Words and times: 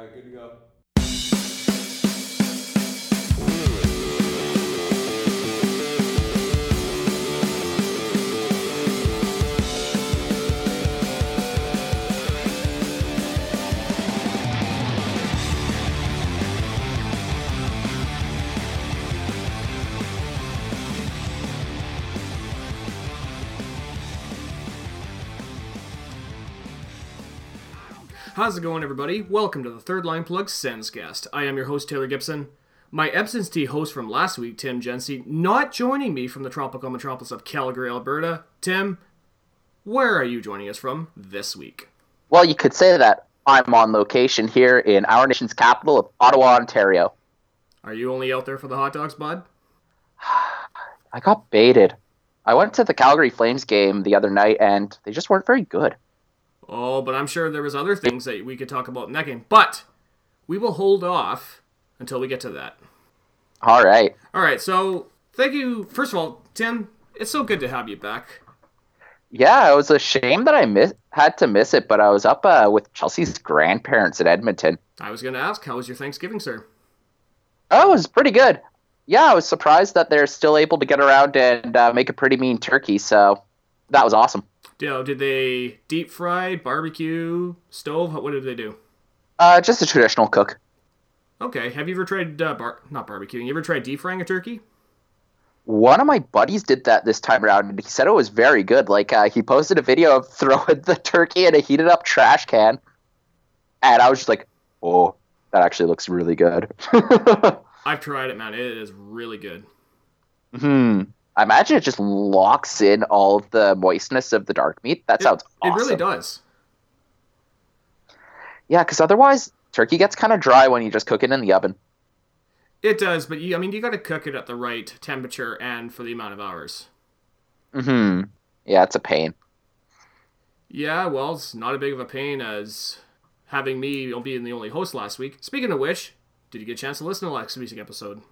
All 0.00 0.06
right, 0.06 0.14
good 0.14 0.24
to 0.24 0.30
go. 0.30 0.69
How's 28.40 28.56
it 28.56 28.62
going, 28.62 28.82
everybody? 28.82 29.20
Welcome 29.20 29.62
to 29.64 29.70
the 29.70 29.80
Third 29.80 30.06
Line 30.06 30.24
Plug 30.24 30.46
Senscast. 30.46 31.26
I 31.30 31.44
am 31.44 31.58
your 31.58 31.66
host, 31.66 31.90
Taylor 31.90 32.06
Gibson. 32.06 32.48
My 32.90 33.10
absentee 33.10 33.66
host 33.66 33.92
from 33.92 34.08
last 34.08 34.38
week, 34.38 34.56
Tim 34.56 34.80
Jency, 34.80 35.26
not 35.26 35.72
joining 35.72 36.14
me 36.14 36.26
from 36.26 36.42
the 36.42 36.48
tropical 36.48 36.88
metropolis 36.88 37.30
of 37.30 37.44
Calgary, 37.44 37.90
Alberta. 37.90 38.44
Tim, 38.62 38.96
where 39.84 40.16
are 40.16 40.24
you 40.24 40.40
joining 40.40 40.70
us 40.70 40.78
from 40.78 41.08
this 41.14 41.54
week? 41.54 41.90
Well, 42.30 42.46
you 42.46 42.54
could 42.54 42.72
say 42.72 42.96
that 42.96 43.26
I'm 43.46 43.74
on 43.74 43.92
location 43.92 44.48
here 44.48 44.78
in 44.78 45.04
our 45.04 45.26
nation's 45.26 45.52
capital 45.52 45.98
of 45.98 46.08
Ottawa, 46.18 46.56
Ontario. 46.56 47.12
Are 47.84 47.92
you 47.92 48.10
only 48.10 48.32
out 48.32 48.46
there 48.46 48.56
for 48.56 48.68
the 48.68 48.76
hot 48.76 48.94
dogs, 48.94 49.12
bud? 49.12 49.42
I 51.12 51.20
got 51.20 51.50
baited. 51.50 51.94
I 52.46 52.54
went 52.54 52.72
to 52.72 52.84
the 52.84 52.94
Calgary 52.94 53.28
Flames 53.28 53.64
game 53.64 54.02
the 54.02 54.14
other 54.14 54.30
night 54.30 54.56
and 54.60 54.96
they 55.04 55.12
just 55.12 55.28
weren't 55.28 55.44
very 55.44 55.60
good. 55.60 55.94
Oh, 56.72 57.02
but 57.02 57.16
I'm 57.16 57.26
sure 57.26 57.50
there 57.50 57.62
was 57.62 57.74
other 57.74 57.96
things 57.96 58.24
that 58.26 58.44
we 58.44 58.56
could 58.56 58.68
talk 58.68 58.86
about 58.86 59.08
in 59.08 59.12
that 59.14 59.26
game. 59.26 59.44
But 59.48 59.82
we 60.46 60.56
will 60.56 60.72
hold 60.72 61.02
off 61.02 61.62
until 61.98 62.20
we 62.20 62.28
get 62.28 62.40
to 62.40 62.50
that. 62.50 62.78
All 63.60 63.84
right. 63.84 64.14
All 64.32 64.40
right, 64.40 64.60
so 64.60 65.08
thank 65.32 65.52
you. 65.52 65.84
First 65.84 66.12
of 66.12 66.18
all, 66.20 66.42
Tim, 66.54 66.88
it's 67.16 67.32
so 67.32 67.42
good 67.42 67.58
to 67.60 67.68
have 67.68 67.88
you 67.88 67.96
back. 67.96 68.40
Yeah, 69.32 69.70
it 69.70 69.76
was 69.76 69.90
a 69.90 69.98
shame 69.98 70.44
that 70.44 70.54
I 70.54 70.64
miss, 70.64 70.94
had 71.10 71.36
to 71.38 71.48
miss 71.48 71.74
it, 71.74 71.88
but 71.88 72.00
I 72.00 72.10
was 72.10 72.24
up 72.24 72.46
uh, 72.46 72.68
with 72.72 72.92
Chelsea's 72.94 73.36
grandparents 73.38 74.20
in 74.20 74.26
Edmonton. 74.28 74.78
I 75.00 75.10
was 75.10 75.22
going 75.22 75.34
to 75.34 75.40
ask, 75.40 75.64
how 75.64 75.76
was 75.76 75.88
your 75.88 75.96
Thanksgiving, 75.96 76.40
sir? 76.40 76.66
Oh, 77.70 77.88
it 77.88 77.92
was 77.92 78.06
pretty 78.06 78.30
good. 78.30 78.60
Yeah, 79.06 79.24
I 79.24 79.34
was 79.34 79.46
surprised 79.46 79.94
that 79.94 80.08
they're 80.08 80.26
still 80.28 80.56
able 80.56 80.78
to 80.78 80.86
get 80.86 81.00
around 81.00 81.36
and 81.36 81.76
uh, 81.76 81.92
make 81.92 82.08
a 82.08 82.12
pretty 82.12 82.36
mean 82.36 82.58
turkey, 82.58 82.98
so 82.98 83.42
that 83.90 84.04
was 84.04 84.14
awesome. 84.14 84.44
You 84.80 84.88
know, 84.88 85.02
did 85.02 85.18
they 85.18 85.80
deep 85.88 86.10
fry, 86.10 86.56
barbecue, 86.56 87.54
stove? 87.68 88.14
What 88.14 88.30
did 88.32 88.44
they 88.44 88.54
do? 88.54 88.76
Uh, 89.38 89.60
just 89.60 89.82
a 89.82 89.86
traditional 89.86 90.26
cook. 90.26 90.58
Okay. 91.40 91.70
Have 91.70 91.88
you 91.88 91.94
ever 91.94 92.04
tried 92.04 92.40
uh, 92.40 92.54
bar 92.54 92.80
not 92.90 93.06
barbecuing? 93.06 93.44
You 93.44 93.50
ever 93.50 93.62
tried 93.62 93.82
deep 93.82 94.00
frying 94.00 94.20
a 94.20 94.24
turkey? 94.24 94.60
One 95.64 96.00
of 96.00 96.06
my 96.06 96.18
buddies 96.18 96.62
did 96.62 96.84
that 96.84 97.04
this 97.04 97.20
time 97.20 97.44
around, 97.44 97.68
and 97.68 97.78
he 97.78 97.86
said 97.86 98.06
it 98.06 98.12
was 98.12 98.28
very 98.28 98.62
good. 98.62 98.88
Like 98.88 99.12
uh, 99.12 99.28
he 99.28 99.42
posted 99.42 99.78
a 99.78 99.82
video 99.82 100.16
of 100.16 100.28
throwing 100.32 100.80
the 100.80 100.98
turkey 101.02 101.46
in 101.46 101.54
a 101.54 101.60
heated 101.60 101.86
up 101.86 102.04
trash 102.04 102.46
can, 102.46 102.78
and 103.82 104.02
I 104.02 104.08
was 104.08 104.20
just 104.20 104.28
like, 104.28 104.48
"Oh, 104.82 105.14
that 105.52 105.62
actually 105.62 105.86
looks 105.86 106.08
really 106.08 106.34
good." 106.34 106.72
I've 107.84 108.00
tried 108.00 108.30
it, 108.30 108.36
man. 108.36 108.54
It 108.54 108.60
is 108.60 108.92
really 108.92 109.38
good. 109.38 109.64
hmm. 110.58 111.02
I 111.36 111.42
imagine 111.42 111.76
it 111.76 111.84
just 111.84 112.00
locks 112.00 112.80
in 112.80 113.04
all 113.04 113.36
of 113.36 113.50
the 113.50 113.74
moistness 113.76 114.32
of 114.32 114.46
the 114.46 114.54
dark 114.54 114.82
meat. 114.82 115.06
That 115.06 115.22
sounds 115.22 115.44
awesome. 115.62 115.78
It 115.78 115.80
really 115.80 115.96
does. 115.96 116.40
Yeah, 118.68 118.84
because 118.84 119.00
otherwise 119.00 119.52
turkey 119.72 119.98
gets 119.98 120.16
kind 120.16 120.32
of 120.32 120.40
dry 120.40 120.68
when 120.68 120.82
you 120.82 120.90
just 120.90 121.06
cook 121.06 121.22
it 121.22 121.32
in 121.32 121.40
the 121.40 121.52
oven. 121.52 121.74
It 122.82 122.98
does, 122.98 123.26
but 123.26 123.40
you, 123.40 123.54
I 123.54 123.58
mean, 123.58 123.72
you 123.72 123.80
got 123.80 123.90
to 123.90 123.98
cook 123.98 124.26
it 124.26 124.34
at 124.34 124.46
the 124.46 124.56
right 124.56 124.92
temperature 125.00 125.60
and 125.60 125.92
for 125.92 126.02
the 126.02 126.12
amount 126.12 126.32
of 126.32 126.40
hours. 126.40 126.88
Hmm. 127.74 128.22
Yeah, 128.64 128.82
it's 128.84 128.94
a 128.94 129.00
pain. 129.00 129.34
Yeah, 130.68 131.06
well, 131.06 131.34
it's 131.34 131.54
not 131.54 131.74
a 131.74 131.78
big 131.78 131.92
of 131.92 132.00
a 132.00 132.04
pain 132.04 132.40
as 132.40 132.98
having 133.46 133.80
me 133.80 134.12
being 134.22 134.44
the 134.44 134.52
only 134.52 134.68
host 134.68 134.94
last 134.94 135.18
week. 135.18 135.38
Speaking 135.40 135.72
of 135.72 135.80
which, 135.80 136.14
did 136.50 136.60
you 136.60 136.66
get 136.66 136.74
a 136.74 136.76
chance 136.76 136.98
to 136.98 137.04
listen 137.04 137.28
to 137.28 137.34
last 137.34 137.56
week's 137.56 137.72
episode? 137.72 138.22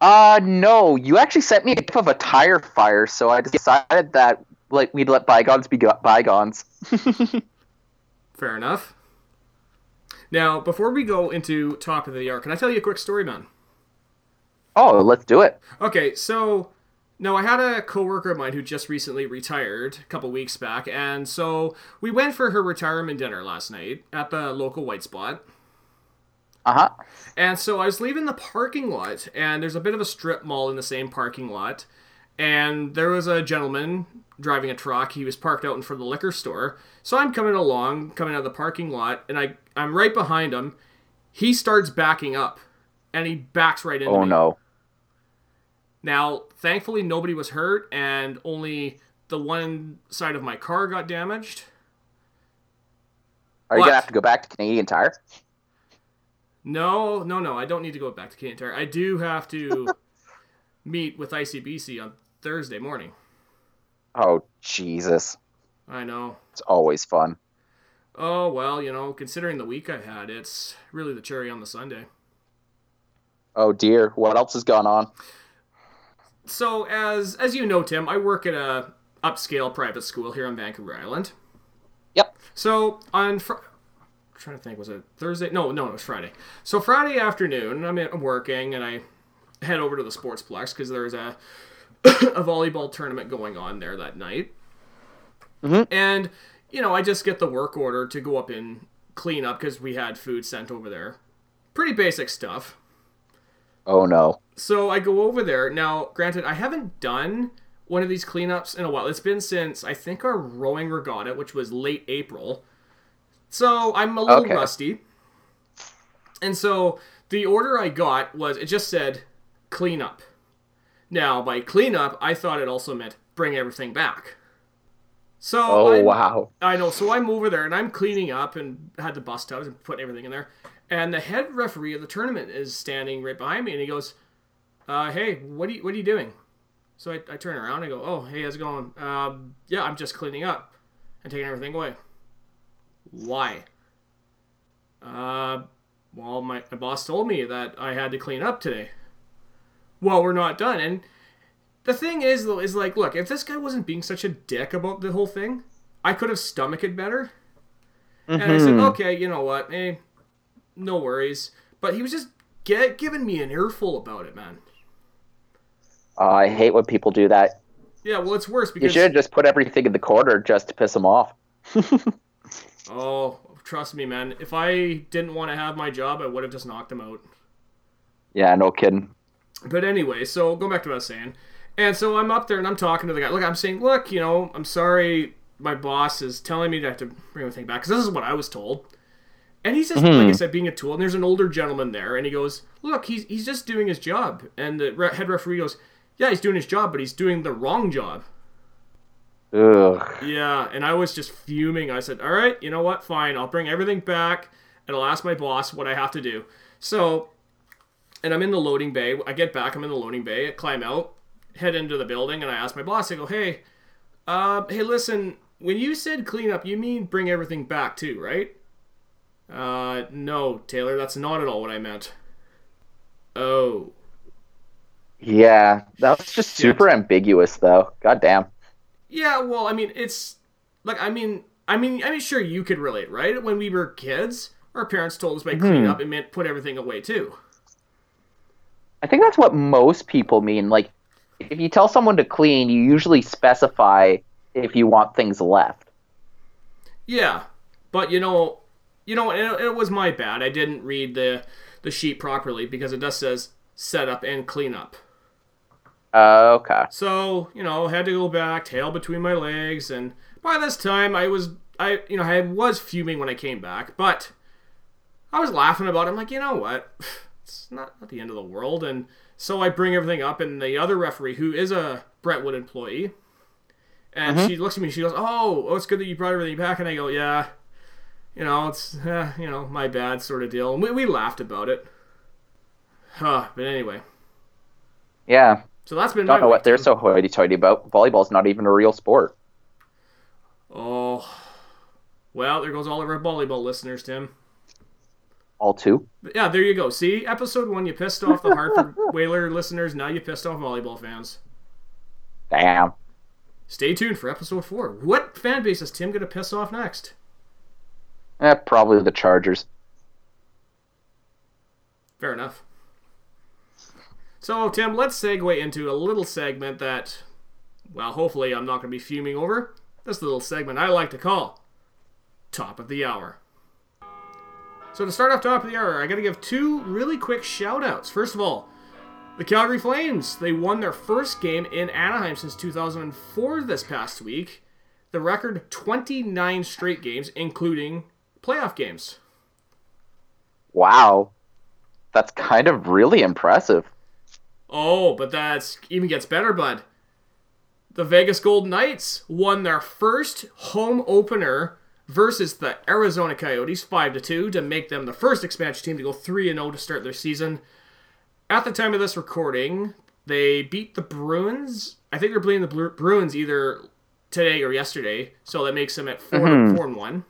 Uh, 0.00 0.40
no. 0.42 0.96
You 0.96 1.18
actually 1.18 1.40
sent 1.42 1.64
me 1.64 1.72
a 1.72 1.82
gif 1.82 1.96
of 1.96 2.08
a 2.08 2.14
tire 2.14 2.60
fire, 2.60 3.06
so 3.06 3.30
I 3.30 3.40
decided 3.40 4.12
that 4.12 4.44
like 4.70 4.92
we'd 4.94 5.08
let 5.08 5.26
bygones 5.26 5.66
be 5.66 5.78
bygones. 6.02 6.64
Fair 8.34 8.56
enough. 8.56 8.94
Now, 10.30 10.60
before 10.60 10.92
we 10.92 11.04
go 11.04 11.30
into 11.30 11.76
top 11.76 12.06
of 12.06 12.14
the 12.14 12.30
hour, 12.30 12.40
can 12.40 12.52
I 12.52 12.54
tell 12.54 12.70
you 12.70 12.78
a 12.78 12.82
quick 12.82 12.98
story, 12.98 13.24
man? 13.24 13.46
oh, 14.78 15.00
let's 15.00 15.24
do 15.24 15.40
it. 15.40 15.60
Okay, 15.80 16.14
so 16.14 16.70
no, 17.18 17.36
I 17.36 17.42
had 17.42 17.60
a 17.60 17.82
coworker 17.82 18.30
of 18.30 18.38
mine 18.38 18.52
who 18.52 18.62
just 18.62 18.88
recently 18.88 19.26
retired 19.26 19.98
a 20.00 20.04
couple 20.04 20.30
weeks 20.30 20.56
back, 20.56 20.86
and 20.88 21.28
so 21.28 21.74
we 22.00 22.10
went 22.10 22.34
for 22.34 22.52
her 22.52 22.62
retirement 22.62 23.18
dinner 23.18 23.42
last 23.42 23.70
night 23.70 24.04
at 24.12 24.30
the 24.30 24.52
local 24.52 24.84
white 24.84 25.02
spot. 25.02 25.44
Uh 26.68 26.72
huh. 26.74 26.88
And 27.36 27.58
so 27.58 27.80
I 27.80 27.86
was 27.86 28.00
leaving 28.00 28.26
the 28.26 28.34
parking 28.34 28.90
lot, 28.90 29.28
and 29.34 29.62
there's 29.62 29.74
a 29.74 29.80
bit 29.80 29.94
of 29.94 30.00
a 30.00 30.04
strip 30.04 30.44
mall 30.44 30.68
in 30.68 30.76
the 30.76 30.82
same 30.82 31.08
parking 31.08 31.48
lot. 31.48 31.86
And 32.38 32.94
there 32.94 33.08
was 33.08 33.26
a 33.26 33.42
gentleman 33.42 34.06
driving 34.38 34.70
a 34.70 34.74
truck. 34.74 35.12
He 35.12 35.24
was 35.24 35.36
parked 35.36 35.64
out 35.64 35.74
in 35.76 35.82
front 35.82 36.00
of 36.00 36.04
the 36.04 36.10
liquor 36.10 36.30
store. 36.30 36.78
So 37.02 37.16
I'm 37.16 37.32
coming 37.32 37.54
along, 37.54 38.10
coming 38.10 38.34
out 38.34 38.38
of 38.38 38.44
the 38.44 38.50
parking 38.50 38.90
lot, 38.90 39.24
and 39.28 39.38
I, 39.38 39.56
I'm 39.76 39.96
right 39.96 40.12
behind 40.12 40.52
him. 40.52 40.76
He 41.32 41.54
starts 41.54 41.90
backing 41.90 42.36
up, 42.36 42.60
and 43.12 43.26
he 43.26 43.34
backs 43.36 43.84
right 43.84 44.02
into 44.02 44.18
Oh 44.18 44.20
me. 44.20 44.28
no. 44.28 44.58
Now, 46.02 46.44
thankfully, 46.56 47.02
nobody 47.02 47.34
was 47.34 47.50
hurt, 47.50 47.88
and 47.92 48.38
only 48.44 48.98
the 49.28 49.38
one 49.38 49.98
side 50.10 50.36
of 50.36 50.42
my 50.42 50.56
car 50.56 50.86
got 50.86 51.08
damaged. 51.08 51.64
Are 53.70 53.78
you 53.78 53.80
What? 53.80 53.86
gonna 53.86 53.96
have 53.96 54.06
to 54.06 54.12
go 54.12 54.20
back 54.20 54.42
to 54.42 54.48
Canadian 54.48 54.86
Tire? 54.86 55.12
No, 56.64 57.22
no, 57.22 57.38
no. 57.38 57.58
I 57.58 57.64
don't 57.64 57.82
need 57.82 57.92
to 57.92 57.98
go 57.98 58.10
back 58.10 58.30
to 58.30 58.36
Canadian 58.36 58.58
Tire. 58.58 58.74
I 58.74 58.84
do 58.84 59.18
have 59.18 59.48
to 59.48 59.88
meet 60.84 61.18
with 61.18 61.30
ICBC 61.30 62.02
on 62.02 62.12
Thursday 62.42 62.78
morning. 62.78 63.12
Oh 64.14 64.42
Jesus, 64.60 65.36
I 65.86 66.04
know. 66.04 66.36
it's 66.52 66.60
always 66.62 67.04
fun. 67.04 67.36
Oh 68.16 68.48
well, 68.52 68.82
you 68.82 68.92
know, 68.92 69.12
considering 69.12 69.58
the 69.58 69.64
week 69.64 69.88
I've 69.88 70.04
had, 70.04 70.28
it's 70.28 70.74
really 70.92 71.14
the 71.14 71.20
cherry 71.20 71.48
on 71.50 71.60
the 71.60 71.66
sundae. 71.66 72.04
Oh 73.54 73.72
dear, 73.72 74.10
what 74.16 74.36
else 74.36 74.54
has 74.54 74.64
gone 74.64 74.86
on? 74.86 75.08
So 76.46 76.84
as 76.84 77.34
as 77.36 77.54
you 77.54 77.64
know, 77.66 77.82
Tim, 77.82 78.08
I 78.08 78.16
work 78.16 78.44
at 78.46 78.54
a 78.54 78.92
upscale 79.22 79.72
private 79.72 80.02
school 80.02 80.32
here 80.32 80.46
on 80.46 80.56
Vancouver 80.56 80.96
Island. 80.96 81.32
Yep. 82.14 82.36
So 82.54 83.00
on 83.12 83.38
fr- 83.38 83.54
trying 84.38 84.56
to 84.56 84.62
think, 84.62 84.78
was 84.78 84.88
it 84.88 85.02
Thursday? 85.16 85.50
No, 85.50 85.70
no, 85.72 85.86
it 85.86 85.92
was 85.92 86.02
Friday. 86.02 86.32
So 86.64 86.80
Friday 86.80 87.18
afternoon, 87.18 87.84
I'm 87.84 87.98
in- 87.98 88.20
working 88.20 88.74
and 88.74 88.84
I 88.84 89.00
head 89.62 89.80
over 89.80 89.96
to 89.96 90.02
the 90.02 90.10
Sportsplex 90.10 90.72
because 90.74 90.88
there's 90.88 91.14
a 91.14 91.36
a 92.04 92.42
volleyball 92.44 92.90
tournament 92.90 93.28
going 93.28 93.56
on 93.56 93.80
there 93.80 93.96
that 93.96 94.16
night. 94.16 94.52
Mhm. 95.62 95.86
And 95.90 96.30
you 96.70 96.82
know, 96.82 96.94
I 96.94 97.02
just 97.02 97.24
get 97.24 97.38
the 97.38 97.46
work 97.48 97.76
order 97.76 98.06
to 98.06 98.20
go 98.20 98.36
up 98.36 98.50
and 98.50 98.86
clean 99.14 99.44
up 99.44 99.58
because 99.58 99.80
we 99.80 99.94
had 99.94 100.18
food 100.18 100.44
sent 100.44 100.70
over 100.70 100.88
there. 100.90 101.16
Pretty 101.74 101.92
basic 101.92 102.28
stuff. 102.28 102.76
Oh 103.86 104.04
no. 104.06 104.40
So 104.54 104.90
I 104.90 104.98
go 105.00 105.22
over 105.22 105.42
there. 105.42 105.70
Now, 105.70 106.10
granted, 106.14 106.44
I 106.44 106.54
haven't 106.54 107.00
done 107.00 107.52
one 107.86 108.02
of 108.02 108.08
these 108.08 108.24
cleanups 108.24 108.76
in 108.78 108.84
a 108.84 108.90
while. 108.90 109.06
It's 109.06 109.18
been 109.20 109.40
since 109.40 109.82
I 109.82 109.94
think 109.94 110.24
our 110.24 110.36
rowing 110.36 110.90
regatta, 110.90 111.34
which 111.34 111.54
was 111.54 111.72
late 111.72 112.04
April. 112.06 112.64
So 113.50 113.94
I'm 113.94 114.16
a 114.18 114.22
little 114.22 114.44
Okay. 114.44 114.54
rusty. 114.54 115.00
And 116.42 116.56
so 116.56 116.98
the 117.30 117.46
order 117.46 117.78
I 117.78 117.88
got 117.88 118.34
was 118.34 118.56
it 118.56 118.66
just 118.66 118.88
said 118.88 119.22
clean 119.70 120.00
up. 120.02 120.22
Now, 121.10 121.40
by 121.42 121.60
clean 121.60 121.94
up, 121.96 122.18
I 122.20 122.34
thought 122.34 122.60
it 122.60 122.68
also 122.68 122.94
meant 122.94 123.16
bring 123.34 123.56
everything 123.56 123.92
back. 123.92 124.36
So 125.38 125.60
Oh 125.62 125.92
I'm- 125.92 126.04
wow. 126.04 126.50
I 126.60 126.76
know. 126.76 126.90
So 126.90 127.12
I'm 127.12 127.30
over 127.30 127.48
there 127.48 127.64
and 127.64 127.74
I'm 127.74 127.90
cleaning 127.90 128.30
up 128.30 128.56
and 128.56 128.90
had 128.98 129.14
the 129.14 129.20
bus 129.20 129.44
tubs 129.44 129.66
and 129.66 129.82
putting 129.84 130.02
everything 130.02 130.24
in 130.24 130.30
there. 130.30 130.48
And 130.90 131.12
the 131.12 131.20
head 131.20 131.54
referee 131.54 131.94
of 131.94 132.00
the 132.00 132.06
tournament 132.06 132.50
is 132.50 132.74
standing 132.76 133.22
right 133.22 133.36
behind 133.36 133.64
me 133.64 133.72
and 133.72 133.80
he 133.80 133.86
goes, 133.86 134.14
uh, 134.88 135.10
"Hey, 135.12 135.36
what 135.36 135.68
are 135.68 135.72
you 135.72 135.82
what 135.84 135.94
are 135.94 135.96
you 135.96 136.02
doing?" 136.02 136.32
So 136.96 137.12
I, 137.12 137.20
I 137.30 137.36
turn 137.36 137.56
around 137.56 137.82
and 137.82 137.84
I 137.84 137.88
go, 137.88 138.02
"Oh, 138.02 138.22
hey, 138.22 138.42
how's 138.42 138.56
it 138.56 138.58
going?" 138.58 138.92
Um, 138.98 139.54
yeah, 139.68 139.82
I'm 139.84 139.96
just 139.96 140.14
cleaning 140.14 140.44
up 140.44 140.74
and 141.22 141.30
taking 141.30 141.46
everything 141.46 141.74
away. 141.74 141.94
Why? 143.10 143.64
Uh, 145.02 145.62
well, 146.14 146.42
my, 146.42 146.62
my 146.70 146.76
boss 146.76 147.06
told 147.06 147.28
me 147.28 147.44
that 147.44 147.74
I 147.78 147.94
had 147.94 148.10
to 148.12 148.18
clean 148.18 148.42
up 148.42 148.60
today. 148.60 148.90
Well, 150.00 150.22
we're 150.22 150.32
not 150.32 150.58
done. 150.58 150.80
And 150.80 151.00
the 151.84 151.94
thing 151.94 152.22
is, 152.22 152.44
though, 152.44 152.60
is 152.60 152.74
like, 152.74 152.96
look, 152.96 153.14
if 153.16 153.28
this 153.28 153.44
guy 153.44 153.56
wasn't 153.56 153.86
being 153.86 154.02
such 154.02 154.24
a 154.24 154.28
dick 154.28 154.72
about 154.74 155.00
the 155.00 155.12
whole 155.12 155.26
thing, 155.26 155.62
I 156.04 156.12
could 156.12 156.28
have 156.28 156.38
stomached 156.38 156.84
it 156.84 156.96
better. 156.96 157.32
And 158.26 158.42
I 158.42 158.58
said, 158.58 158.74
Mhm. 158.74 158.90
okay, 158.90 159.16
you 159.16 159.26
know 159.28 159.42
what? 159.42 159.72
Eh, 159.72 159.96
no 160.76 160.98
worries. 160.98 161.50
But 161.80 161.94
he 161.94 162.02
was 162.02 162.10
just 162.10 162.28
get, 162.64 162.98
giving 162.98 163.24
me 163.24 163.42
an 163.42 163.50
earful 163.50 163.96
about 163.96 164.26
it, 164.26 164.36
man. 164.36 164.58
Oh, 166.18 166.28
I 166.28 166.48
hate 166.48 166.74
when 166.74 166.84
people 166.84 167.10
do 167.10 167.28
that. 167.28 167.60
Yeah, 168.04 168.18
well, 168.18 168.34
it's 168.34 168.48
worse 168.48 168.70
because. 168.70 168.84
You 168.94 169.00
should 169.00 169.02
have 169.04 169.14
just 169.14 169.30
put 169.30 169.46
everything 169.46 169.86
in 169.86 169.92
the 169.92 169.98
corner 169.98 170.38
just 170.40 170.68
to 170.68 170.74
piss 170.74 170.94
him 170.94 171.06
off. 171.06 171.32
oh, 172.90 173.38
trust 173.64 173.94
me, 173.94 174.06
man. 174.06 174.34
If 174.40 174.52
I 174.52 174.94
didn't 175.10 175.34
want 175.34 175.50
to 175.50 175.56
have 175.56 175.76
my 175.76 175.90
job, 175.90 176.20
I 176.22 176.26
would 176.26 176.42
have 176.42 176.52
just 176.52 176.66
knocked 176.66 176.92
him 176.92 177.00
out. 177.00 177.20
Yeah, 178.34 178.54
no 178.54 178.70
kidding. 178.70 179.14
But 179.64 179.84
anyway, 179.84 180.24
so 180.24 180.56
go 180.56 180.68
back 180.68 180.82
to 180.84 180.88
what 180.88 180.94
I 180.94 180.96
was 180.96 181.06
saying. 181.06 181.34
And 181.76 181.96
so 181.96 182.18
I'm 182.18 182.30
up 182.30 182.48
there 182.48 182.58
and 182.58 182.66
I'm 182.66 182.76
talking 182.76 183.08
to 183.08 183.14
the 183.14 183.20
guy. 183.20 183.28
Look, 183.28 183.42
I'm 183.42 183.54
saying, 183.54 183.80
look, 183.80 184.10
you 184.10 184.20
know, 184.20 184.50
I'm 184.54 184.64
sorry, 184.64 185.34
my 185.58 185.74
boss 185.74 186.22
is 186.22 186.40
telling 186.40 186.70
me 186.70 186.80
to 186.80 186.88
have 186.88 186.96
to 186.98 187.06
bring 187.06 187.44
everything 187.44 187.66
back 187.66 187.82
because 187.82 187.96
this 187.96 188.04
is 188.04 188.10
what 188.10 188.24
I 188.24 188.34
was 188.34 188.48
told. 188.48 188.86
And 189.64 189.76
he's 189.76 189.88
just, 189.88 190.02
like 190.02 190.12
I 190.12 190.24
hmm. 190.24 190.32
said, 190.32 190.52
being 190.52 190.68
a 190.68 190.74
tool. 190.74 190.92
And 190.92 191.02
there's 191.02 191.14
an 191.14 191.24
older 191.24 191.48
gentleman 191.48 191.90
there, 191.92 192.16
and 192.16 192.24
he 192.24 192.32
goes, 192.32 192.62
look, 192.80 193.06
he's 193.06 193.24
he's 193.24 193.44
just 193.44 193.66
doing 193.66 193.88
his 193.88 193.98
job. 193.98 194.44
And 194.56 194.78
the 194.78 194.92
re- 194.92 195.14
head 195.14 195.28
referee 195.28 195.58
goes, 195.58 195.76
yeah, 196.16 196.30
he's 196.30 196.40
doing 196.40 196.54
his 196.54 196.66
job, 196.66 196.92
but 196.92 197.00
he's 197.00 197.12
doing 197.12 197.42
the 197.42 197.52
wrong 197.52 197.90
job. 197.90 198.24
Ugh. 199.52 200.06
Yeah, 200.22 200.68
and 200.72 200.84
I 200.84 200.92
was 200.94 201.14
just 201.14 201.30
fuming. 201.30 201.90
I 201.90 202.00
said, 202.00 202.20
"All 202.20 202.30
right, 202.30 202.62
you 202.62 202.70
know 202.70 202.82
what? 202.82 203.02
Fine. 203.02 203.36
I'll 203.36 203.46
bring 203.46 203.68
everything 203.68 204.00
back, 204.00 204.48
and 204.86 204.96
I'll 204.96 205.04
ask 205.04 205.24
my 205.24 205.34
boss 205.34 205.72
what 205.72 205.86
I 205.86 205.94
have 205.94 206.10
to 206.12 206.20
do." 206.20 206.44
So, 206.78 207.30
and 208.22 208.34
I'm 208.34 208.42
in 208.42 208.50
the 208.50 208.60
loading 208.60 208.92
bay. 208.92 209.18
I 209.26 209.32
get 209.32 209.52
back. 209.52 209.74
I'm 209.74 209.84
in 209.84 209.90
the 209.90 209.96
loading 209.96 210.22
bay. 210.22 210.48
I 210.48 210.50
climb 210.50 210.82
out, 210.82 211.14
head 211.56 211.74
into 211.74 211.96
the 211.96 212.04
building, 212.04 212.42
and 212.42 212.50
I 212.50 212.56
ask 212.56 212.76
my 212.76 212.82
boss. 212.82 213.10
I 213.10 213.16
go, 213.16 213.26
"Hey, 213.26 213.60
uh, 214.26 214.64
hey, 214.68 214.82
listen. 214.82 215.38
When 215.60 215.78
you 215.78 215.94
said 215.94 216.26
clean 216.26 216.50
up, 216.50 216.66
you 216.66 216.76
mean 216.76 217.04
bring 217.04 217.30
everything 217.30 217.64
back 217.64 217.96
too, 217.96 218.20
right?" 218.20 218.54
Uh, 219.50 220.04
no, 220.10 220.58
Taylor. 220.66 220.96
That's 220.98 221.16
not 221.16 221.40
at 221.40 221.48
all 221.48 221.62
what 221.62 221.70
I 221.70 221.78
meant. 221.78 222.12
Oh. 223.34 223.92
Yeah, 225.20 225.82
that 226.00 226.18
was 226.18 226.32
just 226.32 226.54
super 226.54 226.88
ambiguous, 226.90 227.56
though. 227.56 227.92
God 228.00 228.20
damn. 228.20 228.46
Yeah, 229.08 229.40
well, 229.40 229.66
I 229.66 229.72
mean, 229.72 229.92
it's 229.94 230.36
like 230.84 231.00
I 231.00 231.10
mean, 231.10 231.44
I 231.66 231.76
mean, 231.76 232.02
I 232.04 232.10
mean, 232.10 232.20
sure, 232.20 232.40
you 232.40 232.64
could 232.64 232.78
relate, 232.78 233.10
right? 233.10 233.42
When 233.42 233.58
we 233.58 233.70
were 233.70 233.86
kids, 233.86 234.50
our 234.74 234.86
parents 234.86 235.16
told 235.16 235.38
us 235.38 235.42
by 235.42 235.52
mm-hmm. 235.52 235.60
clean 235.60 235.86
up, 235.86 236.00
it 236.00 236.08
meant 236.08 236.32
put 236.32 236.46
everything 236.46 236.78
away 236.78 237.00
too. 237.00 237.34
I 239.02 239.06
think 239.06 239.22
that's 239.22 239.38
what 239.38 239.54
most 239.54 240.06
people 240.06 240.40
mean. 240.40 240.70
Like, 240.70 240.90
if 241.38 241.60
you 241.60 241.68
tell 241.68 241.88
someone 241.88 242.16
to 242.16 242.24
clean, 242.24 242.68
you 242.68 242.82
usually 242.82 243.22
specify 243.22 244.16
if 244.54 244.74
you 244.74 244.86
want 244.86 245.14
things 245.14 245.40
left. 245.40 245.88
Yeah, 247.06 247.44
but 247.92 248.10
you 248.10 248.20
know, 248.20 248.58
you 249.06 249.14
know, 249.14 249.30
it, 249.30 249.60
it 249.60 249.74
was 249.74 249.90
my 249.90 250.10
bad. 250.10 250.42
I 250.42 250.48
didn't 250.48 250.82
read 250.82 251.14
the 251.14 251.44
the 251.82 251.90
sheet 251.90 252.18
properly 252.18 252.66
because 252.66 252.92
it 252.92 253.00
just 253.00 253.20
says 253.20 253.50
set 253.74 254.08
up 254.08 254.24
and 254.24 254.46
clean 254.46 254.74
up. 254.74 254.96
Uh, 256.12 256.58
okay. 256.60 256.84
So 256.90 257.50
you 257.54 257.62
know, 257.62 257.88
had 257.88 258.06
to 258.06 258.12
go 258.12 258.28
back, 258.28 258.64
tail 258.64 258.90
between 258.90 259.20
my 259.20 259.34
legs, 259.34 259.90
and 259.90 260.12
by 260.42 260.58
this 260.58 260.76
time 260.76 261.14
I 261.14 261.26
was, 261.28 261.50
I 261.78 262.00
you 262.08 262.16
know, 262.16 262.22
I 262.22 262.40
was 262.40 262.78
fuming 262.78 263.18
when 263.18 263.28
I 263.28 263.34
came 263.34 263.60
back, 263.60 263.96
but 263.96 264.32
I 265.32 265.40
was 265.40 265.50
laughing 265.50 265.86
about 265.86 266.06
it. 266.06 266.10
I'm 266.10 266.16
like, 266.16 266.30
you 266.30 266.40
know 266.40 266.54
what? 266.54 266.94
It's 267.48 267.70
not, 267.70 267.98
not 267.98 268.10
the 268.10 268.20
end 268.20 268.28
of 268.28 268.36
the 268.36 268.42
world. 268.42 268.84
And 268.84 269.06
so 269.38 269.62
I 269.62 269.70
bring 269.70 269.94
everything 269.94 270.22
up, 270.22 270.38
and 270.38 270.60
the 270.60 270.76
other 270.76 270.98
referee, 270.98 271.36
who 271.36 271.50
is 271.54 271.72
a 271.72 272.04
Brentwood 272.20 272.54
employee, 272.54 273.12
and 274.12 274.38
she 274.46 274.56
looks 274.56 274.76
at 274.76 274.82
me. 274.82 274.90
She 274.90 275.00
goes, 275.00 275.14
"Oh, 275.16 275.66
oh, 275.66 275.74
it's 275.76 275.86
good 275.86 275.98
that 276.00 276.06
you 276.06 276.14
brought 276.14 276.34
everything 276.34 276.58
back." 276.58 276.78
And 276.78 276.86
I 276.86 276.94
go, 276.94 277.08
"Yeah, 277.08 277.48
you 278.34 278.44
know, 278.44 278.68
it's 278.68 278.96
eh, 278.98 279.32
you 279.38 279.50
know 279.50 279.66
my 279.66 279.88
bad 279.88 280.20
sort 280.22 280.42
of 280.42 280.50
deal." 280.50 280.74
And 280.74 280.82
we, 280.82 280.90
we 280.90 281.06
laughed 281.06 281.40
about 281.40 281.68
it. 281.70 281.86
Huh, 283.14 283.48
but 283.56 283.64
anyway, 283.66 284.02
Yeah. 285.26 285.62
So 285.88 285.94
that's 285.94 286.12
been 286.12 286.26
Don't 286.26 286.42
know 286.42 286.50
what 286.50 286.64
they're 286.64 286.76
so 286.76 286.94
hoity-toity 286.94 287.54
about. 287.54 287.90
Volleyball's 287.90 288.30
not 288.30 288.46
even 288.46 288.66
a 288.66 288.70
real 288.70 288.92
sport. 288.92 289.34
Oh, 290.70 291.26
well, 292.34 292.60
there 292.60 292.72
goes 292.72 292.86
all 292.86 293.00
of 293.00 293.08
our 293.08 293.18
volleyball 293.18 293.64
listeners, 293.64 294.02
Tim. 294.02 294.28
All 295.58 295.72
two. 295.72 296.06
Yeah, 296.34 296.48
there 296.48 296.60
you 296.60 296.74
go. 296.74 296.90
See, 296.90 297.24
episode 297.24 297.70
one, 297.70 297.86
you 297.86 297.94
pissed 297.94 298.22
off 298.22 298.42
the 298.42 298.54
Hartford 298.54 298.96
Whaler 299.14 299.50
listeners. 299.50 299.94
Now 299.94 300.08
you 300.08 300.20
pissed 300.20 300.44
off 300.44 300.60
volleyball 300.60 301.00
fans. 301.00 301.38
Damn. 302.50 302.92
Stay 303.66 303.94
tuned 303.94 304.18
for 304.18 304.28
episode 304.28 304.66
four. 304.66 304.90
What 304.90 305.38
fan 305.38 305.62
base 305.62 305.80
is 305.80 305.90
Tim 305.90 306.10
going 306.10 306.20
to 306.20 306.26
piss 306.26 306.52
off 306.52 306.70
next? 306.70 307.14
Eh, 308.40 308.52
probably 308.56 309.02
the 309.02 309.10
Chargers. 309.10 309.64
Fair 312.20 312.34
enough. 312.34 312.62
So, 314.40 314.68
Tim, 314.68 314.94
let's 314.94 315.20
segue 315.20 315.58
into 315.58 315.90
a 315.90 315.92
little 315.92 316.24
segment 316.24 316.78
that, 316.78 317.22
well, 317.92 318.12
hopefully 318.12 318.54
I'm 318.54 318.64
not 318.64 318.76
going 318.76 318.90
to 318.90 318.96
be 318.96 318.98
fuming 318.98 319.36
over. 319.36 319.74
This 320.04 320.22
little 320.22 320.40
segment 320.40 320.78
I 320.78 320.88
like 320.88 321.10
to 321.10 321.18
call 321.18 321.64
Top 322.52 322.78
of 322.78 322.88
the 322.88 323.04
Hour. 323.04 323.38
So, 324.92 325.04
to 325.04 325.12
start 325.12 325.32
off 325.32 325.42
Top 325.42 325.64
of 325.64 325.70
the 325.70 325.76
Hour, 325.76 326.02
I 326.02 326.06
got 326.06 326.16
to 326.16 326.22
give 326.22 326.40
two 326.40 326.82
really 326.82 327.18
quick 327.18 327.42
shout 327.42 327.84
outs. 327.84 328.10
First 328.10 328.34
of 328.34 328.40
all, 328.40 328.68
the 329.38 329.44
Calgary 329.44 329.78
Flames. 329.78 330.36
They 330.36 330.52
won 330.52 330.80
their 330.80 330.92
first 330.92 331.40
game 331.40 331.66
in 331.66 331.90
Anaheim 331.90 332.36
since 332.36 332.56
2004 332.56 333.62
this 333.62 333.84
past 333.84 334.20
week. 334.20 334.62
The 335.12 335.20
record 335.20 335.70
29 335.70 336.64
straight 336.64 337.02
games, 337.02 337.30
including 337.30 338.04
playoff 338.42 338.76
games. 338.76 339.18
Wow. 340.72 341.30
That's 342.12 342.30
kind 342.32 342.68
of 342.68 342.88
really 342.88 343.22
impressive. 343.22 343.84
Oh, 344.70 345.14
but 345.14 345.30
that's 345.30 345.78
even 345.88 346.08
gets 346.08 346.26
better, 346.26 346.52
bud. 346.52 346.82
The 347.92 348.04
Vegas 348.04 348.38
Golden 348.40 348.70
Knights 348.70 349.24
won 349.28 349.62
their 349.62 349.80
first 349.80 350.46
home 350.56 351.02
opener 351.06 351.78
versus 352.06 352.54
the 352.58 352.76
Arizona 352.88 353.34
Coyotes 353.34 353.82
5 353.82 354.12
to 354.14 354.20
2 354.20 354.50
to 354.50 354.62
make 354.62 354.88
them 354.88 355.04
the 355.06 355.12
first 355.12 355.42
expansion 355.44 355.84
team 355.84 355.96
to 355.96 356.02
go 356.04 356.12
3 356.12 356.48
and 356.50 356.58
0 356.58 356.70
to 356.70 356.78
start 356.78 357.02
their 357.02 357.12
season. 357.12 357.60
At 358.50 358.64
the 358.64 358.72
time 358.72 358.94
of 358.94 359.00
this 359.00 359.16
recording, 359.16 359.94
they 360.26 360.62
beat 360.62 360.94
the 360.94 361.02
Bruins. 361.02 361.96
I 362.12 362.18
think 362.18 362.32
they're 362.32 362.40
playing 362.40 362.60
the 362.62 362.66
Bru- 362.68 362.90
Bruins 362.90 363.34
either 363.36 363.80
today 364.30 364.62
or 364.62 364.72
yesterday, 364.72 365.32
so 365.44 365.64
that 365.64 365.74
makes 365.74 365.96
them 365.96 366.08
at 366.08 366.22
4 366.22 366.38
Mhm. 366.40 366.76
4 366.76 366.86
and 366.86 366.96
1. 366.96 367.24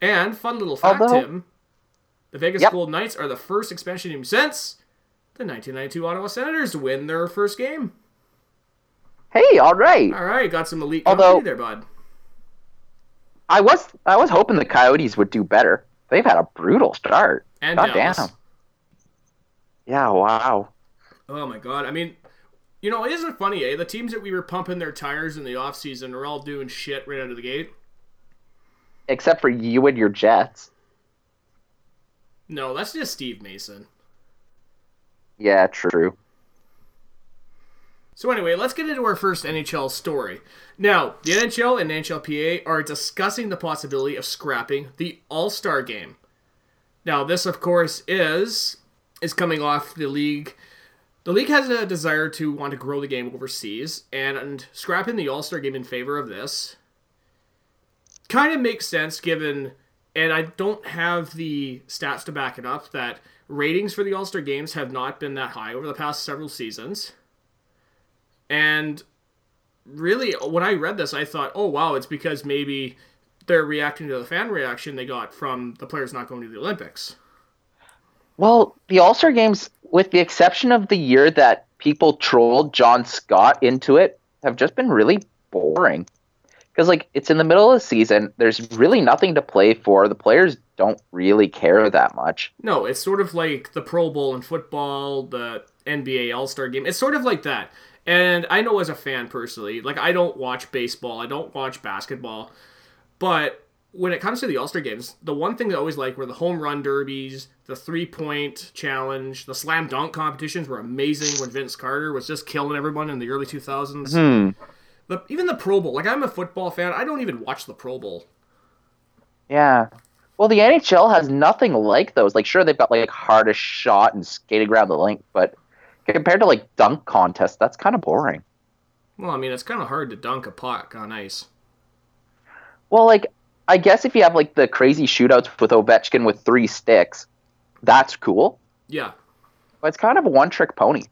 And 0.00 0.36
fun 0.36 0.58
little 0.58 0.76
fact, 0.76 1.00
Although- 1.00 1.20
Tim, 1.20 1.44
the 2.32 2.38
Vegas 2.38 2.62
Yep. 2.62 2.72
Golden 2.72 2.92
Knights 2.92 3.14
are 3.16 3.28
the 3.28 3.36
first 3.36 3.70
expansion 3.70 4.10
team 4.10 4.24
since 4.24 4.78
the 5.46 5.52
1992 5.52 6.06
Ottawa 6.06 6.26
Senators 6.26 6.76
win 6.76 7.06
their 7.06 7.26
first 7.28 7.58
game. 7.58 7.92
Hey, 9.32 9.58
all 9.58 9.74
right. 9.74 10.12
All 10.12 10.24
right, 10.24 10.50
got 10.50 10.68
some 10.68 10.82
elite 10.82 11.02
Although- 11.06 11.40
there, 11.40 11.56
bud. 11.56 11.84
I 13.48 13.60
was 13.60 13.86
I 14.06 14.16
was 14.16 14.30
hoping 14.30 14.56
the 14.56 14.64
Coyotes 14.64 15.16
would 15.16 15.28
do 15.30 15.44
better. 15.44 15.84
They've 16.08 16.24
had 16.24 16.38
a 16.38 16.48
brutal 16.54 16.94
start. 16.94 17.44
And 17.60 17.76
God 17.78 17.92
Dallas. 17.92 18.16
damn. 18.16 18.28
Yeah, 19.86 20.08
wow. 20.10 20.68
Oh 21.28 21.46
my 21.46 21.58
god. 21.58 21.84
I 21.84 21.90
mean, 21.90 22.16
you 22.80 22.90
know, 22.90 23.04
isn't 23.04 23.28
it 23.30 23.38
funny, 23.38 23.64
eh? 23.64 23.76
The 23.76 23.84
teams 23.84 24.12
that 24.12 24.22
we 24.22 24.32
were 24.32 24.42
pumping 24.42 24.78
their 24.78 24.92
tires 24.92 25.36
in 25.36 25.44
the 25.44 25.52
offseason 25.54 26.14
are 26.14 26.24
all 26.24 26.38
doing 26.38 26.68
shit 26.68 27.06
right 27.06 27.20
out 27.20 27.30
of 27.30 27.36
the 27.36 27.42
gate. 27.42 27.70
Except 29.08 29.40
for 29.40 29.48
you 29.50 29.86
and 29.86 29.98
your 29.98 30.08
Jets. 30.08 30.70
No, 32.48 32.72
that's 32.74 32.92
just 32.92 33.12
Steve 33.12 33.42
Mason. 33.42 33.86
Yeah, 35.42 35.66
true. 35.66 36.16
So 38.14 38.30
anyway, 38.30 38.54
let's 38.54 38.74
get 38.74 38.88
into 38.88 39.04
our 39.04 39.16
first 39.16 39.44
NHL 39.44 39.90
story. 39.90 40.40
Now, 40.78 41.16
the 41.24 41.32
NHL 41.32 41.80
and 41.80 41.90
NHLPA 41.90 42.62
are 42.64 42.80
discussing 42.80 43.48
the 43.48 43.56
possibility 43.56 44.14
of 44.14 44.24
scrapping 44.24 44.90
the 44.98 45.18
All-Star 45.28 45.82
game. 45.82 46.14
Now, 47.04 47.24
this 47.24 47.44
of 47.44 47.60
course 47.60 48.04
is 48.06 48.76
is 49.20 49.34
coming 49.34 49.60
off 49.60 49.96
the 49.96 50.06
league. 50.06 50.54
The 51.24 51.32
league 51.32 51.48
has 51.48 51.68
a 51.68 51.86
desire 51.86 52.28
to 52.28 52.52
want 52.52 52.70
to 52.70 52.76
grow 52.76 53.00
the 53.00 53.08
game 53.08 53.32
overseas, 53.34 54.04
and, 54.12 54.66
scrapping 54.72 55.16
the 55.16 55.28
All-Star 55.28 55.58
game 55.58 55.74
in 55.74 55.82
favor 55.82 56.18
of 56.18 56.28
this 56.28 56.76
kind 58.28 58.54
of 58.54 58.60
makes 58.60 58.86
sense 58.86 59.20
given 59.20 59.72
and 60.14 60.32
I 60.32 60.42
don't 60.42 60.86
have 60.86 61.34
the 61.34 61.82
stats 61.88 62.24
to 62.24 62.32
back 62.32 62.58
it 62.58 62.66
up 62.66 62.90
that 62.92 63.18
ratings 63.52 63.92
for 63.94 64.02
the 64.02 64.14
All-Star 64.14 64.40
games 64.40 64.72
have 64.72 64.90
not 64.90 65.20
been 65.20 65.34
that 65.34 65.50
high 65.50 65.74
over 65.74 65.86
the 65.86 65.94
past 65.94 66.24
several 66.24 66.48
seasons. 66.48 67.12
And 68.48 69.02
really, 69.84 70.32
when 70.32 70.62
I 70.62 70.72
read 70.72 70.96
this, 70.96 71.14
I 71.14 71.24
thought, 71.24 71.52
oh, 71.54 71.66
wow, 71.66 71.94
it's 71.94 72.06
because 72.06 72.44
maybe 72.44 72.96
they're 73.46 73.64
reacting 73.64 74.08
to 74.08 74.18
the 74.18 74.24
fan 74.24 74.50
reaction 74.50 74.96
they 74.96 75.06
got 75.06 75.34
from 75.34 75.74
the 75.78 75.86
players 75.86 76.12
not 76.12 76.28
going 76.28 76.42
to 76.42 76.48
the 76.48 76.58
Olympics. 76.58 77.16
Well, 78.36 78.76
the 78.88 78.98
All 78.98 79.14
Star 79.14 79.32
games, 79.32 79.70
with 79.90 80.10
the 80.10 80.18
exception 80.18 80.72
of 80.72 80.88
the 80.88 80.96
year 80.96 81.30
that 81.30 81.66
people 81.78 82.14
trolled 82.14 82.72
John 82.72 83.04
Scott 83.04 83.62
into 83.62 83.96
it, 83.96 84.18
have 84.42 84.56
just 84.56 84.74
been 84.74 84.90
really 84.90 85.22
boring. 85.50 86.06
Because 86.72 86.88
like 86.88 87.08
it's 87.14 87.30
in 87.30 87.38
the 87.38 87.44
middle 87.44 87.70
of 87.70 87.80
the 87.80 87.86
season. 87.86 88.32
There's 88.38 88.70
really 88.72 89.00
nothing 89.00 89.34
to 89.34 89.42
play 89.42 89.74
for. 89.74 90.08
The 90.08 90.14
players 90.14 90.56
don't 90.76 91.00
really 91.12 91.48
care 91.48 91.88
that 91.90 92.14
much. 92.14 92.52
No, 92.62 92.86
it's 92.86 93.02
sort 93.02 93.20
of 93.20 93.34
like 93.34 93.72
the 93.72 93.82
Pro 93.82 94.10
Bowl 94.10 94.34
in 94.34 94.42
football, 94.42 95.24
the 95.24 95.64
NBA 95.86 96.34
All 96.34 96.46
Star 96.46 96.68
game. 96.68 96.86
It's 96.86 96.98
sort 96.98 97.14
of 97.14 97.22
like 97.22 97.42
that. 97.42 97.70
And 98.06 98.46
I 98.50 98.62
know 98.62 98.80
as 98.80 98.88
a 98.88 98.94
fan 98.94 99.28
personally, 99.28 99.80
like 99.80 99.98
I 99.98 100.12
don't 100.12 100.36
watch 100.36 100.70
baseball, 100.72 101.20
I 101.20 101.26
don't 101.26 101.54
watch 101.54 101.82
basketball, 101.82 102.50
but 103.18 103.66
when 103.92 104.12
it 104.12 104.20
comes 104.20 104.40
to 104.40 104.46
the 104.46 104.56
All 104.56 104.66
Star 104.66 104.80
games, 104.80 105.16
the 105.22 105.34
one 105.34 105.56
thing 105.56 105.72
I 105.72 105.76
always 105.76 105.98
like 105.98 106.16
were 106.16 106.26
the 106.26 106.32
home 106.32 106.58
run 106.60 106.82
derbies, 106.82 107.48
the 107.66 107.76
three 107.76 108.06
point 108.06 108.72
challenge, 108.74 109.44
the 109.44 109.54
slam 109.54 109.86
dunk 109.86 110.12
competitions 110.12 110.68
were 110.68 110.80
amazing 110.80 111.38
when 111.40 111.50
Vince 111.50 111.76
Carter 111.76 112.12
was 112.12 112.26
just 112.26 112.46
killing 112.46 112.76
everyone 112.76 113.10
in 113.10 113.18
the 113.18 113.28
early 113.28 113.46
2000s. 113.46 114.12
Hmm. 114.12 114.50
The, 115.08 115.22
even 115.28 115.46
the 115.46 115.54
Pro 115.54 115.80
Bowl, 115.80 115.94
like 115.94 116.06
I'm 116.06 116.22
a 116.22 116.28
football 116.28 116.70
fan, 116.70 116.92
I 116.92 117.04
don't 117.04 117.20
even 117.20 117.40
watch 117.40 117.66
the 117.66 117.74
Pro 117.74 117.98
Bowl. 117.98 118.24
Yeah. 119.48 119.88
Well, 120.38 120.48
the 120.48 120.58
NHL 120.58 121.14
has 121.14 121.28
nothing 121.28 121.74
like 121.74 122.14
those. 122.14 122.34
Like, 122.34 122.46
sure, 122.46 122.64
they've 122.64 122.76
got 122.76 122.90
like 122.90 123.10
hardest 123.10 123.60
shot 123.60 124.14
and 124.14 124.26
skating 124.26 124.68
around 124.68 124.88
the 124.88 124.98
link, 124.98 125.22
but 125.32 125.54
compared 126.06 126.40
to 126.40 126.46
like 126.46 126.74
dunk 126.76 127.04
contests, 127.04 127.56
that's 127.56 127.76
kind 127.76 127.94
of 127.94 128.00
boring. 128.00 128.42
Well, 129.18 129.30
I 129.30 129.36
mean, 129.36 129.52
it's 129.52 129.62
kind 129.62 129.82
of 129.82 129.88
hard 129.88 130.10
to 130.10 130.16
dunk 130.16 130.46
a 130.46 130.50
puck 130.50 130.94
on 130.96 131.12
ice. 131.12 131.46
Well, 132.90 133.06
like, 133.06 133.26
I 133.68 133.76
guess 133.76 134.04
if 134.04 134.14
you 134.16 134.22
have 134.22 134.34
like 134.34 134.54
the 134.54 134.66
crazy 134.66 135.06
shootouts 135.06 135.60
with 135.60 135.70
Ovechkin 135.70 136.24
with 136.24 136.40
three 136.40 136.66
sticks, 136.66 137.26
that's 137.82 138.16
cool. 138.16 138.58
Yeah. 138.88 139.12
But 139.80 139.88
it's 139.88 139.96
kind 139.96 140.18
of 140.18 140.26
a 140.26 140.28
one 140.28 140.50
trick 140.50 140.76
pony. 140.76 141.02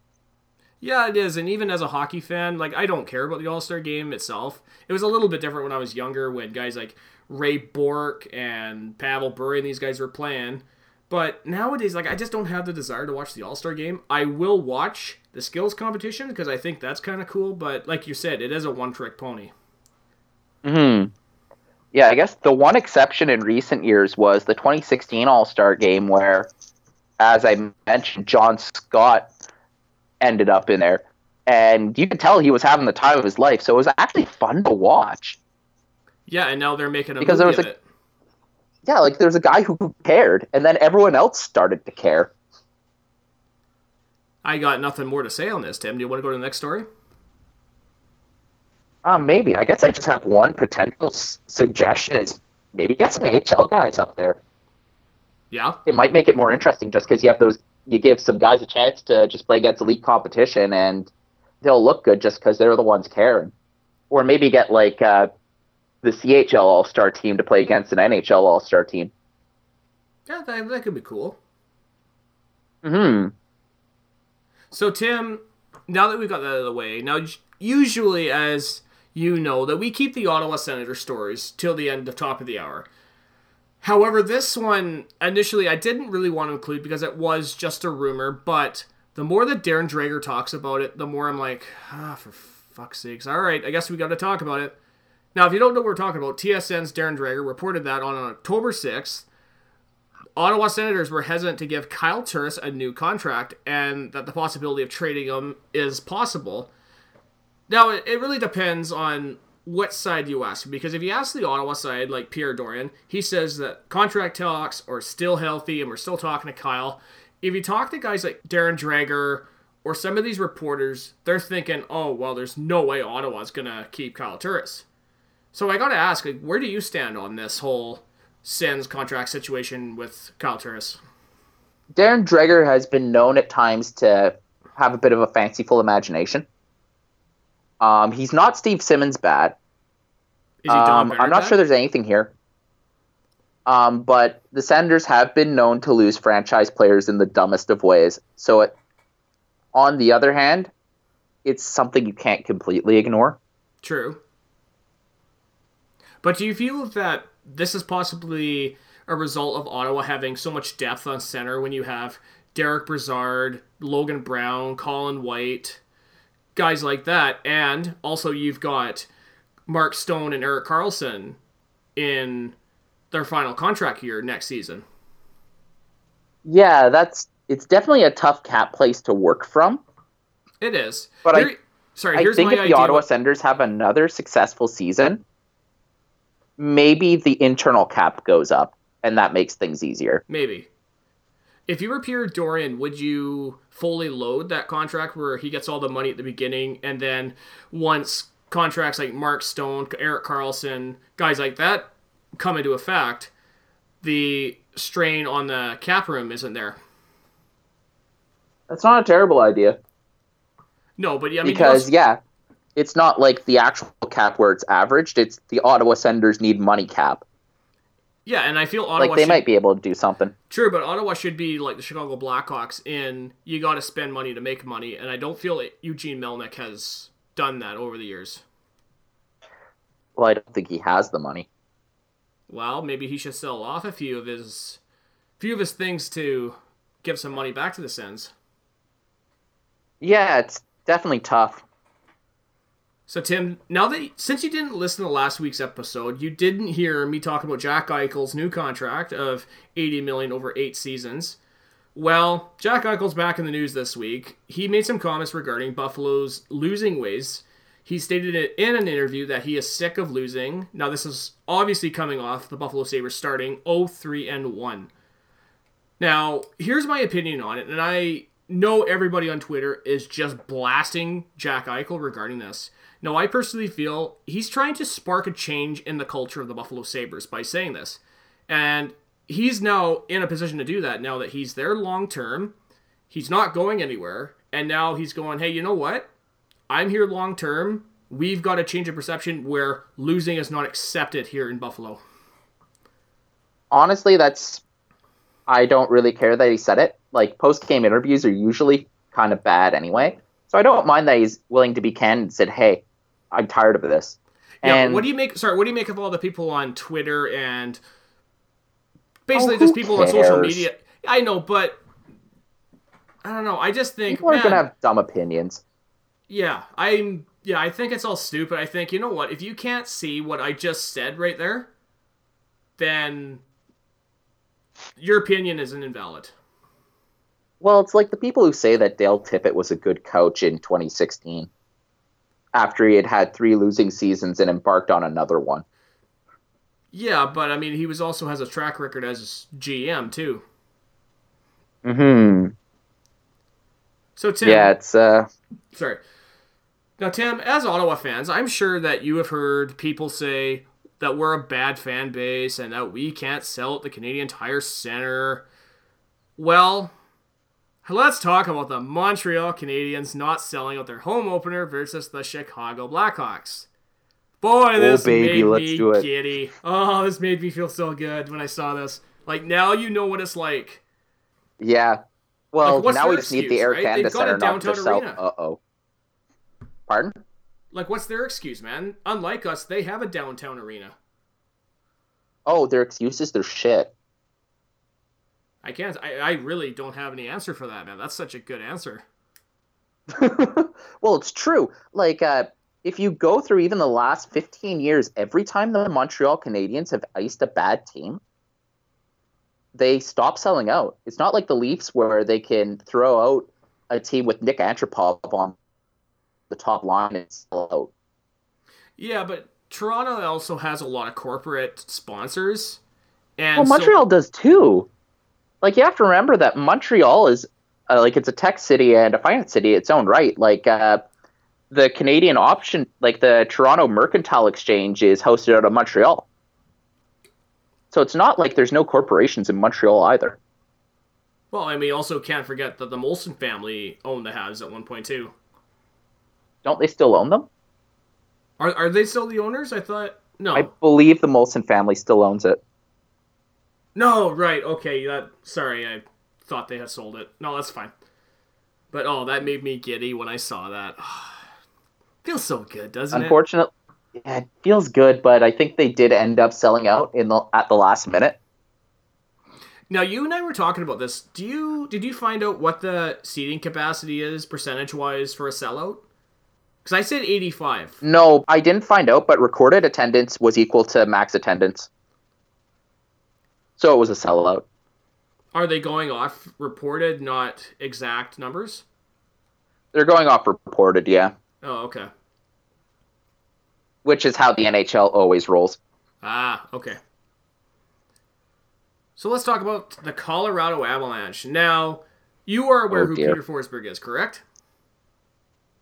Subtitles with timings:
[0.81, 1.37] Yeah, it is.
[1.37, 4.13] And even as a hockey fan, like I don't care about the All Star game
[4.13, 4.63] itself.
[4.89, 6.97] It was a little bit different when I was younger when guys like
[7.29, 10.63] Ray Bourque and Pavel Bure and these guys were playing.
[11.11, 14.01] But nowadays, like I just don't have the desire to watch the All Star game.
[14.09, 17.53] I will watch the skills competition because I think that's kind of cool.
[17.53, 19.51] But like you said, it is a one trick pony.
[20.65, 21.07] Hmm.
[21.93, 26.09] Yeah, I guess the one exception in recent years was the 2016 All Star game
[26.09, 26.49] where,
[27.19, 29.33] as I mentioned, John Scott
[30.21, 31.03] ended up in there.
[31.47, 33.61] And you could tell he was having the time of his life.
[33.63, 35.39] So it was actually fun to watch.
[36.27, 37.83] Yeah, and now they're making a Because movie there was a- it.
[38.87, 42.33] Yeah, like there's a guy who cared, and then everyone else started to care.
[44.45, 45.99] I got nothing more to say on this, Tim.
[45.99, 46.85] Do you want to go to the next story?
[49.05, 49.57] Um, maybe.
[49.57, 52.41] I guess I just have one potential s- suggestion is
[52.73, 54.37] maybe get some AHL guys up there.
[55.51, 55.75] Yeah.
[55.87, 57.59] It might make it more interesting just because you have those.
[57.91, 61.11] You give some guys a chance to just play against elite competition, and
[61.61, 63.51] they'll look good just because they're the ones caring.
[64.11, 65.27] Or maybe get like uh,
[66.03, 69.11] the CHL All Star team to play against an NHL All Star team.
[70.29, 71.37] Yeah, that, that could be cool.
[72.85, 73.29] Hmm.
[74.71, 75.41] So Tim,
[75.89, 77.27] now that we've got that out of the way, now
[77.59, 78.83] usually as
[79.15, 82.41] you know that we keep the Ottawa Senator stories till the end of the top
[82.41, 82.87] of the hour.
[83.81, 87.91] However, this one initially I didn't really want to include because it was just a
[87.91, 88.85] rumor, but
[89.15, 93.01] the more that Darren Dreger talks about it, the more I'm like, ah, for fuck's
[93.01, 93.27] sakes.
[93.27, 94.77] All right, I guess we got to talk about it.
[95.35, 98.15] Now, if you don't know what we're talking about, TSN's Darren Dreger reported that on
[98.17, 99.25] October 6th,
[100.37, 104.83] Ottawa Senators were hesitant to give Kyle Turris a new contract and that the possibility
[104.83, 106.71] of trading him is possible.
[107.69, 109.39] Now, it, it really depends on
[109.71, 113.23] what side you ask, because if you ask the Ottawa side, like Pierre Dorion, he
[113.23, 117.01] says that contract talks are still healthy and we're still talking to Kyle.
[117.41, 119.45] If you talk to guys like Darren Dreger
[119.85, 123.87] or some of these reporters, they're thinking, oh, well, there's no way Ottawa's going to
[123.93, 124.87] keep Kyle Turris.
[125.53, 128.01] So I got to ask, like, where do you stand on this whole
[128.43, 130.99] Sens contract situation with Kyle Turris?
[131.95, 134.37] Darren Dreger has been known at times to
[134.75, 136.45] have a bit of a fanciful imagination.
[137.81, 139.55] Um, he's not Steve Simmons bad.
[140.69, 142.33] Um, I'm not sure there's anything here.
[143.67, 147.83] Um, but the Senators have been known to lose franchise players in the dumbest of
[147.83, 148.19] ways.
[148.37, 148.77] So, it,
[149.75, 150.71] on the other hand,
[151.45, 153.39] it's something you can't completely ignore.
[153.83, 154.19] True.
[156.23, 158.77] But do you feel that this is possibly
[159.07, 162.19] a result of Ottawa having so much depth on center when you have
[162.55, 165.81] Derick Brassard, Logan Brown, Colin White,
[166.55, 169.07] guys like that, and also you've got
[169.71, 171.35] Mark Stone and Erik Karlsson
[171.95, 172.55] in
[173.13, 174.83] their final contract year next season.
[176.45, 179.79] Yeah, that's it's definitely a tough cap place to work from.
[180.61, 181.09] It is.
[181.23, 181.61] But I- Here-
[181.95, 182.75] sorry, I think my if the.
[182.75, 185.25] Ottawa what- Senators have another successful season,
[186.57, 188.75] maybe the internal cap goes up,
[189.05, 190.25] and that makes things easier.
[190.27, 190.67] Maybe.
[191.69, 195.79] If you were Pierre Dorion, would you fully load that contract where he gets all
[195.79, 197.35] the money at the beginning and then
[197.71, 201.91] once contracts like Mark Stone, Erik Karlsson, guys like that
[202.39, 203.31] come into effect,
[204.03, 206.77] the strain on the cap room isn't there?
[208.69, 209.79] That's not a terrible idea
[210.97, 212.19] No, but yeah, I mean, because also- yeah,
[212.77, 215.19] it's not like the actual cap where it's averaged.
[215.19, 217.25] It's the Ottawa Senators need money cap.
[218.25, 220.35] yeah, and I feel Ottawa Like they should, might be able to do something.
[220.51, 224.35] true, but Ottawa should be like the Chicago Blackhawks in you got to spend money
[224.35, 227.09] to make money, and I don't feel Eugene Melnyk has
[227.41, 228.43] done that over the years.
[230.15, 231.49] Well, I don't think he has the money.
[232.51, 234.81] Well, maybe he should sell off a few of his
[235.39, 236.55] few of his things to
[237.03, 238.35] give some money back to the Sens.
[240.01, 241.65] Yeah, it's definitely tough.
[243.07, 247.07] So Tim, now that since you didn't listen to last week's episode, you didn't hear
[247.07, 251.39] me talking about Jack Eichel's new contract of 80 million over 8 seasons.
[251.95, 254.39] Well, Jack Eichel's back in the news this week.
[254.47, 257.43] He made some comments regarding Buffalo's losing ways.
[257.83, 260.69] He stated in an interview that he is sick of losing.
[260.73, 264.91] Now this is obviously coming off the Buffalo Sabres starting 0-3 and 1.
[265.99, 271.25] Now, here's my opinion on it, and I know everybody on Twitter is just blasting
[271.37, 272.71] Jack Eichel regarding this.
[273.03, 276.55] Now, I personally feel he's trying to spark a change in the culture of the
[276.55, 277.99] Buffalo Sabres by saying this.
[278.49, 278.95] And
[279.31, 282.55] he's now in a position to do that now that he's there long term.
[283.09, 284.35] He's not going anywhere.
[284.53, 286.11] And now he's going, hey, you know what?
[286.69, 287.85] I'm here long term.
[288.11, 292.01] We've got to change of perception where losing is not accepted here in Buffalo.
[293.71, 294.63] Honestly, that's.
[295.47, 296.99] I don't really care that he said it.
[297.13, 300.19] Like, post game interviews are usually kind of bad anyway.
[300.49, 302.85] So I don't mind that he's willing to be candid and said, hey,
[303.33, 304.19] I'm tired of this.
[304.63, 305.37] Yeah, and what do you make?
[305.37, 307.79] Sorry, what do you make of all the people on Twitter and
[309.35, 310.75] basically Oh, just people on social media?
[311.07, 311.79] I know, but
[313.25, 313.59] I don't know.
[313.59, 315.65] I just think, people are man, going to have dumb opinions.
[316.29, 318.59] yeah, I'm, yeah, I think it's all stupid.
[318.59, 319.33] I think you know what?
[319.33, 321.71] If you can't see what I just said right there,
[322.77, 323.41] then
[324.97, 326.31] your opinion isn't invalid.
[327.61, 330.59] Well, it's like the people who say that Dave Tippett was a good coach in
[330.59, 331.49] 2016
[332.55, 335.65] after he had had three losing seasons and embarked on another one.
[336.91, 340.43] Yeah, but I mean, he was also has a track record as GM too.
[341.85, 342.49] Hmm.
[344.15, 345.29] So Tim, Yeah, it's uh.
[345.73, 345.99] Sorry.
[346.99, 350.67] Now, Tim, as Ottawa fans, I'm sure that you have heard people say
[350.99, 354.61] that we're a bad fan base and that we can't sell at the Canadian Tire
[354.61, 355.47] Center.
[356.37, 356.91] Well,
[357.89, 362.87] let's talk about the Montreal Canadiens not selling out their home opener versus the Chicago
[362.87, 363.69] Blackhawks.
[364.41, 366.03] Boy, this baby, made me do it.
[366.03, 366.51] giddy.
[366.65, 369.01] Oh, this made me feel so good when I saw this.
[369.27, 370.83] Like now you know what it's like.
[371.59, 372.03] Yeah.
[372.53, 373.83] Well, Like, now we just need the Air right?
[373.83, 375.03] Canada They've got a Center not to sell.
[375.05, 375.61] Uh oh.
[376.89, 377.13] Pardon?
[377.73, 378.97] Like, what's their excuse, man?
[379.07, 380.93] Unlike us, they have a downtown arena.
[382.45, 383.95] Oh, their excuses, they're shit.
[385.63, 385.97] I can't.
[386.03, 387.99] I, I really don't have any answer for that, man.
[387.99, 389.05] That's such a good answer.
[390.21, 391.71] well, it's true.
[391.93, 392.45] Like, uh,
[392.85, 397.05] if you go through even the last 15 years, every time the Montreal Canadiens have
[397.15, 398.21] iced a bad team,
[399.75, 400.97] they stop selling out.
[401.07, 403.53] It's not like the Leafs where they can throw out
[403.91, 405.55] a team with Nik Antropov on
[406.49, 407.91] the top line and sell out.
[408.97, 412.81] Yeah, but Toronto also has a lot of corporate sponsors,
[413.39, 414.89] and Well, so- Montreal does too.
[415.63, 417.47] Like you have to remember that Montreal is
[417.91, 420.39] uh, like it's a tech city and a finance city its own right.
[420.39, 420.99] Like uh,
[421.71, 426.27] the Canadian option, like the Toronto Mercantile Exchange, is hosted out of Montreal.
[427.91, 430.39] So it's not like there's no corporations in Montreal either.
[431.51, 434.85] well, and we also can't forget that the Molson family owned the Habs at one
[434.85, 435.33] point too.
[436.63, 437.49] Don't they still own them?
[438.59, 439.73] Are are they still the owners?
[439.73, 442.63] I thought no, I believe the Molson family still owns it.
[443.95, 445.07] no, right, okay.
[445.07, 446.03] That sorry, I
[446.45, 447.31] thought they had sold it.
[447.41, 447.93] No, that's fine.
[448.91, 450.97] But oh, that made me giddy when I saw that.
[452.25, 453.25] Feels so good, doesn't it?
[453.25, 453.73] Unfortunately,
[454.13, 457.43] yeah, it feels good, but I think they did end up selling out in the
[457.53, 458.39] at the last minute.
[459.89, 461.23] Now you and I were talking about this.
[461.23, 465.51] Do you did you find out what the seating capacity is percentage wise for a
[465.51, 465.99] sellout?
[466.83, 467.97] Because I said eighty five.
[468.01, 471.91] No, I didn't find out, but recorded attendance was equal to max attendance.
[473.77, 474.65] So it was a sellout.
[475.55, 478.85] Are they going off reported, not exact numbers?
[479.93, 482.07] They're going off reported, yeah, Oh, okay.
[484.03, 485.79] which is how the NHL always rolls.
[486.23, 486.97] Ah, okay.
[489.15, 491.45] So let's talk about the Colorado Avalanche.
[491.45, 492.01] Now,
[492.47, 493.29] you are aware Oh, who dear.
[493.29, 494.43] Peter Forsberg is, correct?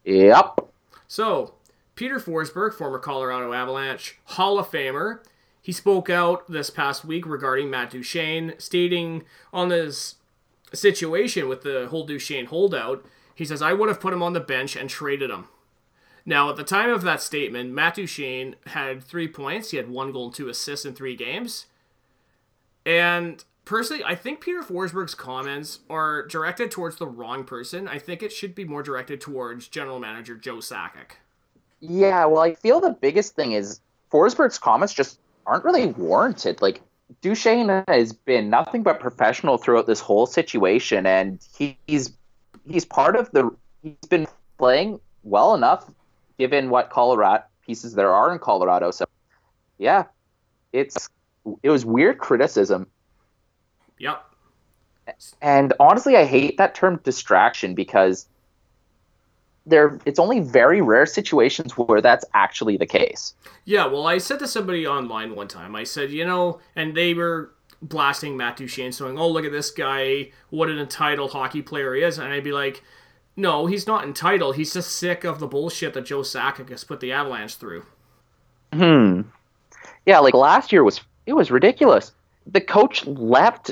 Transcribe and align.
Yep. 0.05 0.69
So, 1.07 1.55
Peter 1.95 2.19
Forsberg, 2.19 2.75
former 2.75 2.99
Colorado 2.99 3.53
Avalanche 3.53 4.19
Hall 4.25 4.59
of 4.59 4.69
Famer, 4.71 5.21
he 5.63 5.71
spoke 5.73 6.11
out 6.11 6.51
this 6.51 6.71
past 6.71 7.05
week 7.05 7.27
regarding 7.27 7.71
Matt 7.71 7.91
Duchene, 7.91 8.55
stating 8.59 9.25
on 9.53 9.69
this 9.69 10.17
situation 10.73 11.49
with 11.49 11.63
the 11.63 11.87
whole 11.89 12.05
Duchene 12.05 12.47
holdout, 12.47 13.05
he 13.35 13.45
says, 13.45 13.63
I 13.63 13.73
would 13.73 13.89
have 13.89 14.01
put 14.01 14.13
him 14.13 14.23
on 14.23 14.33
the 14.33 14.41
bench 14.41 14.75
and 14.75 14.91
traded 14.91 15.31
him. 15.31 15.47
Now, 16.29 16.51
at 16.51 16.57
the 16.57 16.63
time 16.63 16.91
of 16.91 17.01
that 17.05 17.23
statement, 17.23 17.73
Matt 17.73 17.95
Duchene 17.95 18.57
had 18.67 19.03
three 19.03 19.29
points. 19.29 19.71
He 19.71 19.79
had 19.79 19.89
one 19.89 20.13
goal 20.13 20.27
and 20.27 20.35
two 20.35 20.51
assists 20.51 20.85
in 20.85 20.93
three 20.93 21.17
games. 21.17 21.65
And 22.85 23.43
personally, 23.65 24.05
I 24.05 24.15
think 24.15 24.43
Peter 24.43 24.61
Forsberg's 24.61 25.15
comments 25.15 25.79
are 25.89 26.27
directed 26.27 26.71
towards 26.71 26.97
the 26.97 27.07
wrong 27.07 27.45
person. 27.45 27.89
I 27.89 27.99
think 27.99 28.23
it 28.23 28.31
should 28.31 28.55
be 28.55 28.67
more 28.67 28.83
directed 28.83 29.23
towards 29.23 29.69
general 29.69 29.99
manager 29.99 30.37
Joe 30.37 30.57
Sakic. 30.57 31.17
Yeah, 31.81 32.27
well, 32.27 32.43
I 32.43 32.53
feel 32.53 32.81
the 32.81 32.91
biggest 32.91 33.35
thing 33.35 33.53
is 33.53 33.81
Forsberg's 34.13 34.59
comments 34.59 34.93
just 34.93 35.19
aren't 35.47 35.65
really 35.65 35.87
warranted. 35.87 36.61
Like, 36.61 36.83
Duchene 37.23 37.85
has 37.89 38.13
been 38.13 38.51
nothing 38.51 38.83
but 38.83 39.01
professional 39.01 39.57
throughout 39.57 39.87
this 39.87 40.01
whole 40.01 40.27
situation, 40.27 41.07
and 41.07 41.39
he's 41.57 42.13
he's 42.67 42.85
part 42.85 43.17
of 43.17 43.31
the. 43.31 43.51
He's 43.83 43.95
been 44.11 44.27
playing 44.59 45.01
well 45.25 45.55
enough 45.55 45.91
given 46.39 46.71
what 46.71 46.91
Colorado 46.91 47.45
pieces 47.67 47.95
there 47.95 48.13
are 48.13 48.33
in 48.33 48.39
Colorado. 48.39 48.91
So, 48.91 49.05
yeah, 49.79 50.05
it's 50.73 51.09
it 51.63 51.71
was 51.71 51.85
weird 51.85 52.19
criticism. 52.19 52.87
Yep. 53.99 54.25
And 55.41 55.73
honestly, 55.81 56.17
I 56.17 56.25
hate 56.25 56.59
that 56.59 56.75
term 56.75 57.01
distraction 57.03 57.75
because 57.75 58.27
there 59.67 59.99
it's 60.05 60.19
only 60.19 60.41
very 60.41 60.81
rare 60.81 61.07
situations 61.07 61.77
where 61.77 62.01
that's 62.01 62.25
actually 62.35 62.77
the 62.77 62.87
case. 62.87 63.35
Yeah, 63.65 63.87
well, 63.87 64.07
I 64.07 64.19
said 64.19 64.39
to 64.41 64.47
somebody 64.47 64.87
online 64.87 65.35
one 65.35 65.49
time, 65.49 65.75
I 65.77 65.85
said, 65.85 66.11
you 66.11 66.25
know, 66.25 66.61
and 66.75 66.97
they 66.97 67.15
were 67.15 67.53
blasting 67.81 68.37
Matt 68.37 68.57
Duchene, 68.57 68.93
saying, 68.93 69.19
"Oh, 69.19 69.29
look 69.29 69.45
at 69.45 69.53
this 69.53 69.71
guy! 69.71 70.31
What 70.51 70.69
an 70.69 70.79
entitled 70.79 71.33
hockey 71.33 71.63
player 71.63 71.95
he 71.95 72.03
is," 72.03 72.19
and 72.19 72.33
I'd 72.33 72.45
be 72.45 72.53
like, 72.53 72.83
"No, 73.39 73.67
he's 73.67 73.87
not 73.87 74.05
entitled. 74.05 74.57
He's 74.57 74.75
just 74.75 74.91
sick 74.91 75.23
of 75.23 75.39
the 75.39 75.47
bullshit 75.47 75.95
that 75.95 76.07
Joe 76.07 76.21
Sakic 76.21 76.69
has 76.71 76.85
put 76.85 77.01
the 77.01 77.13
Avalanche 77.13 77.55
through." 77.55 77.85
Hmm. 78.73 79.23
Yeah, 80.05 80.19
like 80.19 80.35
last 80.35 80.73
year 80.73 80.83
was 80.83 81.01
it 81.25 81.35
was 81.35 81.51
ridiculous. 81.51 82.13
The 82.47 82.61
coach 82.61 83.07
left 83.07 83.71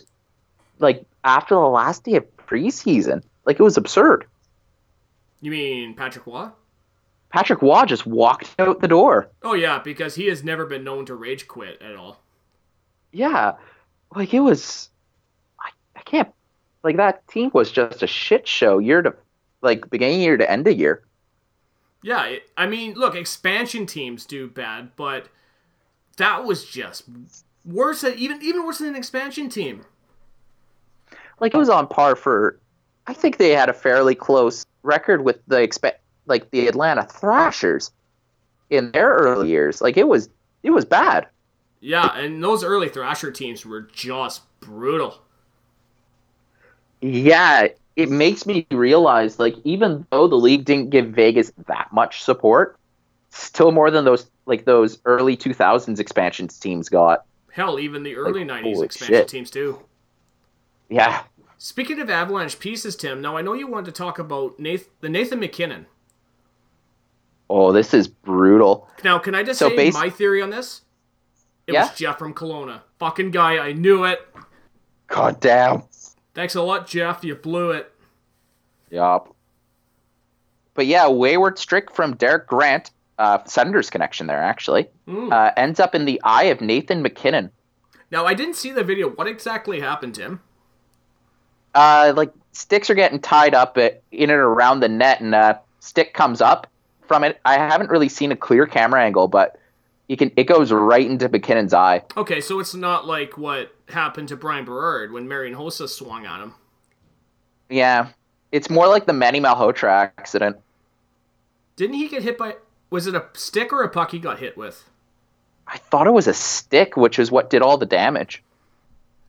like 0.79 1.05
after 1.24 1.55
the 1.55 1.61
last 1.61 2.05
day 2.05 2.14
of 2.14 2.37
preseason. 2.37 3.22
Like 3.44 3.59
it 3.59 3.62
was 3.62 3.76
absurd. 3.76 4.26
You 5.40 5.50
mean 5.50 5.94
Patrick 5.94 6.26
Roy? 6.26 6.48
Patrick 7.31 7.61
Roy 7.61 7.85
just 7.85 8.07
walked 8.07 8.55
out 8.59 8.81
the 8.81 8.88
door. 8.88 9.29
Oh 9.42 9.55
yeah, 9.55 9.81
because 9.81 10.14
he 10.14 10.26
has 10.26 10.44
never 10.44 10.64
been 10.64 10.85
known 10.85 11.07
to 11.07 11.14
rage 11.14 11.48
quit 11.48 11.83
at 11.83 11.96
all. 11.96 12.20
Yeah, 13.12 13.55
like 14.14 14.33
it 14.33 14.40
was. 14.40 14.88
I, 15.61 15.70
I 15.96 16.00
can't. 16.02 16.33
Like 16.83 16.96
that 16.96 17.26
team 17.29 17.50
was 17.52 17.72
just 17.72 18.02
a 18.02 18.07
shit 18.07 18.46
show 18.46 18.79
year 18.79 19.02
to, 19.02 19.14
like 19.66 19.90
beginning 19.90 20.22
year 20.22 20.38
to 20.38 20.50
end 20.50 20.66
of 20.66 20.79
year. 20.79 21.02
Yeah, 22.02 22.37
I 22.57 22.66
mean, 22.66 22.94
look, 22.94 23.14
expansion 23.14 23.85
teams 23.85 24.24
do 24.24 24.48
bad, 24.48 24.90
but 24.96 25.29
that 26.16 26.44
was 26.44 26.64
just 26.64 27.05
worse 27.64 28.02
than 28.02 28.14
even 28.14 28.40
even 28.42 28.64
worse 28.64 28.79
than 28.79 28.88
an 28.88 28.96
expansion 28.96 29.48
team. 29.48 29.85
Like 31.40 31.52
it 31.52 31.59
was 31.59 31.68
on 31.68 31.87
par 31.87 32.16
for. 32.16 32.59
I 33.09 33.12
think 33.12 33.37
they 33.37 33.50
had 33.50 33.68
a 33.68 33.72
fairly 33.72 34.14
close 34.14 34.66
record 34.83 35.24
with 35.24 35.40
the 35.46 35.61
expect 35.61 36.02
like 36.26 36.50
the 36.50 36.66
Atlanta 36.66 37.05
Thrashers 37.05 37.90
in 38.70 38.90
their 38.92 39.11
early 39.11 39.48
years. 39.48 39.81
Like 39.81 39.96
it 39.96 40.09
was 40.09 40.29
it 40.62 40.70
was 40.70 40.85
bad. 40.85 41.26
Yeah, 41.81 42.16
and 42.16 42.42
those 42.42 42.64
early 42.64 42.88
Thrasher 42.88 43.31
teams 43.31 43.66
were 43.66 43.83
just 43.83 44.42
brutal. 44.61 45.22
Yeah, 47.00 47.68
it 47.96 48.11
makes 48.11 48.46
me 48.46 48.66
realize 48.70 49.38
like 49.38 49.56
even 49.64 50.06
though 50.11 50.28
the 50.28 50.37
league 50.37 50.64
didn't 50.64 50.90
give 50.90 51.06
Vegas 51.09 51.50
that 51.66 51.88
much 51.92 52.22
support, 52.22 52.78
still 53.30 53.72
more 53.72 53.90
than 53.90 54.04
those 54.04 54.30
like 54.46 54.64
those 54.64 54.98
early 55.04 55.37
2000s 55.37 55.98
expansions 55.98 56.59
teams 56.59 56.88
got. 56.88 57.24
Hell, 57.50 57.78
even 57.80 58.02
the 58.02 58.14
early 58.16 58.44
Like, 58.44 58.62
90s 58.62 58.74
holy 58.74 58.85
expansion 58.87 59.14
shit. 59.16 59.28
teams 59.28 59.50
too. 59.50 59.80
Yeah. 60.88 61.22
Speaking 61.59 61.98
of 62.00 62.11
Avalanche 62.11 62.59
pieces, 62.59 62.96
Tim, 62.96 63.22
now 63.22 63.37
I 63.37 63.42
know 63.42 63.54
you 63.54 63.66
wanted 63.66 63.87
to 63.87 63.92
talk 63.92 64.18
about 64.18 64.61
Nathan, 64.61 64.88
the 65.00 65.09
Nathan 65.09 65.40
MacKinnon. 65.40 65.87
Oh, 67.48 67.72
this 67.72 67.94
is 67.94 68.09
brutal. 68.09 68.88
Now, 69.04 69.18
can 69.18 69.35
I 69.35 69.42
just 69.42 69.59
So 69.59 69.74
say 69.74 69.90
my 69.90 70.11
theory 70.11 70.42
on 70.42 70.50
this? 70.50 70.82
It 71.66 71.74
Yeah? 71.74 71.82
was 71.88 71.94
Jeff 71.98 72.18
from 72.18 72.35
Kelowna. 72.35 72.82
Fucking 72.98 73.30
guy, 73.30 73.59
I 73.59 73.72
knew 73.72 74.04
it. 74.04 74.20
God 75.09 75.40
damn. 75.40 75.82
Thanks 76.37 76.55
a 76.55 76.61
lot, 76.61 76.87
Jeff. 76.87 77.25
You 77.25 77.35
blew 77.35 77.70
it. 77.70 77.90
Yup. 78.90 79.35
But 80.75 80.85
yeah, 80.87 81.09
wayward 81.09 81.59
strick 81.59 81.90
from 81.90 82.14
Derek 82.14 82.46
Grant, 82.46 82.90
uh, 83.18 83.42
Senators 83.46 83.88
connection 83.88 84.27
there 84.27 84.42
actually, 84.42 84.88
Mm. 85.09 85.33
uh, 85.33 85.53
ends 85.57 85.81
up 85.81 85.94
in 85.94 86.05
the 86.05 86.20
eye 86.22 86.44
of 86.44 86.61
Nathan 86.61 87.01
MacKinnon. 87.01 87.51
Now, 88.11 88.27
I 88.27 88.35
didn't 88.35 88.55
see 88.57 88.70
the 88.70 88.85
video. 88.85 89.09
What 89.09 89.27
exactly 89.27 89.81
happened, 89.81 90.14
Tim? 90.16 90.40
Uh, 91.75 92.12
like 92.14 92.33
sticks 92.53 92.90
are 92.90 92.94
getting 92.94 93.18
tied 93.18 93.55
up 93.55 93.79
at, 93.79 94.03
in 94.12 94.29
and 94.29 94.38
around 94.38 94.81
the 94.81 94.88
net, 94.90 95.22
and 95.22 95.35
a 95.35 95.59
stick 95.81 96.12
comes 96.12 96.42
up 96.42 96.66
from 97.09 97.25
it. 97.25 97.40
I 97.46 97.55
haven't 97.55 97.88
really 97.88 98.11
seen 98.11 98.31
a 98.31 98.37
clear 98.37 98.66
camera 98.66 99.03
angle, 99.03 99.27
but 99.29 99.59
you 100.07 100.18
can. 100.18 100.31
It 100.37 100.44
goes 100.44 100.70
right 100.70 101.05
into 101.07 101.29
MacKinnon's 101.31 101.72
eye. 101.75 102.03
Okay, 102.16 102.42
so 102.42 102.61
it's 102.61 102.75
not 102.75 103.07
like 103.07 103.37
what 103.38 103.75
happened 103.88 104.29
to 104.29 104.37
Bryan 104.37 104.64
Berard 104.64 105.12
when 105.12 105.29
Marian 105.29 105.57
Hossa 105.57 105.88
swung 105.88 106.27
at 106.27 106.40
him. 106.40 106.55
Yeah, 107.68 108.09
it's 108.53 108.70
more 108.70 108.87
like 108.87 109.07
the 109.07 109.12
Manny 109.12 109.40
Malhotra 109.40 110.12
accident. 110.18 110.57
Didn't 111.77 111.96
he 111.96 112.09
get 112.09 112.22
hit 112.22 112.38
by. 112.38 112.57
Was 112.90 113.07
it 113.07 113.14
a 113.14 113.27
stick 113.35 113.72
or 113.72 113.83
a 113.83 113.88
puck 113.88 114.12
he 114.12 114.18
got 114.18 114.38
hit 114.38 114.57
with? 114.57 114.88
I 115.66 115.79
thought 115.79 116.07
it 116.07 116.12
was 116.12 116.29
a 116.29 116.35
stick, 116.35 116.96
which 116.96 117.18
is 117.18 117.31
what 117.31 117.51
did 117.51 117.62
all 117.62 117.77
the 117.77 117.87
damage. 117.87 118.42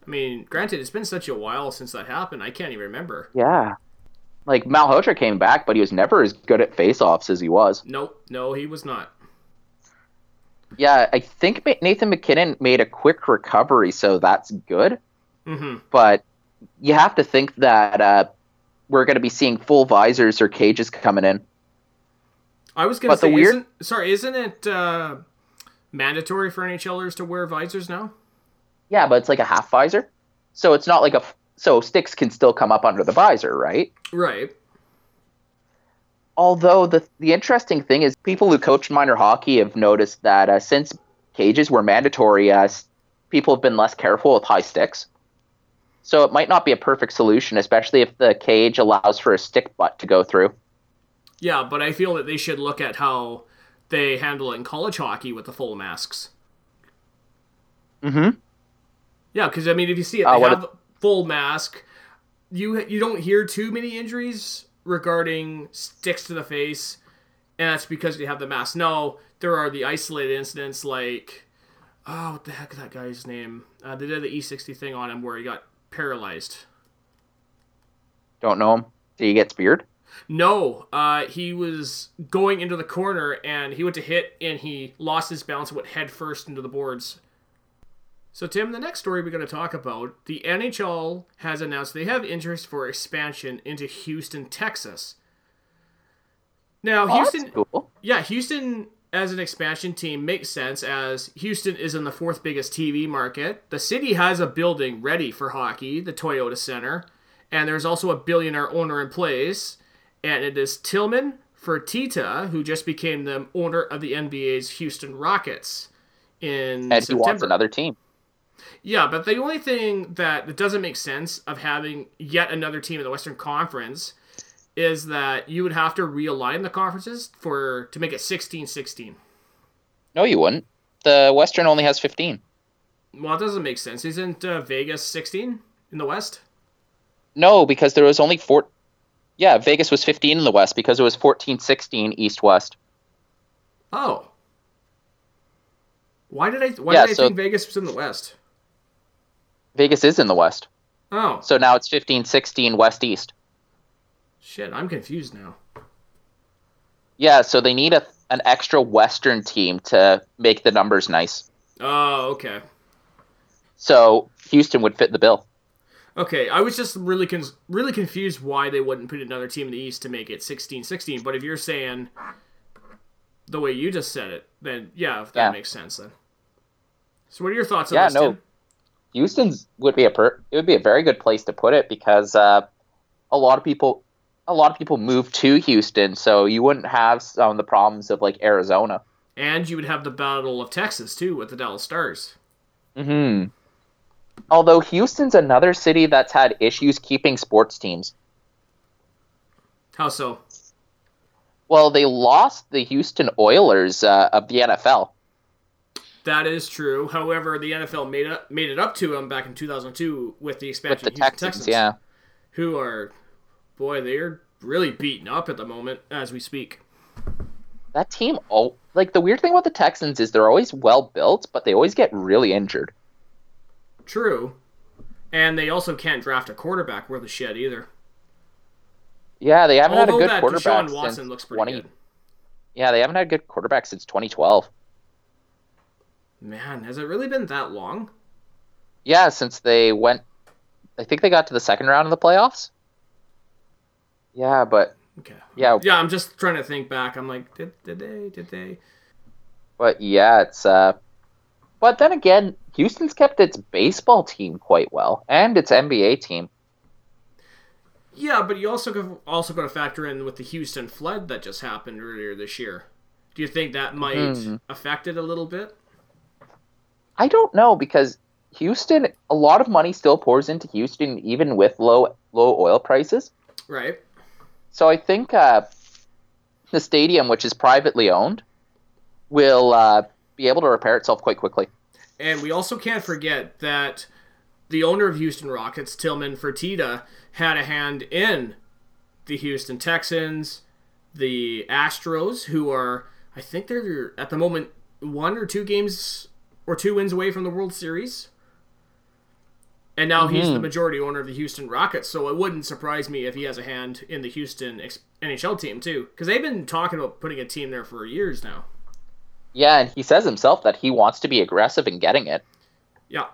I 0.06 0.10
mean, 0.10 0.46
granted, 0.50 0.80
it's 0.80 0.92
been 0.92 1.04
such 1.04 1.28
a 1.28 1.34
while 1.34 1.72
since 1.72 1.92
that 1.92 2.08
happened. 2.08 2.44
I 2.44 2.52
can't 2.52 2.72
even 2.72 2.84
remember. 2.84 3.30
Yeah. 3.34 3.76
Like 4.46 4.64
Malhotra 4.64 5.18
came 5.18 5.38
back, 5.38 5.66
but 5.66 5.76
he 5.76 5.82
was 5.82 5.92
never 5.92 6.22
as 6.22 6.32
good 6.32 6.62
at 6.62 6.76
face-offs 6.76 7.30
as 7.30 7.40
he 7.40 7.50
was. 7.50 7.84
Nope, 7.86 8.24
no, 8.30 8.54
he 8.54 8.66
was 8.66 8.86
not. 8.86 9.12
Yeah, 10.78 11.10
I 11.14 11.20
think 11.20 11.66
Nathan 11.82 12.10
MacKinnon 12.10 12.58
made 12.60 12.82
a 12.82 12.86
quick 12.86 13.28
recovery, 13.28 13.92
so 13.92 14.20
that's 14.20 14.52
good. 14.52 15.00
hmm 15.46 15.76
But 15.92 16.24
you 16.82 16.94
have 16.94 17.16
to 17.16 17.24
think 17.24 17.56
that 17.56 18.02
uh, 18.02 18.26
we're 18.90 19.06
going 19.06 19.16
to 19.16 19.22
be 19.22 19.30
seeing 19.30 19.58
full 19.58 19.86
visors 19.86 20.42
or 20.42 20.48
cages 20.50 20.90
coming 20.90 21.24
in. 21.24 21.42
I 22.76 22.86
was 22.86 23.00
But 23.00 23.12
the 23.22 23.28
say, 23.28 23.34
weird- 23.34 23.48
isn't, 23.56 23.68
sorry, 23.82 24.12
isn't 24.12 24.36
it 24.36 24.68
uh, 24.68 25.16
mandatory 25.92 26.52
for 26.52 26.64
NHLers 26.64 27.16
to 27.16 27.26
wear 27.26 27.48
visors 27.48 27.90
now? 27.90 28.12
Yeah, 28.90 29.08
but 29.08 29.16
it's 29.16 29.30
like 29.30 29.40
a 29.40 29.44
half 29.46 29.70
visor, 29.70 30.10
so 30.54 30.74
it's 30.74 30.88
not 30.88 31.02
like 31.02 31.14
a 31.14 31.18
f- 31.22 31.36
so 31.56 31.82
sticks 31.82 32.14
can 32.14 32.30
still 32.30 32.54
come 32.54 32.72
up 32.72 32.86
under 32.86 33.04
the 33.04 33.12
visor, 33.12 33.58
right? 33.58 33.92
Right. 34.14 34.52
Although 36.38 36.86
the 36.86 37.04
the 37.20 37.34
interesting 37.34 37.82
thing 37.82 38.04
is, 38.04 38.16
people 38.24 38.50
who 38.52 38.60
coach 38.60 38.92
minor 38.92 39.16
hockey 39.16 39.58
have 39.58 39.76
noticed 39.76 40.22
that 40.22 40.50
uh, 40.50 40.60
since 40.60 40.96
cages 41.34 41.72
were 41.72 41.82
mandatory, 41.82 42.52
uh, 42.52 42.70
people 43.30 43.56
have 43.56 43.62
been 43.62 43.76
less 43.76 43.96
careful 43.96 44.36
with 44.36 44.44
high 44.44 44.62
sticks. 44.62 45.08
So 46.04 46.24
it 46.24 46.32
might 46.32 46.48
not 46.48 46.64
be 46.64 46.72
a 46.72 46.78
perfect 46.78 47.14
solution, 47.14 47.58
especially 47.58 48.02
if 48.02 48.18
the 48.18 48.34
cage 48.40 48.78
allows 48.78 49.20
for 49.20 49.34
a 49.34 49.40
stick 49.40 49.76
butt 49.76 50.00
to 50.00 50.06
go 50.06 50.24
through. 50.24 50.54
Yeah, 51.40 51.68
but 51.70 51.82
I 51.82 51.92
feel 51.92 52.14
that 52.14 52.26
they 52.26 52.38
should 52.38 52.60
look 52.60 52.80
at 52.80 52.96
how 52.96 53.44
they 53.90 54.18
handle 54.18 54.54
it 54.54 54.56
in 54.56 54.64
college 54.64 54.98
hockey 54.98 55.34
with 55.34 55.46
the 55.46 55.52
full 55.52 55.76
masks. 55.76 56.30
Mm-hmm. 58.04 58.38
Yeah, 59.34 59.50
because 59.50 59.68
I 59.68 59.74
mean, 59.74 59.90
if 59.90 59.98
you 59.98 60.04
see 60.04 60.22
it, 60.22 60.26
Uh, 60.26 60.36
they 60.36 60.40
what 60.40 60.50
have 60.52 60.70
full 61.00 61.26
mask. 61.26 61.84
You 62.52 62.80
you 62.86 63.00
don't 63.00 63.20
hear 63.20 63.44
too 63.46 63.72
many 63.72 63.98
injuries 63.98 64.67
regarding 64.88 65.68
sticks 65.72 66.24
to 66.26 66.34
the 66.34 66.44
face, 66.44 66.98
and 67.60 67.72
that's 67.72 67.86
because 67.86 68.18
they 68.18 68.26
have 68.26 68.40
the 68.40 68.48
mask. 68.48 68.76
No, 68.76 69.20
there 69.40 69.58
are 69.58 69.70
the 69.70 69.86
isolated 69.86 70.36
incidents 70.36 70.84
like, 70.84 71.46
oh, 72.06 72.34
what 72.34 72.46
the 72.46 72.52
heck 72.52 72.74
is 72.74 72.80
that 72.80 72.92
guy's 72.92 73.28
name? 73.28 73.64
Uh, 73.84 73.96
they 73.96 74.08
did 74.08 74.24
the 74.24 74.30
E60 74.30 74.76
thing 74.76 74.96
on 74.96 75.12
him 75.12 75.22
where 75.22 75.38
he 75.38 75.44
got 75.44 75.64
paralyzed. 75.92 76.66
Don't 78.40 78.60
know 78.60 78.76
him. 78.76 78.86
Did 79.18 79.26
he 79.26 79.34
get 79.34 79.52
speared? 79.52 79.86
No, 80.30 80.88
uh, 80.94 81.26
he 81.26 81.54
was 81.54 82.10
going 82.30 82.62
into 82.62 82.76
the 82.76 82.84
corner 82.84 83.38
and 83.44 83.74
he 83.74 83.84
went 83.84 83.96
to 83.96 84.02
hit 84.02 84.36
and 84.42 84.60
he 84.60 84.94
lost 84.98 85.30
his 85.30 85.44
balance 85.44 85.70
and 85.70 85.76
went 85.78 85.90
head 85.90 86.10
first 86.10 86.48
into 86.48 86.62
the 86.62 86.70
boards. 86.70 87.20
So, 88.38 88.46
Tim, 88.46 88.72
the 88.72 88.78
next 88.78 89.00
story 89.00 89.24
we're 89.24 89.32
going 89.32 89.44
to 89.44 89.52
talk 89.52 89.74
about 89.74 90.14
the 90.26 90.44
NHL 90.46 91.24
has 91.38 91.60
announced 91.60 91.96
they 91.96 92.06
have 92.06 92.24
interest 92.24 92.68
for 92.68 92.88
expansion 92.88 93.64
into 93.66 93.88
Houston, 93.88 94.46
Texas. 94.46 95.16
Now, 96.84 97.06
Oh, 97.06 97.08
that's 97.08 97.32
Houston, 97.32 97.52
cool. 97.52 97.90
yeah, 98.04 98.22
Houston 98.22 98.90
as 99.12 99.34
an 99.34 99.40
expansion 99.40 99.94
team 99.94 100.24
makes 100.24 100.50
sense 100.50 100.84
as 100.84 101.32
Houston 101.34 101.76
is 101.78 101.96
in 101.96 102.04
the 102.04 102.12
fourth 102.12 102.44
biggest 102.44 102.74
TV 102.74 103.08
market. 103.08 103.64
The 103.72 103.80
city 103.80 104.14
has 104.14 104.40
a 104.40 104.46
building 104.46 105.02
ready 105.02 105.32
for 105.32 105.50
hockey, 105.50 106.00
the 106.00 106.14
Toyota 106.14 106.56
Center, 106.56 107.06
and 107.52 107.68
there's 107.68 107.86
also 107.86 108.12
a 108.12 108.16
billionaire 108.16 108.72
owner 108.72 109.02
in 109.02 109.10
place, 109.10 109.78
and 110.24 110.44
it 110.44 110.56
is 110.60 110.78
Tillman 110.78 111.40
Fertitta 111.60 112.50
who 112.50 112.64
just 112.64 112.86
became 112.86 113.24
the 113.24 113.48
owner 113.56 113.82
of 113.82 114.00
the 114.00 114.14
NBA's 114.14 114.70
Houston 114.78 115.16
Rockets 115.16 115.90
in 116.40 116.92
And 116.92 116.94
he 116.94 117.02
September. 117.02 117.24
wants 117.24 117.42
another 117.42 117.68
team. 117.68 117.98
Yeah, 118.82 119.08
but 119.08 119.26
the 119.26 119.38
only 119.38 119.58
thing 119.60 120.14
that, 120.16 120.56
doesn't 120.56 120.82
make 120.82 120.96
sense 120.96 121.40
of 121.40 121.60
having 121.60 122.08
yet 122.18 122.52
another 122.52 122.80
team 122.82 123.00
in 123.00 123.04
the 123.04 123.10
Western 123.10 123.36
Conference 123.36 124.14
is 124.76 125.08
that 125.08 125.50
you 125.50 125.64
would 125.64 125.74
have 125.74 125.96
to 125.96 126.04
realign 126.04 126.62
the 126.64 126.70
conferences 126.70 127.32
for 127.40 127.86
to 127.92 128.00
make 128.00 128.14
it 128.14 128.20
16-16. 128.20 129.16
No, 130.16 130.24
you 130.24 130.40
wouldn't. 130.40 130.66
The 131.04 131.32
Western 131.36 131.66
only 131.68 131.84
has 131.84 132.00
15. 132.00 132.40
Well, 133.16 133.36
it 133.36 133.40
doesn't 133.40 133.64
make 133.64 133.78
sense. 133.78 134.06
Isn't 134.06 134.44
uh, 134.46 134.62
Vegas 134.62 135.04
16 135.04 135.60
in 135.92 135.98
the 135.98 136.06
West? 136.06 136.42
No, 137.36 137.66
because 137.66 137.94
there 137.94 138.04
was 138.04 138.20
only 138.20 138.38
four. 138.38 138.68
Yeah, 139.38 139.58
Vegas 139.58 139.92
was 139.92 140.04
15 140.04 140.40
in 140.40 140.44
the 140.44 140.52
West 140.52 140.76
because 140.76 141.00
it 141.00 141.04
was 141.04 141.16
14 141.16 141.60
16 141.60 142.14
East 142.14 142.42
West. 142.44 142.78
Oh. 143.94 144.30
Why 146.30 146.50
did 146.50 146.62
I? 146.62 146.70
Why 146.82 146.94
Yeah, 146.94 147.02
did 147.06 147.12
I 147.12 147.14
so- 147.14 147.24
think 147.26 147.38
Vegas 147.38 147.66
was 147.66 147.78
in 147.78 147.86
the 147.86 147.94
West? 147.94 148.36
Vegas 149.78 150.04
is 150.04 150.20
in 150.20 150.28
the 150.28 150.36
West. 150.36 150.68
Oh 151.12 151.40
So 151.42 151.58
now 151.58 151.76
it's 151.76 151.88
15 151.88 152.26
16 152.26 152.76
West 152.78 153.04
East. 153.04 153.34
shit! 154.42 154.74
I'm 154.74 154.90
confused 154.90 155.34
now. 155.34 155.56
Yeah, 157.18 157.42
so 157.42 157.62
they 157.62 157.74
need 157.74 157.94
a 157.94 158.06
an 158.30 158.42
extra 158.44 158.82
Western 158.82 159.42
team 159.44 159.80
to 159.80 160.22
make 160.38 160.64
the 160.64 160.72
numbers 160.72 161.08
nice. 161.08 161.50
Oh, 161.80 162.32
okay. 162.32 162.60
So 163.78 164.30
Houston 164.50 164.82
would 164.82 164.98
fit 164.98 165.12
the 165.14 165.20
bill. 165.20 165.46
Okay, 166.18 166.50
I 166.50 166.60
was 166.62 166.76
just 166.76 166.96
really 166.98 167.26
con- 167.28 167.44
really 167.70 167.94
confused 167.94 168.42
why 168.42 168.70
they 168.70 168.82
wouldn't 168.82 169.08
put 169.08 169.22
another 169.22 169.48
team 169.48 169.68
in 169.68 169.72
the 169.72 169.78
East 169.78 170.02
to 170.02 170.10
make 170.10 170.30
it 170.32 170.40
16-16. 170.42 171.24
But 171.24 171.36
if 171.36 171.44
you're 171.44 171.56
saying 171.58 172.10
the 173.48 173.60
way 173.62 173.72
you 173.72 173.92
just 173.92 174.12
said 174.12 174.32
it, 174.32 174.50
then 174.62 174.92
yeah, 174.96 175.22
if 175.22 175.32
that 175.34 175.40
Yeah. 175.46 175.52
makes 175.52 175.70
sense 175.70 175.98
then. 175.98 176.12
So, 177.30 177.44
what 177.44 177.52
are 177.52 177.56
your 177.56 177.66
thoughts 177.66 177.92
on 177.92 177.96
Yeah, 177.96 178.06
this? 178.08 178.14
no. 178.16 178.22
Tim? 178.32 178.42
Houston's 179.14 179.68
would 179.78 179.96
be 179.96 180.06
a 180.06 180.10
per- 180.10 180.40
it 180.52 180.56
would 180.56 180.66
be 180.66 180.76
a 180.76 180.80
very 180.80 181.04
good 181.04 181.20
place 181.20 181.44
to 181.46 181.54
put 181.54 181.74
it 181.74 181.90
because 181.90 182.36
uh, 182.36 182.62
a 183.32 183.38
lot 183.38 183.58
of 183.58 183.64
people 183.64 184.04
a 184.48 184.54
lot 184.54 184.72
of 184.72 184.78
people 184.78 184.98
move 184.98 185.32
to 185.34 185.56
Houston, 185.56 186.16
so 186.16 186.46
you 186.46 186.64
wouldn't 186.64 186.86
have 186.86 187.22
some 187.22 187.52
of 187.52 187.58
the 187.58 187.64
problems 187.64 188.10
of 188.10 188.22
like 188.22 188.42
Arizona. 188.42 189.02
And 189.36 189.70
you 189.70 189.76
would 189.76 189.86
have 189.86 190.04
the 190.04 190.12
Battle 190.12 190.62
of 190.62 190.70
Texas 190.70 191.16
too 191.16 191.36
with 191.36 191.50
the 191.50 191.56
Dallas 191.56 191.84
Stars. 191.84 192.36
hmm 192.96 193.46
Although 194.50 194.80
Houston's 194.80 195.36
another 195.36 195.74
city 195.74 196.06
that's 196.06 196.32
had 196.32 196.56
issues 196.60 197.00
keeping 197.00 197.38
sports 197.38 197.78
teams. 197.78 198.14
How 199.98 200.10
so? 200.10 200.40
Well, 201.68 201.90
they 201.90 202.06
lost 202.06 202.70
the 202.72 202.84
Houston 202.84 203.30
Oilers 203.38 204.04
uh, 204.04 204.30
of 204.32 204.48
the 204.48 204.60
NFL. 204.60 205.10
That 206.28 206.46
is 206.46 206.68
true. 206.68 207.08
However, 207.08 207.58
the 207.58 207.72
NFL 207.72 208.10
made 208.10 208.28
it 208.28 208.52
made 208.52 208.70
it 208.70 208.78
up 208.78 208.96
to 208.96 209.08
them 209.08 209.30
back 209.30 209.46
in 209.46 209.54
2002 209.56 210.36
with 210.42 210.60
the 210.60 210.68
With 210.68 210.72
expansion 210.72 211.06
the 211.06 211.12
of 211.12 211.16
Houston 211.16 211.24
Texans, 211.24 211.40
Texans, 211.40 211.68
yeah. 211.70 211.94
who 212.52 212.78
are, 212.78 213.14
boy, 213.78 214.02
they're 214.02 214.42
really 214.60 214.92
beaten 214.92 215.30
up 215.30 215.48
at 215.48 215.56
the 215.56 215.66
moment 215.66 216.02
as 216.12 216.34
we 216.34 216.42
speak. 216.42 216.82
That 217.94 218.12
team, 218.12 218.40
oh, 218.52 218.76
like 218.94 219.14
the 219.14 219.22
weird 219.22 219.40
thing 219.40 219.52
about 219.54 219.64
the 219.64 219.70
Texans 219.70 220.20
is 220.20 220.32
they're 220.32 220.50
always 220.50 220.74
well 220.74 221.04
built, 221.14 221.48
but 221.54 221.64
they 221.64 221.74
always 221.74 221.96
get 221.96 222.10
really 222.12 222.52
injured. 222.52 222.92
True, 224.06 224.54
and 225.32 225.58
they 225.58 225.70
also 225.70 225.96
can't 225.96 226.22
draft 226.22 226.50
a 226.50 226.54
quarterback 226.54 227.10
worth 227.10 227.24
a 227.24 227.30
shit 227.30 227.56
either. 227.56 227.88
Yeah, 229.40 229.66
they 229.68 229.78
haven't 229.78 229.98
Although 229.98 230.20
had 230.20 230.28
a 230.28 230.34
good 230.34 230.42
quarterback 230.42 230.88
Deshaun 230.88 230.94
Watson 230.94 231.16
since 231.16 231.28
looks 231.30 231.46
pretty 231.46 231.64
20. 231.64 231.72
good. 231.72 231.90
Yeah, 232.76 232.92
they 232.92 233.00
haven't 233.00 233.16
had 233.16 233.28
a 233.28 233.30
good 233.30 233.48
quarterback 233.48 233.86
since 233.86 234.04
2012. 234.04 234.70
Man, 236.42 236.84
has 236.84 236.98
it 236.98 237.04
really 237.04 237.28
been 237.28 237.46
that 237.46 237.70
long? 237.72 238.10
Yeah, 239.04 239.30
since 239.30 239.60
they 239.62 239.92
went, 239.92 240.22
I 241.00 241.04
think 241.06 241.22
they 241.22 241.30
got 241.32 241.48
to 241.48 241.54
the 241.56 241.60
second 241.62 241.88
round 241.88 242.08
of 242.08 242.12
the 242.12 242.18
playoffs. 242.18 242.72
Yeah, 244.34 244.66
but 244.66 244.98
Okay. 245.20 245.36
yeah, 245.56 245.80
Yeah, 245.82 245.98
I'm 245.98 246.10
just 246.10 246.38
trying 246.38 246.56
to 246.56 246.64
think 246.64 246.90
back. 246.90 247.16
I'm 247.16 247.28
like, 247.28 247.56
did, 247.56 247.72
did 247.84 248.00
they? 248.00 248.30
Did 248.30 248.50
they? 248.50 248.80
but 249.78 250.02
yeah, 250.02 250.42
it's 250.42 250.66
uh, 250.66 250.94
but 251.82 251.98
then 252.00 252.14
again, 252.14 252.58
Houston's 252.76 253.14
kept 253.16 253.40
its 253.40 253.58
baseball 253.58 254.24
team 254.26 254.58
quite 254.60 254.92
well 254.94 255.24
and 255.30 255.58
its 255.58 255.72
NBA 255.72 256.18
team. 256.18 256.50
Yeah, 258.14 258.42
but 258.42 258.58
you 258.58 258.70
also 258.70 258.92
go, 258.92 259.22
also 259.28 259.54
got 259.54 259.62
to 259.64 259.70
factor 259.70 260.06
in 260.06 260.26
with 260.26 260.38
the 260.38 260.44
Houston 260.44 260.88
flood 260.88 261.28
that 261.28 261.44
just 261.44 261.62
happened 261.62 262.02
earlier 262.02 262.34
this 262.36 262.58
year. 262.58 262.86
Do 263.36 263.42
you 263.42 263.48
think 263.48 263.74
that 263.74 263.96
might 263.96 264.40
Mhm. 264.40 264.58
affect 264.70 265.08
it 265.08 265.18
a 265.18 265.22
little 265.22 265.46
bit? 265.46 265.76
I 267.18 267.28
don't 267.28 267.54
know 267.54 267.76
because 267.76 268.18
Houston, 268.58 269.08
a 269.30 269.36
lot 269.36 269.62
of 269.62 269.68
money 269.68 269.94
still 269.94 270.18
pours 270.18 270.50
into 270.50 270.68
Houston 270.70 271.20
even 271.20 271.56
with 271.56 271.80
low 271.80 272.16
low 272.34 272.60
oil 272.60 272.80
prices. 272.80 273.32
Right. 273.68 274.00
So 274.72 274.88
I 274.88 274.98
think 274.98 275.34
uh, 275.34 275.62
the 276.72 276.80
stadium, 276.80 277.28
which 277.28 277.46
is 277.46 277.54
privately 277.54 278.10
owned, 278.10 278.44
will 279.30 279.74
uh, 279.74 280.04
be 280.36 280.48
able 280.48 280.62
to 280.62 280.70
repair 280.70 280.98
itself 280.98 281.22
quite 281.22 281.38
quickly. 281.38 281.68
And 282.20 282.42
we 282.42 282.52
also 282.52 282.78
can't 282.78 283.04
forget 283.04 283.60
that 283.60 284.08
the 284.70 284.84
owner 284.84 285.08
of 285.08 285.18
Houston 285.18 285.50
Rockets, 285.50 285.96
Tillman 285.96 286.36
Fertitta, 286.36 287.04
had 287.34 287.58
a 287.58 287.64
hand 287.64 288.04
in 288.04 288.56
the 289.26 289.38
Houston 289.38 289.78
Texans, 289.78 290.62
the 291.14 291.66
Astros, 291.70 292.46
who 292.46 292.70
are, 292.70 293.08
I 293.36 293.42
think 293.42 293.68
they're 293.68 294.14
at 294.18 294.30
the 294.30 294.38
moment 294.38 294.70
one 295.00 295.38
or 295.38 295.46
two 295.46 295.64
games 295.64 296.28
or 296.68 296.76
two 296.76 296.94
wins 296.96 297.12
away 297.14 297.32
from 297.32 297.44
the 297.44 297.50
World 297.50 297.74
Series. 297.74 298.28
And 299.96 300.08
now 300.10 300.28
he's 300.28 300.48
the 300.50 300.58
Mhm. 300.60 300.62
majority 300.62 301.00
owner 301.00 301.20
of 301.20 301.26
the 301.26 301.34
Houston 301.34 301.68
Rockets, 301.68 302.08
so 302.08 302.30
it 302.30 302.36
wouldn't 302.38 302.68
surprise 302.68 303.10
me 303.10 303.26
if 303.26 303.34
he 303.34 303.44
has 303.44 303.58
a 303.58 303.64
hand 303.64 304.04
in 304.08 304.22
the 304.22 304.30
Houston 304.30 304.80
NHL 305.24 305.56
team 305.56 305.80
too, 305.80 306.08
because 306.12 306.28
they've 306.28 306.42
been 306.42 306.68
talking 306.68 307.00
about 307.00 307.20
putting 307.20 307.40
a 307.40 307.46
team 307.46 307.72
there 307.72 307.84
for 307.84 308.06
years 308.06 308.44
now. 308.44 308.66
Yeah, 309.54 309.80
and 309.80 309.90
he 309.96 310.04
says 310.04 310.24
himself 310.24 310.62
that 310.62 310.76
he 310.76 310.92
wants 310.92 311.20
to 311.22 311.28
be 311.28 311.42
aggressive 311.42 311.88
in 311.88 311.98
getting 311.98 312.28
it. 312.28 312.46
Yeah, 313.10 313.28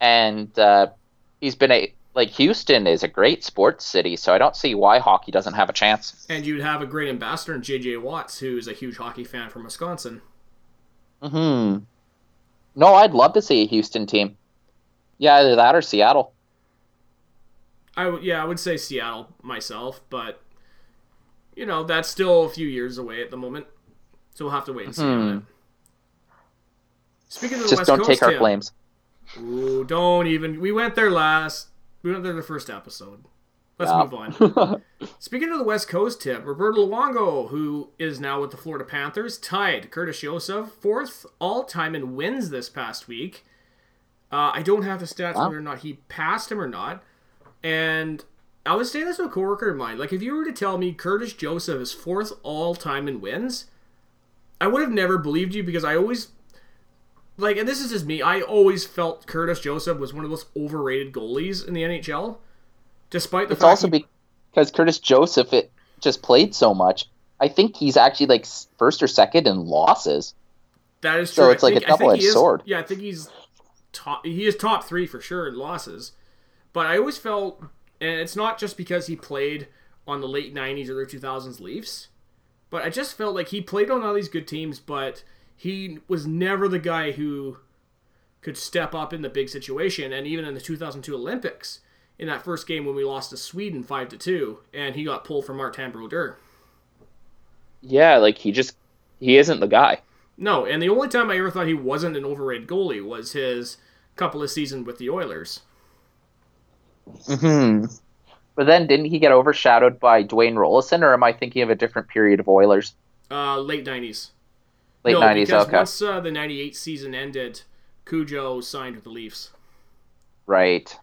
And 0.00 0.58
uh, 0.58 0.88
he's 1.40 1.54
been 1.54 1.70
a 1.70 1.92
like 2.14 2.30
Houston 2.30 2.88
is 2.88 3.04
a 3.04 3.08
great 3.08 3.44
sports 3.44 3.84
city, 3.84 4.16
so 4.16 4.34
I 4.34 4.38
don't 4.38 4.56
see 4.56 4.74
why 4.74 4.98
hockey 4.98 5.30
doesn't 5.30 5.54
have 5.54 5.68
a 5.70 5.72
chance. 5.72 6.26
And 6.28 6.44
you'd 6.44 6.60
have 6.62 6.82
a 6.82 6.86
great 6.86 7.08
ambassador 7.08 7.54
in 7.54 7.62
J.J. 7.62 7.98
Watts, 7.98 8.40
who's 8.40 8.66
a 8.66 8.72
huge 8.72 8.96
hockey 8.96 9.22
fan 9.22 9.50
from 9.50 9.62
Wisconsin. 9.62 10.20
Hmm. 11.22 11.76
No, 12.80 12.94
I'd 12.94 13.12
love 13.12 13.34
to 13.34 13.42
see 13.42 13.60
a 13.62 13.66
Houston 13.66 14.06
team. 14.06 14.38
Yeah, 15.18 15.34
either 15.36 15.54
that 15.54 15.74
or 15.74 15.82
Seattle. 15.82 16.32
I 17.94 18.08
would, 18.08 18.22
yeah, 18.22 18.42
I 18.42 18.46
would 18.46 18.58
say 18.58 18.78
Seattle 18.78 19.28
myself, 19.42 20.00
but 20.08 20.40
you 21.54 21.66
know 21.66 21.84
that's 21.84 22.08
still 22.08 22.44
a 22.44 22.48
few 22.48 22.66
years 22.66 22.96
away 22.96 23.20
at 23.20 23.30
the 23.30 23.36
moment, 23.36 23.66
so 24.34 24.46
we'll 24.46 24.54
have 24.54 24.64
to 24.64 24.72
wait 24.72 24.86
and 24.86 24.96
see 24.96 25.02
Mhm. 25.02 25.42
Speaking 27.28 27.58
of 27.58 27.64
the 27.64 27.68
Just 27.68 27.80
West 27.80 27.86
don't 27.88 27.98
Coast, 27.98 28.08
take 28.08 28.22
our 28.22 28.30
Tim, 28.30 28.38
flames. 28.38 28.72
Ooh, 29.38 29.84
don't 29.84 30.26
even. 30.26 30.58
We 30.58 30.72
went 30.72 30.94
there 30.94 31.10
last. 31.10 31.68
We 32.02 32.10
went 32.10 32.24
there 32.24 32.32
the 32.32 32.42
first 32.42 32.70
episode. 32.70 33.24
Let's 33.80 33.90
Yeah. 33.92 34.02
move 34.38 34.58
on. 34.58 34.82
Speaking 35.18 35.50
of 35.50 35.58
the 35.58 35.64
West 35.64 35.88
Coast 35.88 36.20
tip, 36.20 36.44
Roberto 36.44 36.86
Luongo, 36.86 37.48
who 37.48 37.88
is 37.98 38.20
now 38.20 38.40
with 38.40 38.50
the 38.50 38.56
Florida 38.56 38.84
Panthers, 38.84 39.38
tied 39.38 39.90
Curtis 39.90 40.20
Joseph 40.20 40.70
fourth 40.80 41.24
all 41.38 41.64
time 41.64 41.94
in 41.94 42.14
wins 42.14 42.50
this 42.50 42.68
past 42.68 43.08
week. 43.08 43.44
Uh, 44.30 44.50
I 44.54 44.62
don't 44.62 44.82
have 44.82 45.00
the 45.00 45.06
stats 45.06 45.34
Wow. 45.34 45.44
whether 45.46 45.58
or 45.58 45.62
not 45.62 45.78
he 45.80 45.94
passed 46.08 46.52
him 46.52 46.60
or 46.60 46.68
not. 46.68 47.02
And 47.62 48.24
I 48.66 48.74
was 48.74 48.90
saying 48.92 49.06
this 49.06 49.16
to 49.16 49.24
a 49.24 49.28
coworker 49.30 49.70
of 49.70 49.76
mine. 49.76 49.98
Like, 49.98 50.12
if 50.12 50.22
you 50.22 50.34
were 50.34 50.44
to 50.44 50.52
tell 50.52 50.76
me 50.78 50.92
Curtis 50.92 51.32
Joseph 51.32 51.80
is 51.80 51.92
fourth 51.92 52.32
all 52.42 52.74
time 52.74 53.08
in 53.08 53.20
wins, 53.20 53.64
I 54.60 54.66
would 54.66 54.82
have 54.82 54.92
never 54.92 55.16
believed 55.16 55.54
you 55.54 55.62
because 55.62 55.84
I 55.84 55.96
always 55.96 56.28
like, 57.38 57.56
and 57.56 57.66
this 57.66 57.80
is 57.80 57.90
just 57.90 58.04
me. 58.04 58.20
I 58.20 58.42
always 58.42 58.84
felt 58.84 59.26
Curtis 59.26 59.60
Joseph 59.60 59.98
was 59.98 60.12
one 60.12 60.24
of 60.24 60.30
the 60.30 60.34
most 60.36 60.48
overrated 60.54 61.12
goalies 61.14 61.66
in 61.66 61.72
the 61.72 61.82
NHL, 61.82 62.36
despite 63.10 63.48
the 63.48 63.54
it's 63.54 63.62
also 63.64 63.88
he- 63.90 64.06
because 64.50 64.70
Curtis 64.70 64.98
Joseph 64.98 65.52
it 65.52 65.70
just 66.00 66.22
played 66.22 66.54
so 66.54 66.74
much. 66.74 67.06
I 67.40 67.48
think 67.48 67.76
he's 67.76 67.96
actually 67.96 68.26
like 68.26 68.46
first 68.78 69.02
or 69.02 69.06
second 69.08 69.46
in 69.46 69.66
losses. 69.66 70.34
That 71.02 71.20
is 71.20 71.30
So 71.32 71.44
true. 71.44 71.52
it's 71.52 71.62
I 71.64 71.66
like 71.68 71.76
a 71.76 71.80
think- 71.80 71.84
I 71.90 71.96
think 71.96 72.00
double-edged 72.00 72.32
sword. 72.32 72.62
Yeah, 72.66 72.80
I 72.80 72.82
think 72.82 73.00
he's 73.00 73.28
top. 73.92 74.24
He 74.26 74.46
is 74.46 74.56
top 74.56 74.84
three 74.84 75.06
for 75.06 75.20
sure 75.20 75.48
in 75.48 75.56
losses. 75.56 76.12
But 76.72 76.86
I 76.86 76.98
always 76.98 77.18
felt, 77.18 77.60
and 78.00 78.20
it's 78.20 78.36
not 78.36 78.58
just 78.58 78.76
because 78.76 79.06
he 79.06 79.16
played 79.16 79.68
on 80.06 80.20
the 80.20 80.28
late 80.28 80.54
'90s, 80.54 80.88
or 80.88 80.92
early 80.94 81.06
2000s 81.06 81.60
Leafs, 81.60 82.08
but 82.70 82.82
I 82.84 82.90
just 82.90 83.16
felt 83.16 83.34
like 83.34 83.48
he 83.48 83.60
played 83.60 83.90
on 83.90 84.02
all 84.02 84.14
these 84.14 84.28
good 84.28 84.46
teams, 84.46 84.78
but 84.78 85.24
he 85.56 85.98
was 86.08 86.26
never 86.26 86.68
the 86.68 86.78
guy 86.78 87.12
who 87.12 87.58
could 88.42 88.56
step 88.56 88.94
up 88.94 89.12
in 89.12 89.22
the 89.22 89.28
big 89.28 89.48
situation. 89.48 90.12
And 90.12 90.26
even 90.26 90.44
in 90.44 90.54
the 90.54 90.60
2002 90.60 91.14
Olympics, 91.14 91.80
in 92.20 92.26
that 92.28 92.44
first 92.44 92.66
game 92.68 92.84
when 92.84 92.94
we 92.94 93.02
lost 93.02 93.30
to 93.30 93.36
Sweden 93.38 93.82
five 93.82 94.10
to 94.10 94.16
two, 94.18 94.58
and 94.74 94.94
he 94.94 95.04
got 95.04 95.24
pulled 95.24 95.46
for 95.46 95.54
Martin 95.54 95.90
Brodeur. 95.90 96.36
Yeah, 97.80 98.18
like 98.18 98.36
he 98.36 98.52
just 98.52 98.76
he 99.18 99.38
isn't 99.38 99.58
the 99.58 99.66
guy. 99.66 100.02
No, 100.36 100.66
and 100.66 100.82
the 100.82 100.90
only 100.90 101.08
time 101.08 101.30
I 101.30 101.38
ever 101.38 101.50
thought 101.50 101.66
he 101.66 101.74
wasn't 101.74 102.18
an 102.18 102.26
overrated 102.26 102.68
goalie 102.68 103.02
was 103.04 103.32
his 103.32 103.78
couple 104.16 104.42
of 104.42 104.50
seasons 104.50 104.86
with 104.86 104.98
the 104.98 105.08
Oilers. 105.08 105.60
Hmm. 107.26 107.86
But 108.54 108.66
then 108.66 108.86
didn't 108.86 109.06
he 109.06 109.18
get 109.18 109.32
overshadowed 109.32 109.98
by 109.98 110.22
Dwayne 110.22 110.54
Roloson, 110.54 111.02
or 111.02 111.14
am 111.14 111.22
I 111.22 111.32
thinking 111.32 111.62
of 111.62 111.70
a 111.70 111.74
different 111.74 112.08
period 112.08 112.38
of 112.38 112.48
Oilers? 112.48 112.94
Uh, 113.30 113.58
late 113.58 113.86
nineties. 113.86 114.32
Late 115.04 115.14
no, 115.14 115.20
nineties. 115.20 115.48
because 115.48 115.66
Okay. 115.68 115.76
once 115.78 116.02
uh, 116.02 116.20
the 116.20 116.30
'98 116.30 116.76
season 116.76 117.14
ended, 117.14 117.62
Cujo 118.04 118.60
signed 118.60 118.96
with 118.96 119.04
the 119.04 119.10
Leafs. 119.10 119.50
Right. 120.46 120.94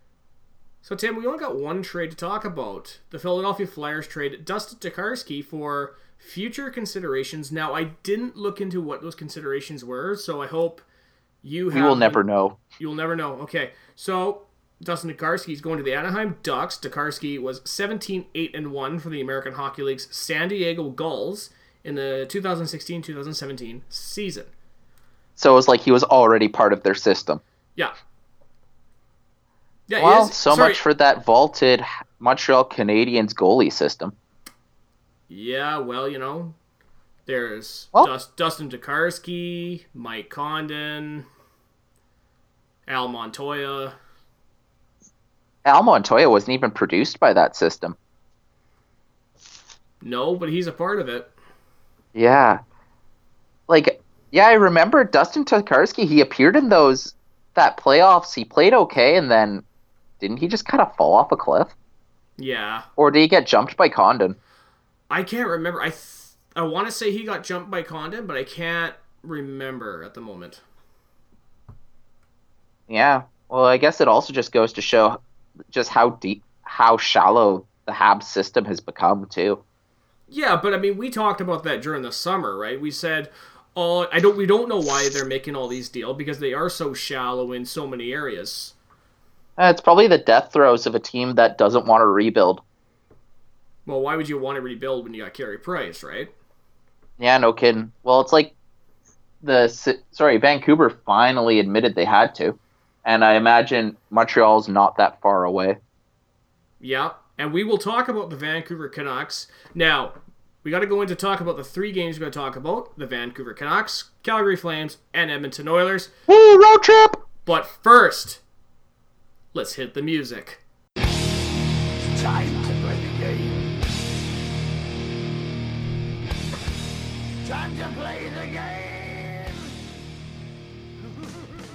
So 0.88 0.96
Tim, 0.96 1.18
we 1.18 1.26
only 1.26 1.38
got 1.38 1.58
one 1.58 1.84
trade 1.84 2.12
to 2.12 2.16
talk 2.16 2.46
about: 2.46 3.00
the 3.10 3.20
Philadelphia 3.20 3.68
Flyers 3.68 4.08
trade 4.08 4.46
Dustin 4.46 4.80
Tokarski 4.80 5.44
for 5.44 5.98
future 6.18 6.70
considerations. 6.70 7.52
Now, 7.52 7.74
I 7.74 7.92
didn't 8.04 8.38
look 8.38 8.62
into 8.62 8.80
what 8.80 9.02
those 9.02 9.14
considerations 9.14 9.84
were, 9.84 10.16
so 10.16 10.42
I 10.42 10.48
hope 10.48 10.82
you 11.42 11.72
have. 11.72 11.78
You 11.78 11.84
will 11.84 11.98
never 11.98 12.24
know. 12.24 12.58
You'll 12.80 12.96
never 12.96 13.18
know. 13.18 13.34
Okay, 13.34 13.72
so 13.96 14.44
Dustin 14.82 15.14
Tokarski 15.14 15.52
is 15.52 15.60
going 15.60 15.76
to 15.76 15.84
the 15.84 15.94
Anaheim 15.94 16.38
Ducks. 16.42 16.78
Tokarski 16.78 17.38
was 17.38 17.60
17 17.70 18.28
8 18.34 18.56
and 18.56 18.72
1 18.72 19.00
for 19.00 19.10
the 19.10 19.20
American 19.20 19.56
Hockey 19.56 19.82
League's 19.82 20.08
San 20.16 20.48
Diego 20.48 20.90
Gulls 20.90 21.50
in 21.84 21.96
the 21.96 22.26
2016 22.30 23.02
2017 23.02 23.84
season. 23.90 24.46
So 25.36 25.52
it 25.52 25.56
was 25.56 25.68
like 25.68 25.82
he 25.82 25.92
was 25.92 26.06
already 26.06 26.48
part 26.48 26.72
of 26.72 26.84
their 26.84 26.96
system. 26.96 27.42
Yeah. 27.76 27.92
Yeah, 29.88 30.04
Well, 30.04 30.26
so 30.28 30.56
sorry. 30.56 30.70
much 30.70 30.80
for 30.80 30.94
that 30.96 31.24
vaulted 31.26 31.84
Montreal 32.20 32.66
Canadiens 32.66 33.34
goalie 33.34 33.72
system. 33.72 34.16
Yeah, 35.30 35.78
well, 35.78 36.08
you 36.10 36.18
know, 36.20 36.54
there's 37.26 37.88
Well- 37.94 38.06
Dus- 38.06 38.28
Dustin 38.36 38.70
Tokarski, 38.70 39.86
Mike 39.94 40.30
Condon, 40.30 41.26
Al 42.88 43.08
Montoya. 43.08 43.94
Al 45.66 45.84
Montoya 45.84 46.30
wasn't 46.30 46.52
even 46.54 46.72
produced 46.72 47.20
by 47.20 47.34
that 47.34 47.56
system. 47.56 47.98
No, 50.02 50.36
but 50.36 50.50
he's 50.50 50.68
a 50.68 50.72
part 50.72 51.00
of 51.00 51.10
it. 51.10 51.30
Yeah. 52.14 52.60
Like, 53.68 54.02
yeah, 54.32 54.48
I 54.48 54.54
remember 54.54 55.04
Dustin 55.04 55.44
Tokarski. 55.44 56.08
He 56.08 56.22
appeared 56.22 56.56
in 56.56 56.70
those 56.70 57.14
that 57.56 57.78
playoffs. 57.78 58.34
He 58.34 58.46
played 58.46 58.74
okay, 58.74 59.18
and 59.18 59.30
then 59.30 59.64
didn't 60.20 60.38
he 60.38 60.48
just 60.48 60.66
kind 60.66 60.82
of 60.82 60.96
fall 60.96 61.14
off 61.14 61.32
a 61.32 61.38
cliff, 61.38 61.68
Yeah, 62.38 62.84
or 62.98 63.12
did 63.12 63.22
he 63.22 63.28
get 63.30 63.48
jumped 63.48 63.78
by 63.78 63.88
Condon? 63.88 64.36
I 65.10 65.24
can't 65.24 65.48
remember. 65.50 65.82
I 65.82 65.90
th- 65.90 66.04
I 66.56 66.62
want 66.64 66.88
to 66.88 66.92
say 66.92 67.12
he 67.12 67.24
got 67.24 67.44
jumped 67.44 67.70
by 67.70 67.84
Condon, 67.84 68.26
but 68.26 68.38
I 68.38 68.44
can't 68.44 68.96
remember 69.22 70.04
at 70.04 70.14
the 70.14 70.22
moment. 70.22 70.62
Yeah. 72.88 73.24
Well, 73.50 73.66
I 73.66 73.78
guess 73.78 74.02
it 74.02 74.08
also 74.08 74.34
just 74.34 74.52
goes 74.52 74.74
to 74.74 74.82
show 74.82 75.22
just 75.70 75.90
how 75.90 76.12
deep, 76.12 76.44
how 76.64 76.98
shallow 76.98 77.68
the 77.86 77.94
Habs 77.94 78.24
system 78.24 78.66
has 78.66 78.80
become 78.82 79.28
too. 79.28 79.64
Yeah, 80.30 80.60
but 80.62 80.74
I 80.74 80.78
mean, 80.78 80.98
we 80.98 81.10
talked 81.10 81.42
about 81.42 81.64
that 81.64 81.82
during 81.82 82.02
the 82.02 82.12
summer, 82.12 82.58
right? 82.58 82.80
We 82.80 82.92
said, 82.92 83.30
"Oh, 83.76 84.08
I 84.12 84.20
don't. 84.20 84.38
We 84.38 84.46
don't 84.46 84.70
know 84.70 84.80
why 84.80 85.10
they're 85.10 85.26
making 85.26 85.56
all 85.56 85.68
these 85.68 85.90
deals 85.90 86.18
because 86.18 86.40
they 86.40 86.54
are 86.54 86.70
so 86.70 86.94
shallow 86.94 87.52
in 87.52 87.66
so 87.66 87.88
many 87.88 88.12
areas." 88.14 88.74
Uh, 89.58 89.72
It's 89.72 89.82
probably 89.82 90.08
the 90.08 90.18
death 90.18 90.52
throes 90.54 90.86
of 90.86 90.96
a 90.96 91.00
team 91.00 91.36
that 91.36 91.58
doesn't 91.58 91.86
want 91.88 92.02
to 92.02 92.06
rebuild. 92.06 92.62
Well, 93.86 94.02
why 94.02 94.16
would 94.16 94.30
you 94.30 94.38
want 94.38 94.58
to 94.58 94.62
rebuild 94.62 95.06
when 95.06 95.14
you 95.14 95.24
got 95.24 95.34
Carey 95.34 95.58
Price, 95.58 96.04
right? 96.04 96.30
Yeah, 97.18 97.38
no 97.38 97.54
kidding. 97.54 97.92
Well, 98.04 98.22
it's 98.22 98.34
like 98.34 98.54
the 99.42 99.68
sorry, 100.12 100.38
Vancouver 100.38 100.90
finally 101.06 101.60
admitted 101.60 101.96
they 101.96 102.06
had 102.06 102.36
to, 102.36 102.60
and 103.06 103.24
I 103.24 103.36
imagine 103.36 103.98
Montreal's 104.10 104.68
not 104.68 104.98
that 104.98 105.22
far 105.22 105.46
away. 105.46 105.78
Yeah, 106.80 107.12
and 107.38 107.54
we 107.54 107.64
will 107.64 107.78
talk 107.78 108.08
about 108.08 108.30
the 108.30 108.36
Vancouver 108.36 108.90
Canucks. 108.90 109.48
Now, 109.74 110.14
we 110.64 110.70
got 110.70 110.80
to 110.82 110.86
go 110.86 111.02
into 111.02 111.16
talk 111.16 111.40
about 111.40 111.58
the 111.58 111.64
three 111.64 111.92
games 111.92 112.18
we're 112.18 112.22
going 112.22 112.32
to 112.34 112.40
talk 112.40 112.56
about 112.56 112.98
the 113.00 113.08
Vancouver 113.08 113.54
Canucks, 113.54 114.12
Calgary 114.22 114.58
Flames, 114.58 114.98
and 115.14 115.32
Edmonton 115.32 115.68
Oilers. 115.68 116.10
Woo, 116.28 116.62
road 116.62 116.84
trip! 116.84 117.16
But 117.46 117.66
first, 117.66 118.42
let's 119.58 119.74
hit 119.74 119.96
the 119.96 120.04
music. 120.04 120.60
Time 120.96 122.64
to 122.64 122.74
play 122.84 122.96
the 123.02 123.18
game. 123.18 123.82
Time 127.48 127.76
to 127.76 127.88
play 128.00 128.30
the 128.30 128.46
game. 128.54 129.52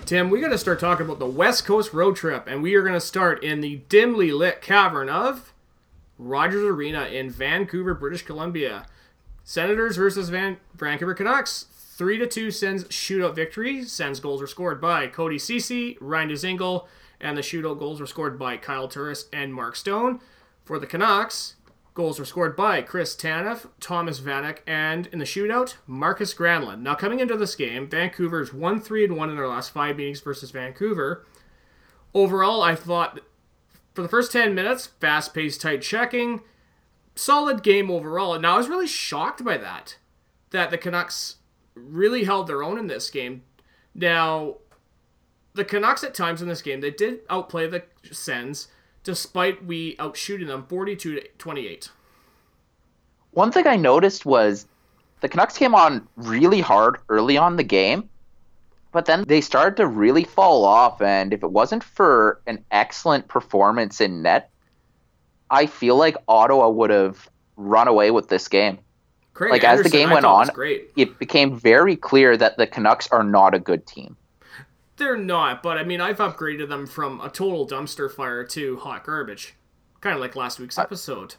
Tim, 0.07 0.31
we 0.31 0.41
got 0.41 0.51
to 0.51 0.59
start 0.59 0.79
talking 0.79 1.07
about 1.07 1.19
the 1.19 1.27
West 1.27 1.65
Coast 1.65 1.93
road 1.93 2.15
trip, 2.15 2.47
and 2.47 2.63
we 2.63 2.77
are 2.77 2.83
going 2.83 2.95
to 2.95 3.01
start 3.01 3.43
in 3.43 3.61
the 3.61 3.83
dimly 3.89 4.31
lit 4.31 4.63
cavern 4.63 5.09
of 5.09 5.53
Rogers 6.19 6.63
Arena 6.63 7.07
in 7.07 7.31
Vancouver, 7.31 7.95
British 7.95 8.23
Columbia. 8.23 8.87
Senators 9.43 9.97
versus 9.97 10.29
Van- 10.29 10.59
Vancouver 10.77 11.15
Canucks. 11.15 11.67
3 11.97 12.19
to 12.19 12.27
2 12.29 12.53
Sens 12.53 12.85
shootout 12.85 13.35
victory. 13.35 13.85
Sens 13.85 14.21
goals 14.21 14.41
were 14.41 14.47
scored 14.47 14.81
by 14.81 15.09
Cody 15.09 15.39
Ceci, 15.39 15.99
Ryan 16.01 16.31
Dzingel, 16.31 16.87
and 17.23 17.39
the 17.39 17.43
shootout 17.43 17.79
goals 17.79 18.01
were 18.01 18.07
scored 18.07 18.39
by 18.39 18.57
Kyle 18.57 18.89
Turris 18.89 19.27
and 19.33 19.55
Mark 19.55 19.77
Stone. 19.77 20.21
For 20.65 20.79
the 20.79 20.87
Canucks, 20.87 21.55
goals 21.95 22.19
were 22.19 22.25
scored 22.25 22.57
by 22.57 22.83
Chris 22.83 23.15
Tanev, 23.15 23.69
Thomas 23.81 24.21
Vanek, 24.21 24.59
and 24.67 25.07
in 25.09 25.19
the 25.19 25.25
shootout, 25.25 25.77
Markus 25.87 26.35
Granlund. 26.35 26.81
Now, 26.81 26.95
coming 26.95 27.21
into 27.21 27.37
this 27.37 27.55
game, 27.55 27.89
Vancouver's 27.89 28.53
1 28.53 28.81
3 28.81 29.05
and 29.05 29.17
1 29.17 29.31
in 29.31 29.37
their 29.37 29.49
last 29.49 29.71
five 29.71 29.97
meetings 29.97 30.21
versus 30.21 30.51
Vancouver. 30.51 31.25
Overall, 32.15 32.63
I 32.63 32.75
thought 32.75 33.21
for 33.95 34.03
the 34.03 34.09
first 34.09 34.33
10 34.33 34.55
minutes, 34.55 34.87
fast 34.87 35.35
paced, 35.35 35.61
tight 35.61 35.83
checking, 35.83 36.41
solid 37.15 37.63
game 37.63 37.91
overall. 37.91 38.35
And 38.35 38.43
now, 38.43 38.55
I 38.55 38.59
was 38.59 38.69
really 38.69 38.87
shocked 38.87 39.45
by 39.45 39.57
that, 39.59 39.99
that 40.51 40.71
the 40.71 40.79
Canucks 40.79 41.37
really 41.75 42.25
held 42.25 42.47
their 42.47 42.63
own 42.63 42.79
in 42.79 42.87
this 42.87 43.11
game. 43.11 43.43
Now, 43.95 44.57
the 45.55 45.65
Canucks 45.65 46.05
at 46.05 46.15
times 46.15 46.43
in 46.43 46.49
this 46.49 46.63
game, 46.63 46.81
they 46.81 46.91
did 46.91 47.21
outplay 47.29 47.67
the 47.67 47.85
Sens, 48.11 48.69
despite 49.05 49.65
we 49.65 49.97
outshooting 49.97 50.47
them 50.47 50.67
42 50.67 51.15
to 51.17 51.29
28. 51.39 51.91
One 53.33 53.53
thing 53.53 53.67
I 53.67 53.77
noticed 53.77 54.27
was 54.27 54.67
the 55.21 55.29
Canucks 55.29 55.57
came 55.57 55.75
on 55.75 56.07
really 56.17 56.61
hard 56.61 56.99
early 57.09 57.37
on 57.37 57.57
the 57.57 57.65
game, 57.65 58.09
but 58.93 59.07
then 59.07 59.25
they 59.27 59.41
started 59.41 59.77
to 59.79 59.87
really 59.87 60.25
fall 60.25 60.65
off. 60.65 61.01
And 61.01 61.33
if 61.33 61.43
it 61.43 61.51
wasn't 61.51 61.83
for 61.83 62.41
an 62.47 62.65
excellent 62.71 63.29
performance 63.29 64.01
in 64.01 64.23
net, 64.23 64.51
I 65.51 65.67
feel 65.67 65.97
like 65.97 66.17
Ottawa 66.29 66.69
would 66.69 66.91
have 66.91 67.29
run 67.57 67.89
away 67.89 68.11
with 68.11 68.29
this 68.29 68.49
game. 68.49 68.79
Craig 69.35 69.53
Like, 69.53 69.65
as 69.65 69.83
the 69.83 69.89
game 69.89 70.11
went 70.11 70.27
on-. 70.27 70.51
It 70.97 71.19
became 71.19 71.59
very 71.59 71.97
clear 71.97 72.37
that 72.37 72.59
the 72.59 72.67
Canucks 72.67 73.09
are 73.11 73.25
not 73.25 73.55
a 73.55 73.59
good 73.59 73.87
team. 73.87 74.17
They're 75.03 75.17
not, 75.17 75.65
but 75.65 75.79
I 75.79 75.83
mean, 75.83 76.01
I've 76.01 76.19
upgraded 76.19 76.69
them 76.69 76.87
from 76.87 77.21
a 77.21 77.29
total 77.29 77.67
dumpster 77.67 78.09
fire 78.09 78.45
to 78.45 78.77
hot 78.77 79.03
garbage, 79.05 79.57
kind 80.01 80.15
of 80.15 80.21
like 80.21 80.37
last 80.37 80.61
week's 80.61 80.79
episode. 80.79 81.35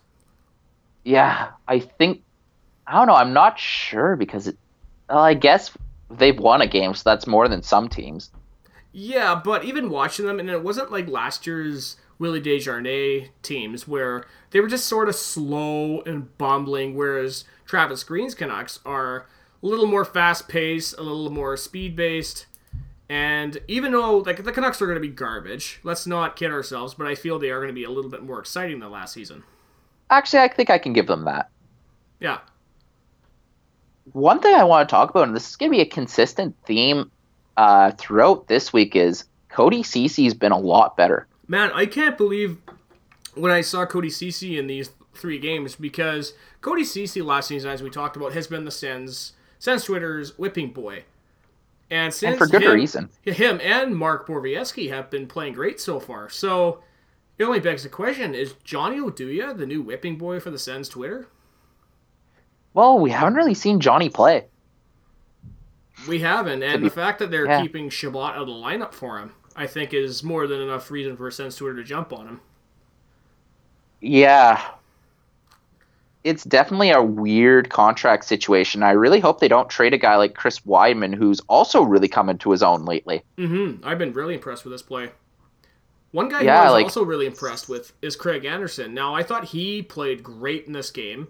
Yeah, 1.05 1.51
I 1.65 1.79
think 1.79 2.23
I 2.85 2.97
don't 2.97 3.07
know. 3.07 3.15
I'm 3.15 3.31
not 3.31 3.57
sure 3.57 4.17
because 4.17 4.49
it, 4.49 4.57
well, 5.07 5.19
I 5.19 5.33
guess 5.33 5.71
they've 6.11 6.37
won 6.37 6.59
a 6.59 6.67
game, 6.67 6.93
so 6.93 7.03
that's 7.05 7.25
more 7.25 7.47
than 7.47 7.63
some 7.63 7.87
teams. 7.87 8.31
Yeah, 8.91 9.39
but 9.41 9.63
even 9.63 9.89
watching 9.89 10.25
them, 10.25 10.41
and 10.41 10.49
it 10.49 10.61
wasn't 10.61 10.91
like 10.91 11.07
last 11.07 11.47
year's 11.47 11.95
Willie 12.19 12.41
Desjardins 12.41 13.29
teams 13.43 13.87
where 13.87 14.25
they 14.51 14.59
were 14.59 14.67
just 14.67 14.87
sort 14.87 15.07
of 15.07 15.15
slow 15.15 16.01
and 16.01 16.37
bumbling, 16.37 16.95
whereas 16.95 17.45
Travis 17.65 18.03
Green's 18.03 18.35
Canucks 18.35 18.81
are 18.85 19.25
a 19.63 19.65
little 19.65 19.87
more 19.87 20.03
fast 20.03 20.49
paced, 20.49 20.97
a 20.97 21.01
little 21.01 21.29
more 21.29 21.55
speed 21.55 21.95
based. 21.95 22.45
And 23.13 23.59
even 23.67 23.91
though 23.91 24.17
like 24.17 24.43
the 24.43 24.51
Canucks 24.51 24.81
are 24.81 24.87
going 24.87 24.95
to 24.95 24.99
be 24.99 25.07
garbage, 25.07 25.79
let's 25.83 26.07
not 26.07 26.35
kid 26.35 26.49
ourselves, 26.49 26.95
but 26.95 27.05
I 27.05 27.13
feel 27.13 27.37
they 27.37 27.51
are 27.51 27.59
going 27.59 27.67
to 27.67 27.73
be 27.73 27.83
a 27.83 27.89
little 27.91 28.09
bit 28.09 28.23
more 28.23 28.39
exciting 28.39 28.79
than 28.79 28.89
last 28.89 29.13
season. 29.13 29.43
Actually, 30.09 30.39
I 30.39 30.47
think 30.47 30.71
I 30.71 30.79
can 30.79 30.93
give 30.93 31.05
them 31.05 31.25
that. 31.25 31.51
Yeah, 32.19 32.39
One 34.13 34.39
thing 34.39 34.55
I 34.55 34.63
want 34.63 34.89
to 34.89 34.91
talk 34.91 35.11
about, 35.11 35.27
and 35.27 35.35
this 35.35 35.47
is 35.47 35.55
going 35.57 35.71
to 35.71 35.77
be 35.77 35.81
a 35.81 35.85
consistent 35.85 36.55
theme 36.65 37.11
uh, 37.55 37.91
throughout 37.99 38.47
this 38.47 38.73
week, 38.73 38.95
is 38.95 39.25
Cody 39.49 39.83
Ceci's 39.83 40.33
been 40.33 40.51
a 40.51 40.57
lot 40.57 40.97
better. 40.97 41.27
Man, 41.47 41.69
I 41.73 41.85
can't 41.85 42.17
believe 42.17 42.57
when 43.35 43.51
I 43.51 43.61
saw 43.61 43.85
Cody 43.85 44.09
Ceci 44.09 44.57
in 44.57 44.65
these 44.65 44.89
three 45.13 45.37
games 45.37 45.75
because 45.75 46.33
Cody 46.61 46.83
Ceci 46.83 47.21
last 47.21 47.49
season, 47.49 47.69
as 47.69 47.83
we 47.83 47.89
talked 47.91 48.15
about, 48.15 48.33
has 48.33 48.47
been 48.47 48.65
the 48.65 48.71
Sens 48.71 49.33
Sens 49.59 49.83
Twitter's 49.83 50.37
whipping 50.39 50.71
boy, 50.71 51.03
and 51.93 52.11
since 52.11 52.31
And 52.31 52.37
for 52.39 52.47
good 52.47 52.63
him, 52.63 52.71
reason. 52.71 53.09
him 53.21 53.59
and 53.61 53.95
Mark 53.95 54.27
Borowiecki 54.27 54.89
have 54.89 55.11
been 55.11 55.27
playing 55.27 55.53
great 55.53 55.79
so 55.79 55.99
far. 55.99 56.27
So 56.27 56.81
it 57.37 57.43
only 57.43 57.59
begs 57.59 57.83
the 57.83 57.89
question: 57.89 58.33
Is 58.33 58.55
Johnny 58.63 58.97
Oduya 58.99 59.55
the 59.55 59.67
new 59.67 59.81
whipping 59.83 60.17
boy 60.17 60.39
for 60.39 60.49
the 60.49 60.57
Sens 60.57 60.89
Twitter? 60.89 61.27
Well, 62.73 62.97
we 62.97 63.11
haven't 63.11 63.35
really 63.35 63.53
seen 63.53 63.79
Johnny 63.79 64.09
play. 64.09 64.47
We 66.07 66.19
haven't, 66.19 66.63
and 66.63 66.81
be- 66.81 66.89
the 66.89 66.93
fact 66.95 67.19
that 67.19 67.29
they're 67.29 67.45
yeah. 67.45 67.61
keeping 67.61 67.89
Chabot 67.91 68.33
out 68.33 68.41
of 68.41 68.47
the 68.47 68.53
lineup 68.53 68.93
for 68.93 69.19
him, 69.19 69.33
I 69.55 69.67
think, 69.67 69.93
is 69.93 70.23
more 70.23 70.47
than 70.47 70.59
enough 70.61 70.89
reason 70.89 71.15
for 71.15 71.29
Sens 71.29 71.55
Twitter 71.55 71.75
to 71.75 71.83
jump 71.83 72.11
on 72.11 72.27
him. 72.27 72.41
Yeah. 74.01 74.59
It's 76.23 76.43
definitely 76.45 76.89
a 76.91 77.01
weird 77.03 77.69
contract 77.69 78.23
situation. 78.25 78.81
I 78.83 78.91
really 78.91 79.19
hope 79.19 79.39
they 79.39 79.47
don't 79.49 79.69
trade 79.69 79.93
a 79.93 79.97
guy 79.97 80.15
like 80.15 80.35
Chris 80.35 80.59
Wideman, 80.59 81.13
who's 81.13 81.41
also 81.49 81.81
really 81.81 82.07
come 82.07 82.29
into 82.29 82.51
his 82.51 82.63
own 82.63 82.85
lately. 82.85 83.23
Mm-hmm. 83.37 83.85
I've 83.85 83.97
been 83.97 84.13
really 84.13 84.35
impressed 84.35 84.63
with 84.63 84.73
this 84.73 84.81
play. 84.81 85.09
One 86.11 86.29
guy 86.29 86.41
Yeah, 86.41 86.55
who 86.55 86.61
I 86.61 86.63
was 86.65 86.71
like- 86.73 86.83
also 86.85 87.03
really 87.03 87.25
impressed 87.25 87.67
with 87.67 87.91
is 88.01 88.15
Craig 88.15 88.45
Anderson. 88.45 88.93
Now, 88.93 89.13
I 89.15 89.23
thought 89.23 89.45
he 89.45 89.81
played 89.81 90.23
great 90.23 90.65
in 90.67 90.73
this 90.73 90.91
game, 90.91 91.27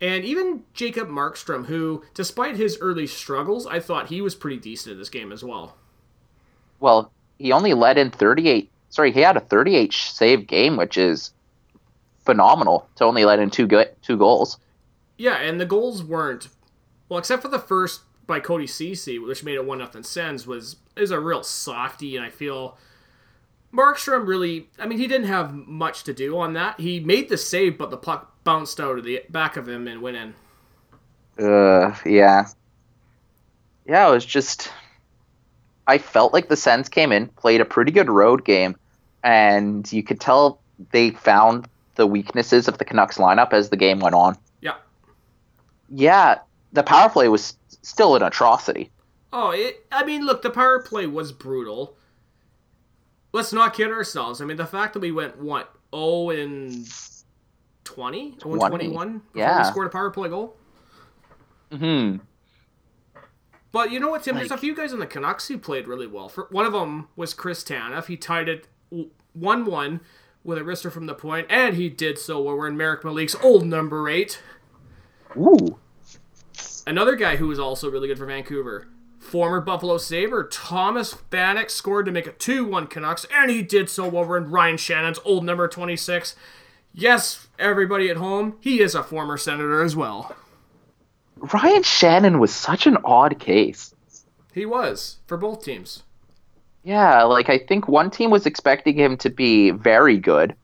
And 0.00 0.24
even 0.24 0.64
Jacob 0.74 1.08
Markstrom, 1.08 1.66
who, 1.66 2.02
despite 2.14 2.56
his 2.56 2.76
early 2.80 3.06
struggles, 3.06 3.66
I 3.68 3.78
thought 3.78 4.08
he 4.08 4.20
was 4.20 4.34
pretty 4.34 4.56
decent 4.56 4.94
in 4.94 4.98
this 4.98 5.08
game 5.08 5.30
as 5.30 5.44
well. 5.44 5.76
Well, 6.80 7.12
he 7.38 7.52
only 7.52 7.72
led 7.74 7.98
in 7.98 8.10
38. 8.10 8.68
Sorry, 8.90 9.12
he 9.12 9.20
had 9.20 9.36
a 9.36 9.40
38 9.40 9.92
save 9.92 10.46
game, 10.48 10.76
which 10.76 10.98
is 10.98 11.32
phenomenal 12.24 12.88
to 12.96 13.04
only 13.04 13.24
let 13.24 13.38
in 13.38 13.50
two 13.50 13.66
go- 13.66 13.84
two 14.02 14.16
goals. 14.16 14.58
Yeah, 15.16 15.36
and 15.36 15.60
the 15.60 15.66
goals 15.66 16.02
weren't 16.02 16.48
well, 17.08 17.18
except 17.18 17.42
for 17.42 17.48
the 17.48 17.58
first 17.58 18.02
by 18.26 18.40
Cody 18.40 18.66
Ceci, 18.66 19.18
which 19.18 19.44
made 19.44 19.56
it 19.56 19.66
one 19.66 19.78
nothing 19.78 20.02
Sens, 20.02 20.46
was 20.46 20.76
is 20.96 21.10
a 21.10 21.20
real 21.20 21.42
softy, 21.42 22.16
and 22.16 22.24
I 22.24 22.30
feel 22.30 22.78
Markstrom 23.72 24.26
really. 24.26 24.68
I 24.78 24.86
mean, 24.86 24.98
he 24.98 25.06
didn't 25.06 25.26
have 25.26 25.52
much 25.52 26.04
to 26.04 26.12
do 26.12 26.38
on 26.38 26.54
that. 26.54 26.80
He 26.80 27.00
made 27.00 27.28
the 27.28 27.36
save, 27.36 27.78
but 27.78 27.90
the 27.90 27.96
puck 27.96 28.32
bounced 28.44 28.80
out 28.80 28.98
of 28.98 29.04
the 29.04 29.22
back 29.28 29.56
of 29.56 29.68
him 29.68 29.86
and 29.86 30.02
went 30.02 30.16
in. 30.16 30.34
Uh, 31.38 31.94
yeah, 32.04 32.46
yeah. 33.86 34.08
It 34.08 34.12
was 34.12 34.24
just. 34.24 34.70
I 35.86 35.98
felt 35.98 36.32
like 36.32 36.48
the 36.48 36.56
Sens 36.56 36.88
came 36.88 37.10
in, 37.10 37.26
played 37.28 37.60
a 37.60 37.64
pretty 37.64 37.90
good 37.90 38.08
road 38.08 38.44
game, 38.44 38.76
and 39.24 39.90
you 39.92 40.02
could 40.02 40.20
tell 40.20 40.60
they 40.92 41.10
found 41.10 41.68
the 41.94 42.06
weaknesses 42.06 42.68
of 42.68 42.78
the 42.78 42.84
Canucks 42.84 43.18
lineup 43.18 43.52
as 43.52 43.70
the 43.70 43.76
game 43.76 44.00
went 44.00 44.14
on. 44.14 44.36
Yeah. 44.60 44.74
Yeah, 45.90 46.38
the 46.72 46.82
power 46.82 47.08
play 47.08 47.28
was 47.28 47.56
still 47.82 48.16
an 48.16 48.22
atrocity. 48.22 48.90
Oh, 49.32 49.50
it, 49.50 49.86
I 49.90 50.04
mean, 50.04 50.24
look, 50.26 50.42
the 50.42 50.50
power 50.50 50.80
play 50.80 51.06
was 51.06 51.32
brutal. 51.32 51.96
Let's 53.32 53.52
not 53.52 53.74
kid 53.74 53.90
ourselves. 53.90 54.40
I 54.40 54.44
mean, 54.44 54.56
the 54.58 54.66
fact 54.66 54.92
that 54.94 55.00
we 55.00 55.10
went 55.12 55.38
what 55.40 55.74
0 55.94 56.30
and 56.30 56.86
20, 57.84 58.36
0 58.40 58.52
and 58.52 58.60
21 58.60 59.18
before 59.18 59.22
Yeah. 59.34 59.58
we 59.58 59.64
scored 59.64 59.86
a 59.86 59.90
power 59.90 60.10
play 60.10 60.28
goal. 60.28 60.56
Hmm. 61.70 62.16
But 63.70 63.90
you 63.90 63.98
know 64.00 64.08
what, 64.10 64.22
Tim? 64.22 64.36
There's 64.36 64.50
a 64.50 64.58
few 64.58 64.74
guys 64.76 64.92
in 64.92 64.98
the 64.98 65.06
Canucks 65.06 65.48
who 65.48 65.56
played 65.56 65.88
really 65.88 66.06
well. 66.06 66.28
For 66.28 66.46
one 66.50 66.66
of 66.66 66.72
them 66.74 67.08
was 67.16 67.32
Chris 67.32 67.64
Tanev. 67.64 68.06
He 68.06 68.18
tied 68.18 68.48
it 68.50 68.68
one-one 69.32 70.00
with 70.44 70.58
a 70.58 70.62
wrister 70.62 70.90
from 70.90 71.06
the 71.06 71.14
point, 71.14 71.46
and 71.50 71.76
he 71.76 71.88
did 71.88 72.18
so 72.18 72.40
while 72.40 72.56
we're 72.56 72.68
in 72.68 72.76
Marek 72.76 73.02
Malik's 73.02 73.36
old 73.42 73.64
number 73.64 74.08
eight. 74.08 74.40
Ooh. 75.36 75.78
Another 76.86 77.16
guy 77.16 77.36
who 77.36 77.46
was 77.48 77.58
also 77.58 77.90
really 77.90 78.08
good 78.08 78.18
for 78.18 78.26
Vancouver, 78.26 78.88
former 79.18 79.60
Buffalo 79.60 79.98
Sabre 79.98 80.44
Thomas 80.44 81.14
Vanek 81.30 81.70
scored 81.70 82.06
to 82.06 82.12
make 82.12 82.26
it 82.26 82.38
2-1 82.38 82.90
Canucks, 82.90 83.24
and 83.32 83.50
he 83.50 83.62
did 83.62 83.88
so 83.88 84.08
while 84.08 84.24
we're 84.24 84.38
in 84.38 84.50
Ryan 84.50 84.76
Shannon's 84.76 85.20
old 85.24 85.44
number 85.44 85.68
26. 85.68 86.34
Yes, 86.92 87.46
everybody 87.58 88.10
at 88.10 88.16
home, 88.16 88.56
he 88.60 88.80
is 88.80 88.94
a 88.94 89.02
former 89.02 89.38
Senator 89.38 89.82
as 89.82 89.96
well. 89.96 90.34
Ryan 91.36 91.82
Shannon 91.82 92.38
was 92.38 92.52
such 92.52 92.86
an 92.86 92.98
odd 93.04 93.38
case. 93.38 93.94
He 94.52 94.66
was 94.66 95.18
for 95.26 95.36
both 95.36 95.64
teams. 95.64 96.02
Yeah, 96.84 97.22
like 97.22 97.48
I 97.48 97.58
think 97.58 97.88
one 97.88 98.10
team 98.10 98.30
was 98.30 98.46
expecting 98.46 98.96
him 98.96 99.16
to 99.18 99.30
be 99.30 99.70
very 99.70 100.18
good. 100.18 100.54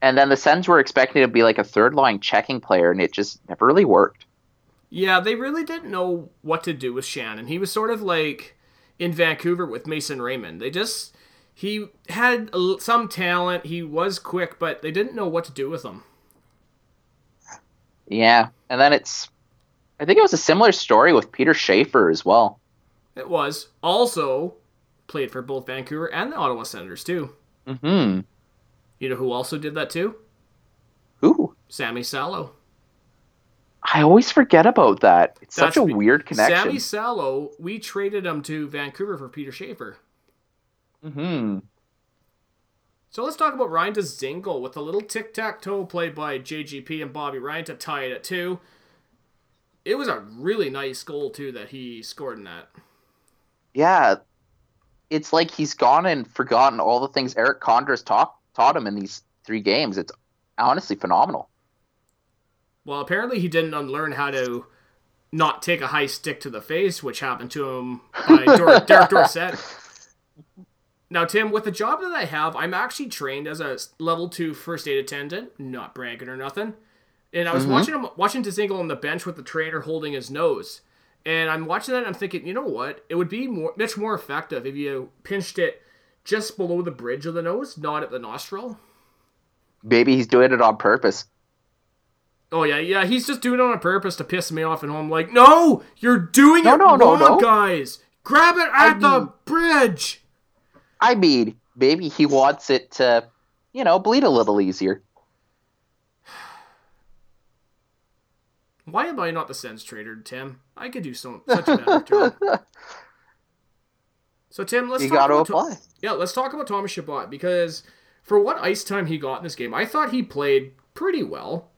And 0.00 0.16
then 0.16 0.28
the 0.28 0.36
Sens 0.36 0.68
were 0.68 0.78
expecting 0.78 1.22
him 1.22 1.28
to 1.28 1.32
be 1.32 1.42
like 1.42 1.58
a 1.58 1.64
third 1.64 1.94
line 1.94 2.20
checking 2.20 2.60
player, 2.60 2.90
and 2.90 3.00
it 3.00 3.12
just 3.12 3.40
never 3.48 3.66
really 3.66 3.84
worked. 3.84 4.26
Yeah, 4.90 5.20
they 5.20 5.34
really 5.34 5.64
didn't 5.64 5.90
know 5.90 6.30
what 6.42 6.62
to 6.64 6.72
do 6.72 6.92
with 6.92 7.04
Shannon. 7.04 7.48
He 7.48 7.58
was 7.58 7.72
sort 7.72 7.90
of 7.90 8.00
like 8.00 8.56
in 8.98 9.12
Vancouver 9.12 9.66
with 9.66 9.86
Mason 9.86 10.22
Raymond. 10.22 10.60
They 10.60 10.70
just 10.70 11.14
he 11.52 11.88
had 12.08 12.50
some 12.78 13.08
talent. 13.08 13.66
He 13.66 13.82
was 13.82 14.20
quick, 14.20 14.58
but 14.60 14.80
they 14.80 14.92
didn't 14.92 15.16
know 15.16 15.26
what 15.26 15.44
to 15.46 15.52
do 15.52 15.68
with 15.68 15.84
him. 15.84 16.04
Yeah. 18.06 18.48
And 18.70 18.80
then 18.80 18.92
it's 18.92 19.28
I 19.98 20.04
think 20.04 20.18
it 20.18 20.22
was 20.22 20.32
a 20.32 20.38
similar 20.38 20.70
story 20.70 21.12
with 21.12 21.32
Peter 21.32 21.52
Schaefer 21.52 22.08
as 22.10 22.24
well. 22.24 22.60
It 23.16 23.28
was 23.28 23.68
also 23.82 24.54
played 25.08 25.32
for 25.32 25.42
both 25.42 25.66
Vancouver 25.66 26.06
and 26.06 26.30
the 26.30 26.36
Ottawa 26.36 26.62
Senators 26.62 27.02
too. 27.02 27.34
Mm-hmm. 27.66 28.20
You 29.00 29.08
know 29.08 29.16
who 29.16 29.32
also 29.32 29.58
did 29.58 29.74
that 29.74 29.90
too? 29.90 30.14
Who? 31.16 31.56
Sami 31.68 32.02
Salo. 32.02 32.52
I 33.82 34.02
always 34.02 34.30
forget 34.30 34.66
about 34.66 35.00
that. 35.00 35.38
It's 35.40 35.56
such 35.56 35.76
a 35.76 35.84
be- 35.84 35.94
weird 35.94 36.26
connection. 36.26 36.56
Sami 36.56 36.78
Salo, 36.78 37.50
we 37.58 37.78
traded 37.78 38.26
him 38.26 38.42
to 38.42 38.68
Vancouver 38.68 39.16
for 39.16 39.28
Peter 39.28 39.50
Schaefer. 39.50 39.96
Mm-hmm. 41.04 41.58
So 43.10 43.24
let's 43.24 43.36
talk 43.36 43.54
about 43.54 43.70
Ryan 43.70 43.94
Dzingel 43.94 44.60
with 44.60 44.76
a 44.76 44.82
little 44.82 45.00
tic 45.00 45.32
tac 45.32 45.62
toe 45.62 45.86
play 45.86 46.10
by 46.10 46.38
JGP 46.38 47.02
and 47.02 47.12
Bobby 47.12 47.38
Ryan 47.38 47.64
to 47.66 47.74
tie 47.74 48.04
it 48.04 48.12
at 48.12 48.24
two. 48.24 48.60
It 49.84 49.94
was 49.96 50.08
a 50.08 50.20
really 50.20 50.68
nice 50.68 51.02
goal 51.02 51.30
too 51.30 51.50
that 51.52 51.70
he 51.70 52.02
scored 52.02 52.38
in 52.38 52.44
that. 52.44 52.68
Yeah. 53.72 54.16
It's 55.10 55.32
like 55.32 55.50
he's 55.50 55.74
gone 55.74 56.06
and 56.06 56.26
forgotten 56.26 56.80
all 56.80 57.00
the 57.00 57.08
things 57.08 57.36
Erik 57.36 57.60
Condra's 57.60 58.02
taught 58.02 58.34
taught 58.54 58.76
him 58.76 58.86
in 58.86 58.94
these 58.94 59.22
three 59.44 59.60
games. 59.60 59.96
It's 59.96 60.12
honestly 60.58 60.96
phenomenal. 60.96 61.48
Well, 62.84 63.00
apparently 63.00 63.38
he 63.38 63.48
didn't 63.48 63.74
unlearn 63.74 64.12
how 64.12 64.30
to 64.30 64.66
not 65.30 65.62
take 65.62 65.80
a 65.80 65.88
high 65.88 66.06
stick 66.06 66.40
to 66.40 66.50
the 66.50 66.62
face, 66.62 67.02
which 67.02 67.20
happened 67.20 67.50
to 67.52 67.68
him 67.68 68.00
by 68.28 68.44
Dor- 68.56 68.80
Derek 68.80 69.10
Dorsett. 69.10 69.58
Now, 71.10 71.24
Tim, 71.24 71.50
with 71.50 71.64
the 71.64 71.70
job 71.70 72.00
that 72.00 72.12
I 72.12 72.24
have, 72.24 72.54
I'm 72.54 72.74
actually 72.74 73.08
trained 73.08 73.46
as 73.46 73.60
a 73.60 73.78
level 73.98 74.28
two 74.28 74.52
first 74.52 74.86
aid 74.86 74.98
attendant. 74.98 75.58
Not 75.58 75.94
bragging 75.94 76.28
or 76.28 76.36
nothing. 76.36 76.74
And 77.32 77.48
I 77.48 77.54
was 77.54 77.64
mm-hmm. 77.64 77.72
watching 77.72 77.94
him 77.94 78.06
watching 78.16 78.42
Dzingel 78.42 78.78
on 78.78 78.88
the 78.88 78.96
bench 78.96 79.26
with 79.26 79.36
the 79.36 79.42
trainer 79.42 79.80
holding 79.80 80.12
his 80.12 80.30
nose. 80.30 80.80
And 81.28 81.50
I'm 81.50 81.66
watching 81.66 81.92
that 81.92 81.98
and 81.98 82.06
I'm 82.06 82.14
thinking, 82.14 82.46
you 82.46 82.54
know 82.54 82.62
what? 82.62 83.04
It 83.10 83.16
would 83.16 83.28
be 83.28 83.46
more 83.46 83.74
much 83.76 83.98
more 83.98 84.14
effective 84.14 84.64
if 84.64 84.74
you 84.76 85.10
pinched 85.24 85.58
it 85.58 85.82
just 86.24 86.56
below 86.56 86.80
the 86.80 86.90
bridge 86.90 87.26
of 87.26 87.34
the 87.34 87.42
nose, 87.42 87.76
not 87.76 88.02
at 88.02 88.10
the 88.10 88.18
nostril. 88.18 88.78
Maybe 89.82 90.16
he's 90.16 90.26
doing 90.26 90.52
it 90.52 90.62
on 90.62 90.78
purpose. 90.78 91.26
Oh 92.50 92.62
yeah, 92.62 92.78
yeah, 92.78 93.04
he's 93.04 93.26
just 93.26 93.42
doing 93.42 93.60
it 93.60 93.62
on 93.62 93.78
purpose 93.78 94.16
to 94.16 94.24
piss 94.24 94.50
me 94.50 94.62
off 94.62 94.82
at 94.82 94.88
home. 94.88 95.10
Like, 95.10 95.30
no, 95.30 95.82
you're 95.98 96.18
doing 96.18 96.64
No, 96.64 96.74
it 96.76 96.78
no, 96.78 96.96
no, 96.96 97.10
wrong, 97.16 97.18
no. 97.20 97.40
guys. 97.40 97.98
Grab 98.24 98.56
it 98.56 98.70
at 98.74 98.98
the 99.00 99.20
mean- 99.20 99.28
bridge. 99.44 100.22
I 100.98 101.14
mean, 101.14 101.56
maybe 101.76 102.08
he 102.08 102.24
wants 102.24 102.70
it 102.70 102.90
to, 102.92 103.28
you 103.74 103.84
know, 103.84 103.98
bleed 103.98 104.24
a 104.24 104.30
little 104.30 104.62
easier. 104.62 105.02
Why 108.90 109.06
am 109.06 109.18
I 109.20 109.30
not 109.30 109.48
the 109.48 109.54
sense 109.54 109.82
trader, 109.84 110.16
Tim? 110.16 110.60
I 110.76 110.88
could 110.88 111.02
do 111.02 111.14
so 111.14 111.42
such 111.48 111.68
a 111.68 111.76
better 111.78 112.00
job. 112.02 112.34
So 114.50 114.64
Tim, 114.64 114.88
let's 114.88 115.04
You 115.04 115.10
talk 115.10 115.26
about 115.30 115.48
apply. 115.48 115.76
yeah, 116.02 116.12
let's 116.12 116.32
talk 116.32 116.52
about 116.52 116.66
Thomas 116.66 116.90
Chabot 116.90 117.30
because 117.30 117.84
for 118.22 118.40
what 118.40 118.58
ice 118.58 118.82
time 118.82 119.06
he 119.06 119.16
got 119.18 119.36
in 119.38 119.44
this 119.44 119.54
game, 119.54 119.72
I 119.72 119.84
thought 119.84 120.10
he 120.10 120.22
played 120.22 120.72
pretty 120.94 121.22
well. 121.22 121.68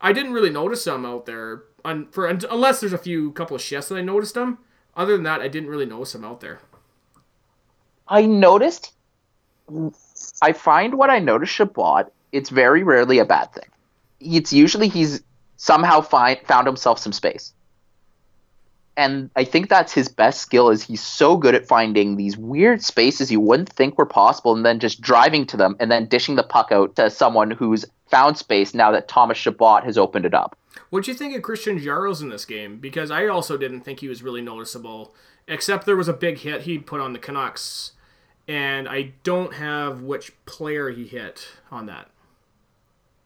I 0.00 0.12
didn't 0.12 0.32
really 0.34 0.50
notice 0.50 0.86
him 0.86 1.04
out 1.04 1.26
there, 1.26 1.64
un, 1.84 2.06
for 2.12 2.28
un- 2.28 2.42
unless 2.48 2.78
there's 2.80 2.92
a 2.92 2.98
few 2.98 3.32
couple 3.32 3.56
of 3.56 3.62
shifts 3.62 3.88
that 3.88 3.96
I 3.96 4.02
noticed 4.02 4.36
him. 4.36 4.58
Other 4.94 5.14
than 5.14 5.24
that, 5.24 5.40
I 5.40 5.48
didn't 5.48 5.70
really 5.70 5.86
notice 5.86 6.14
him 6.14 6.24
out 6.24 6.40
there. 6.40 6.60
I 8.06 8.24
noticed. 8.26 8.92
I 10.42 10.52
find 10.52 10.94
what 10.94 11.10
I 11.10 11.18
notice 11.18 11.48
Chabot, 11.50 12.12
it's 12.30 12.50
very 12.50 12.84
rarely 12.84 13.18
a 13.18 13.24
bad 13.24 13.52
thing. 13.52 13.68
It's 14.20 14.52
usually 14.52 14.88
he's 14.88 15.22
somehow 15.66 16.00
find, 16.00 16.38
found 16.46 16.64
himself 16.64 16.96
some 16.96 17.12
space. 17.12 17.52
And 18.96 19.30
I 19.34 19.42
think 19.42 19.68
that's 19.68 19.92
his 19.92 20.08
best 20.08 20.40
skill 20.40 20.70
is 20.70 20.82
he's 20.82 21.02
so 21.02 21.36
good 21.36 21.56
at 21.56 21.66
finding 21.66 22.16
these 22.16 22.36
weird 22.36 22.82
spaces 22.82 23.32
you 23.32 23.40
wouldn't 23.40 23.70
think 23.70 23.98
were 23.98 24.06
possible 24.06 24.54
and 24.54 24.64
then 24.64 24.78
just 24.78 25.00
driving 25.00 25.44
to 25.46 25.56
them 25.56 25.76
and 25.80 25.90
then 25.90 26.06
dishing 26.06 26.36
the 26.36 26.44
puck 26.44 26.70
out 26.70 26.94
to 26.96 27.10
someone 27.10 27.50
who's 27.50 27.84
found 28.08 28.38
space 28.38 28.74
now 28.74 28.92
that 28.92 29.08
Thomas 29.08 29.36
Chabot 29.36 29.82
has 29.82 29.98
opened 29.98 30.24
it 30.24 30.34
up. 30.34 30.56
What 30.90 31.04
do 31.04 31.10
you 31.10 31.16
think 31.16 31.34
of 31.34 31.42
Christian 31.42 31.80
Jaros 31.80 32.22
in 32.22 32.28
this 32.28 32.44
game? 32.44 32.78
Because 32.78 33.10
I 33.10 33.26
also 33.26 33.56
didn't 33.58 33.80
think 33.80 33.98
he 34.00 34.08
was 34.08 34.22
really 34.22 34.42
noticeable, 34.42 35.14
except 35.48 35.84
there 35.84 35.96
was 35.96 36.08
a 36.08 36.12
big 36.12 36.38
hit 36.38 36.62
he 36.62 36.78
put 36.78 37.00
on 37.00 37.12
the 37.12 37.18
Canucks, 37.18 37.92
and 38.46 38.88
I 38.88 39.14
don't 39.24 39.54
have 39.54 40.00
which 40.00 40.32
player 40.46 40.90
he 40.90 41.06
hit 41.06 41.48
on 41.72 41.86
that. 41.86 42.10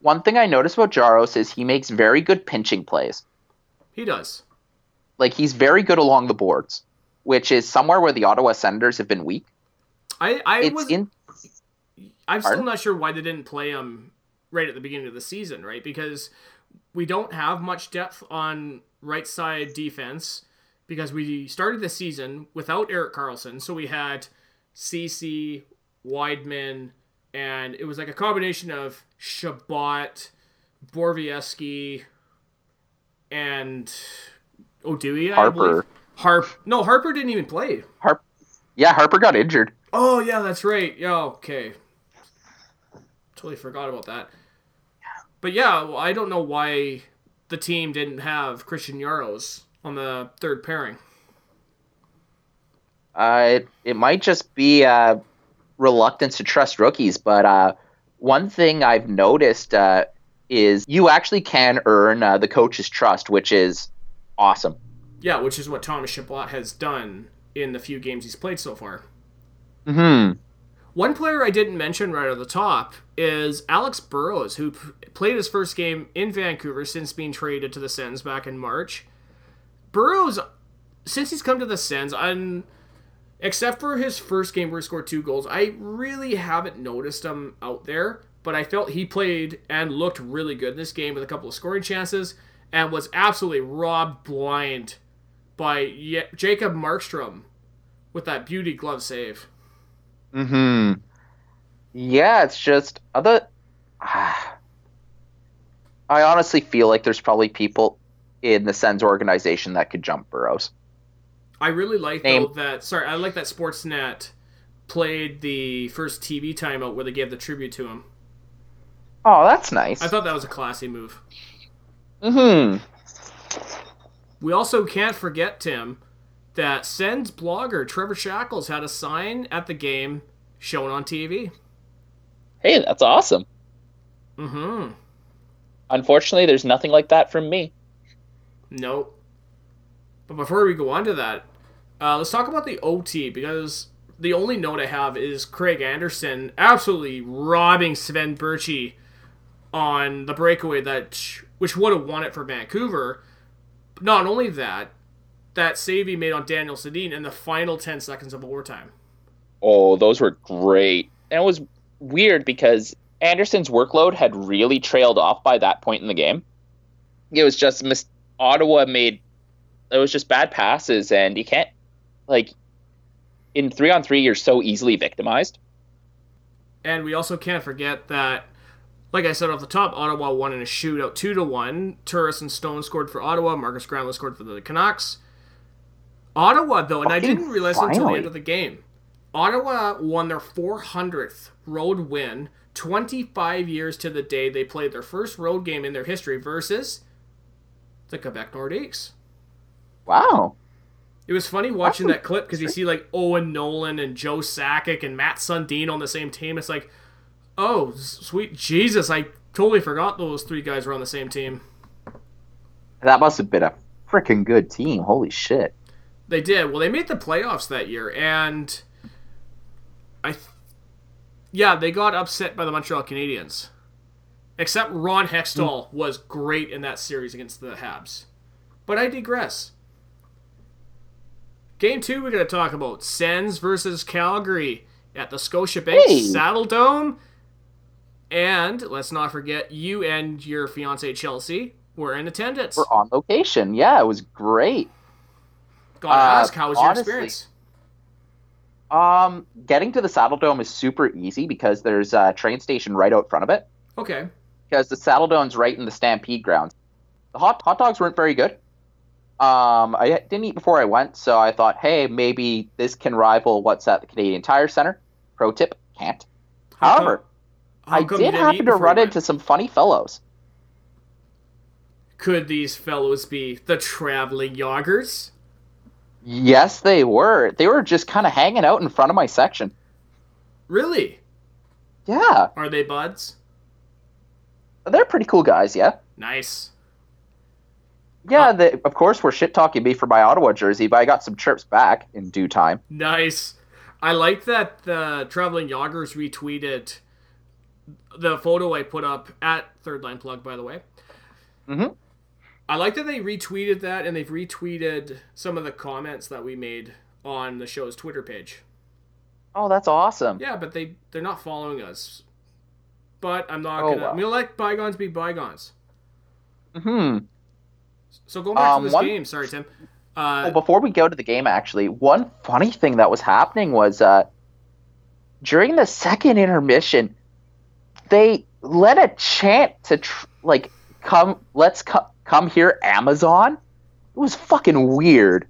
One 0.01 0.21
thing 0.21 0.37
I 0.37 0.45
noticed 0.45 0.77
about 0.77 0.91
Jaros 0.91 1.37
is 1.37 1.51
he 1.51 1.63
makes 1.63 1.89
very 1.89 2.21
good 2.21 2.45
pinching 2.45 2.83
plays. 2.83 3.23
He 3.91 4.05
does. 4.05 4.43
Like 5.17 5.33
he's 5.33 5.53
very 5.53 5.83
good 5.83 5.99
along 5.99 6.27
the 6.27 6.33
boards, 6.33 6.83
which 7.23 7.51
is 7.51 7.67
somewhere 7.67 8.01
where 8.01 8.11
the 8.11 8.23
Ottawa 8.23 8.53
Senators 8.53 8.97
have 8.97 9.07
been 9.07 9.25
weak. 9.25 9.45
I 10.19 10.41
I 10.45 10.61
It's 10.61 10.75
was 10.75 10.89
in 10.89 11.09
I'm 12.27 12.41
still 12.41 12.63
not 12.63 12.79
sure 12.79 12.95
why 12.95 13.11
they 13.11 13.21
didn't 13.21 13.45
play 13.45 13.71
him 13.71 14.11
right 14.51 14.67
at 14.67 14.75
the 14.75 14.81
beginning 14.81 15.07
of 15.07 15.13
the 15.13 15.21
season, 15.21 15.65
right? 15.65 15.83
Because 15.83 16.29
we 16.93 17.05
don't 17.05 17.33
have 17.33 17.61
much 17.61 17.91
depth 17.91 18.23
on 18.31 18.81
right 19.01 19.27
side 19.27 19.73
defense 19.73 20.45
because 20.87 21.13
we 21.13 21.47
started 21.47 21.81
the 21.81 21.89
season 21.89 22.47
without 22.53 22.91
Erik 22.91 23.13
Karlsson. 23.13 23.61
So 23.61 23.73
we 23.73 23.87
had 23.87 24.27
CC, 24.75 25.63
Wideman, 26.05 26.91
and 27.33 27.75
it 27.75 27.85
was 27.85 27.97
like 27.97 28.07
a 28.07 28.13
combination 28.13 28.71
of 28.71 29.03
Chabot, 29.17 30.29
Borowiecki 30.91 32.03
and. 33.31 33.93
I 34.83 34.89
Harper. 35.35 35.51
believe. 35.51 35.83
Harp. 36.15 36.47
No, 36.65 36.83
Harper 36.83 37.13
didn't 37.13 37.29
even 37.29 37.45
play. 37.45 37.83
Harp. 37.99 38.23
Yeah, 38.75 38.93
Harper 38.93 39.19
got 39.19 39.35
injured. 39.35 39.73
Oh 39.93 40.19
yeah, 40.19 40.41
that's 40.41 40.63
right. 40.63 40.97
Yeah, 40.97 41.15
okay. 41.23 41.73
Totally 43.35 43.55
forgot 43.55 43.89
about 43.89 44.05
that. 44.05 44.29
But 45.39 45.53
yeah, 45.53 45.83
well, 45.83 45.97
I 45.97 46.13
don't 46.13 46.29
know 46.29 46.41
why 46.41 47.01
the 47.49 47.57
team 47.57 47.91
didn't 47.91 48.19
have 48.19 48.65
Christian 48.65 48.97
Jaros 48.97 49.63
on 49.83 49.95
the 49.95 50.29
third 50.39 50.63
pairing. 50.63 50.97
Uh, 53.13 53.47
it, 53.55 53.67
it 53.83 53.95
might 53.95 54.21
just 54.21 54.53
be 54.55 54.85
uh, 54.85 55.17
reluctance 55.81 56.37
to 56.37 56.43
trust 56.43 56.79
rookies, 56.79 57.17
but 57.17 57.43
uh, 57.43 57.73
one 58.19 58.49
thing 58.49 58.83
I've 58.83 59.09
noticed 59.09 59.73
uh, 59.73 60.05
is 60.47 60.85
you 60.87 61.09
actually 61.09 61.41
can 61.41 61.79
earn 61.85 62.21
uh, 62.21 62.37
the 62.37 62.47
coach's 62.47 62.87
trust, 62.87 63.29
which 63.29 63.51
is 63.51 63.89
awesome. 64.37 64.75
Yeah, 65.21 65.39
which 65.39 65.57
is 65.57 65.67
what 65.67 65.81
Thomas 65.81 66.11
Chabot 66.11 66.49
has 66.49 66.71
done 66.71 67.27
in 67.55 67.73
the 67.73 67.79
few 67.79 67.99
games 67.99 68.23
he's 68.23 68.35
played 68.35 68.59
so 68.59 68.75
far. 68.75 69.03
Hmm. 69.85 70.33
One 70.93 71.13
player 71.13 71.43
I 71.43 71.49
didn't 71.49 71.77
mention 71.77 72.11
right 72.11 72.29
at 72.29 72.37
the 72.37 72.45
top 72.45 72.93
is 73.17 73.63
Alex 73.69 73.99
Burrows, 73.99 74.57
who 74.57 74.71
p- 74.71 74.89
played 75.13 75.35
his 75.35 75.47
first 75.47 75.75
game 75.75 76.09
in 76.13 76.31
Vancouver 76.31 76.85
since 76.85 77.13
being 77.13 77.31
traded 77.31 77.71
to 77.73 77.79
the 77.79 77.89
Sens 77.89 78.21
back 78.21 78.45
in 78.45 78.57
March. 78.57 79.05
Burrows, 79.91 80.37
since 81.05 81.29
he's 81.29 81.41
come 81.41 81.59
to 81.59 81.65
the 81.65 81.77
Sens, 81.77 82.13
I'm, 82.13 82.65
except 83.41 83.79
for 83.79 83.97
his 83.97 84.17
first 84.17 84.53
game 84.53 84.71
where 84.71 84.79
he 84.79 84.85
scored 84.85 85.07
two 85.07 85.21
goals, 85.21 85.47
I 85.47 85.73
really 85.77 86.35
haven't 86.35 86.79
noticed 86.79 87.25
him 87.25 87.55
out 87.61 87.85
there. 87.85 88.21
But 88.43 88.55
I 88.55 88.63
felt 88.63 88.91
he 88.91 89.05
played 89.05 89.59
and 89.69 89.91
looked 89.91 90.19
really 90.19 90.55
good 90.55 90.71
in 90.71 90.77
this 90.77 90.91
game 90.91 91.13
with 91.13 91.23
a 91.23 91.27
couple 91.27 91.47
of 91.49 91.53
scoring 91.53 91.83
chances 91.83 92.33
and 92.71 92.91
was 92.91 93.09
absolutely 93.13 93.61
robbed 93.61 94.23
blind 94.23 94.95
by 95.57 95.81
Ye- 95.81 96.23
Jacob 96.35 96.73
Markstrom 96.73 97.41
with 98.13 98.25
that 98.25 98.45
beauty 98.45 98.73
glove 98.73 99.03
save. 99.03 99.47
Hmm. 100.33 100.93
Yeah, 101.93 102.43
it's 102.43 102.59
just 102.59 102.99
other. 103.13 103.47
I 104.01 104.47
honestly 106.09 106.61
feel 106.61 106.87
like 106.87 107.03
there's 107.03 107.21
probably 107.21 107.49
people 107.49 107.97
in 108.41 108.63
the 108.63 108.73
Sens 108.73 109.03
organization 109.03 109.73
that 109.73 109.89
could 109.91 110.03
jump 110.03 110.29
Burrows. 110.29 110.71
I 111.61 111.67
really 111.69 111.97
like 111.97 112.23
Name- 112.23 112.41
though 112.41 112.53
that. 112.55 112.83
Sorry, 112.83 113.05
I 113.05 113.15
like 113.15 113.35
that 113.35 113.45
Sportsnet 113.45 114.31
played 114.87 115.41
the 115.41 115.87
first 115.89 116.21
TV 116.21 116.53
timeout 116.53 116.95
where 116.95 117.05
they 117.05 117.11
gave 117.11 117.29
the 117.29 117.37
tribute 117.37 117.71
to 117.73 117.87
him. 117.87 118.03
Oh, 119.23 119.45
that's 119.45 119.71
nice. 119.71 120.01
I 120.01 120.07
thought 120.07 120.23
that 120.23 120.33
was 120.33 120.43
a 120.43 120.47
classy 120.47 120.87
move. 120.87 121.21
Hmm. 122.21 122.77
We 124.41 124.51
also 124.51 124.85
can't 124.85 125.15
forget 125.15 125.59
Tim 125.59 125.99
that 126.55 126.85
Sens 126.85 127.31
blogger 127.31 127.87
Trevor 127.87 128.15
Shackles 128.15 128.67
had 128.67 128.83
a 128.83 128.89
sign 128.89 129.47
at 129.51 129.67
the 129.67 129.73
game 129.73 130.23
shown 130.57 130.89
on 130.89 131.03
TV. 131.03 131.51
Hey, 132.59 132.83
that's 132.83 133.01
awesome. 133.01 133.45
Mm-hmm. 134.37 134.93
Unfortunately, 135.89 136.45
there's 136.45 136.65
nothing 136.65 136.91
like 136.91 137.09
that 137.09 137.31
from 137.31 137.49
me. 137.49 137.71
Nope. 138.69 139.17
But 140.27 140.37
before 140.37 140.65
we 140.65 140.73
go 140.73 140.89
on 140.89 141.03
to 141.05 141.13
that, 141.13 141.45
uh, 142.01 142.17
let's 142.17 142.31
talk 142.31 142.47
about 142.47 142.65
the 142.65 142.79
OT 142.79 143.29
because 143.29 143.87
the 144.19 144.33
only 144.33 144.57
note 144.57 144.79
I 144.79 144.87
have 144.87 145.15
is 145.15 145.45
Craig 145.45 145.81
Anderson 145.81 146.51
absolutely 146.57 147.21
robbing 147.21 147.95
Sven 147.95 148.35
Baertschi 148.35 148.93
on 149.73 150.25
the 150.25 150.33
breakaway 150.33 150.81
that 150.81 151.41
which 151.59 151.77
would 151.77 151.93
have 151.93 152.05
won 152.05 152.23
it 152.23 152.33
for 152.33 152.43
Vancouver. 152.43 153.23
Not 154.01 154.25
only 154.25 154.49
that, 154.49 154.91
that 155.53 155.77
save 155.77 156.07
he 156.07 156.15
made 156.15 156.31
on 156.31 156.45
Daniel 156.45 156.75
Sedin 156.75 157.11
in 157.11 157.23
the 157.23 157.31
final 157.31 157.77
ten 157.77 157.99
seconds 157.99 158.33
of 158.33 158.43
overtime. 158.43 158.91
Oh, 159.61 159.95
those 159.95 160.19
were 160.19 160.31
great. 160.31 161.09
And 161.29 161.41
it 161.41 161.45
was 161.45 161.61
weird 161.99 162.45
because 162.45 162.95
Anderson's 163.21 163.69
workload 163.69 164.15
had 164.15 164.35
really 164.35 164.79
trailed 164.79 165.19
off 165.19 165.43
by 165.43 165.59
that 165.59 165.81
point 165.83 166.01
in 166.01 166.07
the 166.07 166.15
game. 166.15 166.43
It 167.31 167.43
was 167.43 167.55
just 167.55 167.83
Ottawa 168.39 168.85
made 168.85 169.21
it 169.91 169.97
was 169.97 170.11
just 170.11 170.27
bad 170.27 170.51
passes, 170.51 171.11
and 171.11 171.37
you 171.37 171.45
can't 171.45 171.69
like 172.31 172.53
in 173.53 173.69
three 173.69 173.91
on 173.91 174.01
three 174.01 174.21
you're 174.21 174.33
so 174.33 174.63
easily 174.63 174.95
victimized. 174.95 175.59
And 176.83 177.03
we 177.03 177.13
also 177.13 177.37
can't 177.37 177.63
forget 177.63 178.07
that, 178.07 178.45
like 179.11 179.25
I 179.25 179.33
said 179.33 179.51
off 179.51 179.59
the 179.59 179.67
top, 179.67 179.93
Ottawa 179.95 180.31
won 180.31 180.51
in 180.53 180.61
a 180.61 180.65
shootout 180.65 181.13
two 181.13 181.35
to 181.35 181.43
one. 181.43 181.97
Turris 182.05 182.41
and 182.41 182.51
Stone 182.51 182.81
scored 182.81 183.11
for 183.11 183.21
Ottawa. 183.21 183.55
Markus 183.55 183.85
Granlund 183.85 184.15
scored 184.15 184.35
for 184.35 184.43
the 184.43 184.61
Canucks. 184.61 185.17
Ottawa, 186.35 186.81
though, 186.83 187.03
and 187.03 187.11
I 187.11 187.19
didn't 187.19 187.49
realize 187.49 187.77
until 187.77 188.07
the 188.07 188.15
end 188.15 188.25
of 188.25 188.33
the 188.33 188.39
game. 188.39 188.83
Ottawa 189.33 189.97
won 189.99 190.27
their 190.27 190.39
400th 190.39 191.49
road 191.65 192.09
win, 192.09 192.49
25 192.73 193.67
years 193.69 193.97
to 193.97 194.09
the 194.09 194.21
day 194.21 194.49
they 194.49 194.63
played 194.63 194.91
their 194.91 195.01
first 195.01 195.37
road 195.37 195.65
game 195.65 195.85
in 195.85 195.93
their 195.93 196.05
history 196.05 196.37
versus 196.37 197.01
the 198.09 198.17
Quebec 198.17 198.53
Nordiques. 198.53 199.11
Wow. 200.05 200.55
It 201.27 201.33
was 201.33 201.47
funny 201.47 201.71
watching 201.71 202.07
that 202.07 202.19
oh, 202.19 202.23
clip 202.23 202.47
because 202.47 202.61
you 202.61 202.67
see 202.67 202.83
like 202.83 203.07
Owen 203.13 203.53
Nolan 203.53 203.99
and 203.99 204.17
Joe 204.17 204.37
Sakic 204.37 205.03
and 205.03 205.15
Mats 205.15 205.45
Sundin 205.47 205.89
on 205.89 205.99
the 205.99 206.07
same 206.07 206.31
team. 206.31 206.57
It's 206.57 206.69
like, 206.69 206.89
oh, 207.57 207.91
sweet 207.95 208.53
Jesus, 208.53 209.09
I 209.09 209.27
totally 209.53 209.79
forgot 209.79 210.17
those 210.17 210.43
three 210.43 210.61
guys 210.61 210.85
were 210.85 210.93
on 210.93 210.99
the 210.99 211.05
same 211.05 211.29
team. 211.29 211.61
That 213.01 213.19
must 213.19 213.37
have 213.37 213.49
been 213.49 213.63
a 213.63 213.73
freaking 214.09 214.43
good 214.43 214.69
team. 214.69 215.03
Holy 215.03 215.29
shit. 215.29 215.73
They 216.27 216.41
did. 216.41 216.69
Well, 216.69 216.79
they 216.79 216.89
made 216.89 217.07
the 217.07 217.15
playoffs 217.15 217.67
that 217.67 217.89
year, 217.89 218.11
and 218.11 218.81
I, 220.23 220.31
th- 220.31 220.45
yeah, 221.51 221.75
they 221.75 221.91
got 221.91 222.15
upset 222.15 222.55
by 222.55 222.63
the 222.63 222.71
Montreal 222.71 223.03
Canadiens. 223.03 223.69
Except 224.57 224.91
Ron 224.91 225.27
Hextall 225.27 225.89
hmm. 225.89 225.97
was 225.97 226.17
great 226.17 226.69
in 226.69 226.81
that 226.81 226.99
series 226.99 227.33
against 227.33 227.61
the 227.61 227.75
Habs. 227.75 228.25
But 228.85 228.97
I 228.97 229.07
digress. 229.07 229.71
Game 231.81 231.99
two, 231.99 232.21
we're 232.21 232.29
going 232.29 232.45
to 232.45 232.55
talk 232.55 232.73
about 232.73 233.03
Sens 233.03 233.57
versus 233.57 234.03
Calgary 234.03 234.85
at 235.15 235.31
the 235.31 235.37
Scotiabank 235.37 236.03
Hey. 236.05 236.21
Saddledome. 236.21 237.17
And 238.29 238.79
let's 238.83 239.11
not 239.11 239.31
forget, 239.31 239.71
you 239.71 240.03
and 240.03 240.45
your 240.45 240.67
fiance 240.67 241.11
Chelsea 241.13 241.73
were 241.95 242.13
in 242.13 242.27
attendance. 242.27 242.77
We're 242.77 242.83
on 242.91 243.09
location. 243.11 243.73
Yeah, 243.73 243.99
it 243.99 244.05
was 244.05 244.21
great. 244.21 244.91
Gotta 246.01 246.13
uh, 246.13 246.41
ask, 246.41 246.53
how 246.53 246.69
was 246.69 246.77
your 246.77 246.91
experience? 246.91 247.47
Um, 248.91 249.47
getting 249.65 249.91
to 249.93 250.01
the 250.01 250.07
Saddledome 250.07 250.61
is 250.61 250.69
super 250.69 251.09
easy 251.09 251.47
because 251.47 251.81
there's 251.81 252.13
a 252.13 252.31
train 252.33 252.59
station 252.59 252.95
right 252.95 253.11
out 253.11 253.27
front 253.27 253.41
of 253.41 253.49
it. 253.49 253.67
Okay. 253.97 254.27
Because 254.69 254.87
the 254.87 254.95
Saddledome's 254.95 255.55
right 255.55 255.75
in 255.75 255.85
the 255.85 255.91
Stampede 255.91 256.43
grounds. 256.43 256.75
The 257.33 257.39
hot 257.39 257.59
hot 257.63 257.79
dogs 257.79 257.99
weren't 257.99 258.15
very 258.15 258.35
good. 258.35 258.55
Um, 259.41 259.95
I 259.95 260.21
didn't 260.29 260.43
eat 260.43 260.53
before 260.53 260.79
I 260.79 260.85
went, 260.85 261.17
so 261.17 261.39
I 261.39 261.51
thought, 261.51 261.77
hey, 261.77 262.05
maybe 262.05 262.69
this 262.77 262.93
can 262.93 263.15
rival 263.15 263.63
what's 263.63 263.87
at 263.87 264.01
the 264.01 264.07
Canadian 264.07 264.43
Tire 264.43 264.67
Center. 264.67 264.99
Pro 265.35 265.51
tip: 265.51 265.73
can't. 265.97 266.23
How 266.77 266.97
However, 266.97 267.23
How 267.87 267.97
I 267.97 268.03
did 268.03 268.35
happen 268.35 268.67
to 268.67 268.75
run 268.75 268.99
into 268.99 269.19
some 269.19 269.39
funny 269.39 269.67
fellows. 269.67 270.21
Could 272.19 272.47
these 272.47 272.75
fellows 272.75 273.25
be 273.25 273.55
the 273.55 273.77
traveling 273.77 274.53
yoggers? 274.55 275.31
Yes, 276.23 276.81
they 276.81 277.03
were. 277.03 277.51
They 277.51 277.65
were 277.67 277.81
just 277.81 278.07
kind 278.07 278.27
of 278.27 278.33
hanging 278.33 278.63
out 278.63 278.81
in 278.81 278.89
front 278.89 279.09
of 279.09 279.15
my 279.15 279.25
section. 279.25 279.71
Really? 280.67 281.19
Yeah, 282.05 282.49
Are 282.55 282.69
they 282.69 282.83
buds? 282.83 283.37
they're 284.85 285.05
pretty 285.05 285.25
cool 285.25 285.43
guys. 285.43 285.75
Yeah. 285.75 285.95
Nice. 286.17 286.70
Yeah, 288.29 288.51
they, 288.51 288.73
of 288.85 288.93
course, 288.93 289.23
were 289.23 289.31
shit 289.31 289.53
talking 289.53 289.83
me 289.83 289.93
for 289.93 290.05
my 290.07 290.21
Ottawa 290.21 290.53
jersey, 290.53 290.87
but 290.87 290.97
I 290.99 291.05
got 291.05 291.23
some 291.23 291.35
chirps 291.35 291.63
back 291.63 292.07
in 292.13 292.29
due 292.29 292.47
time. 292.47 292.79
Nice. 292.89 293.55
I 294.01 294.11
like 294.13 294.45
that 294.45 294.83
the 294.83 295.27
traveling 295.29 295.67
yoggers 295.69 296.13
retweeted 296.15 296.99
the 298.17 298.37
photo 298.37 298.73
I 298.73 298.83
put 298.83 299.03
up 299.03 299.29
at 299.41 299.65
Third 299.83 300.03
Line 300.03 300.17
Plug, 300.17 300.43
by 300.43 300.55
the 300.55 300.63
way. 300.63 300.81
Mhm. 301.67 301.95
I 302.69 302.75
like 302.75 302.95
that 302.95 303.05
they 303.05 303.19
retweeted 303.19 303.81
that 303.81 304.05
and 304.05 304.15
they've 304.15 304.27
retweeted 304.29 305.17
some 305.35 305.57
of 305.57 305.63
the 305.63 305.71
comments 305.71 306.27
that 306.27 306.43
we 306.43 306.55
made 306.55 306.93
on 307.25 307.57
the 307.59 307.67
show's 307.67 307.95
Twitter 307.95 308.21
page. 308.21 308.61
Oh, 309.53 309.67
that's 309.67 309.87
awesome. 309.87 310.39
Yeah, 310.39 310.55
but 310.55 310.71
they 310.73 310.95
they're 311.11 311.21
not 311.21 311.41
following 311.41 311.81
us. 311.81 312.23
But 313.19 313.45
I'm 313.51 313.61
not 313.61 313.83
Oh, 313.83 313.89
gonna. 313.89 314.01
well. 314.01 314.11
I'm 314.11 314.17
gonna 314.17 314.27
let 314.29 314.57
bygones 314.57 314.95
be 314.95 315.07
bygones. 315.07 315.73
Hmm. 316.75 317.19
So 318.27 318.41
going 318.41 318.55
back 318.55 318.69
Um, 318.71 318.81
to 318.81 318.87
this 318.87 318.93
one- 318.93 319.05
game, 319.05 319.25
sorry 319.25 319.47
Tim. 319.47 319.65
Uh, 320.15 320.41
Well, 320.45 320.51
before 320.51 320.79
we 320.81 320.89
go 320.89 321.07
to 321.07 321.15
the 321.15 321.23
game, 321.23 321.47
actually, 321.47 321.87
one 321.89 322.29
funny 322.43 322.69
thing 322.71 322.97
that 322.97 323.09
was 323.09 323.21
happening 323.21 323.71
was 323.71 324.01
uh, 324.01 324.23
during 325.43 325.75
the 325.75 325.85
second 325.85 326.37
intermission, 326.37 327.15
they 328.09 328.45
led 328.61 328.97
a 328.97 329.07
chant 329.15 329.71
to 329.83 329.97
tr- 329.97 330.27
like 330.43 330.69
come 331.01 331.37
let's 331.53 331.81
co- 331.81 332.07
come 332.25 332.49
here 332.49 332.77
Amazon. 332.83 333.53
It 333.53 334.19
was 334.19 334.35
fucking 334.35 334.87
weird. 334.95 335.47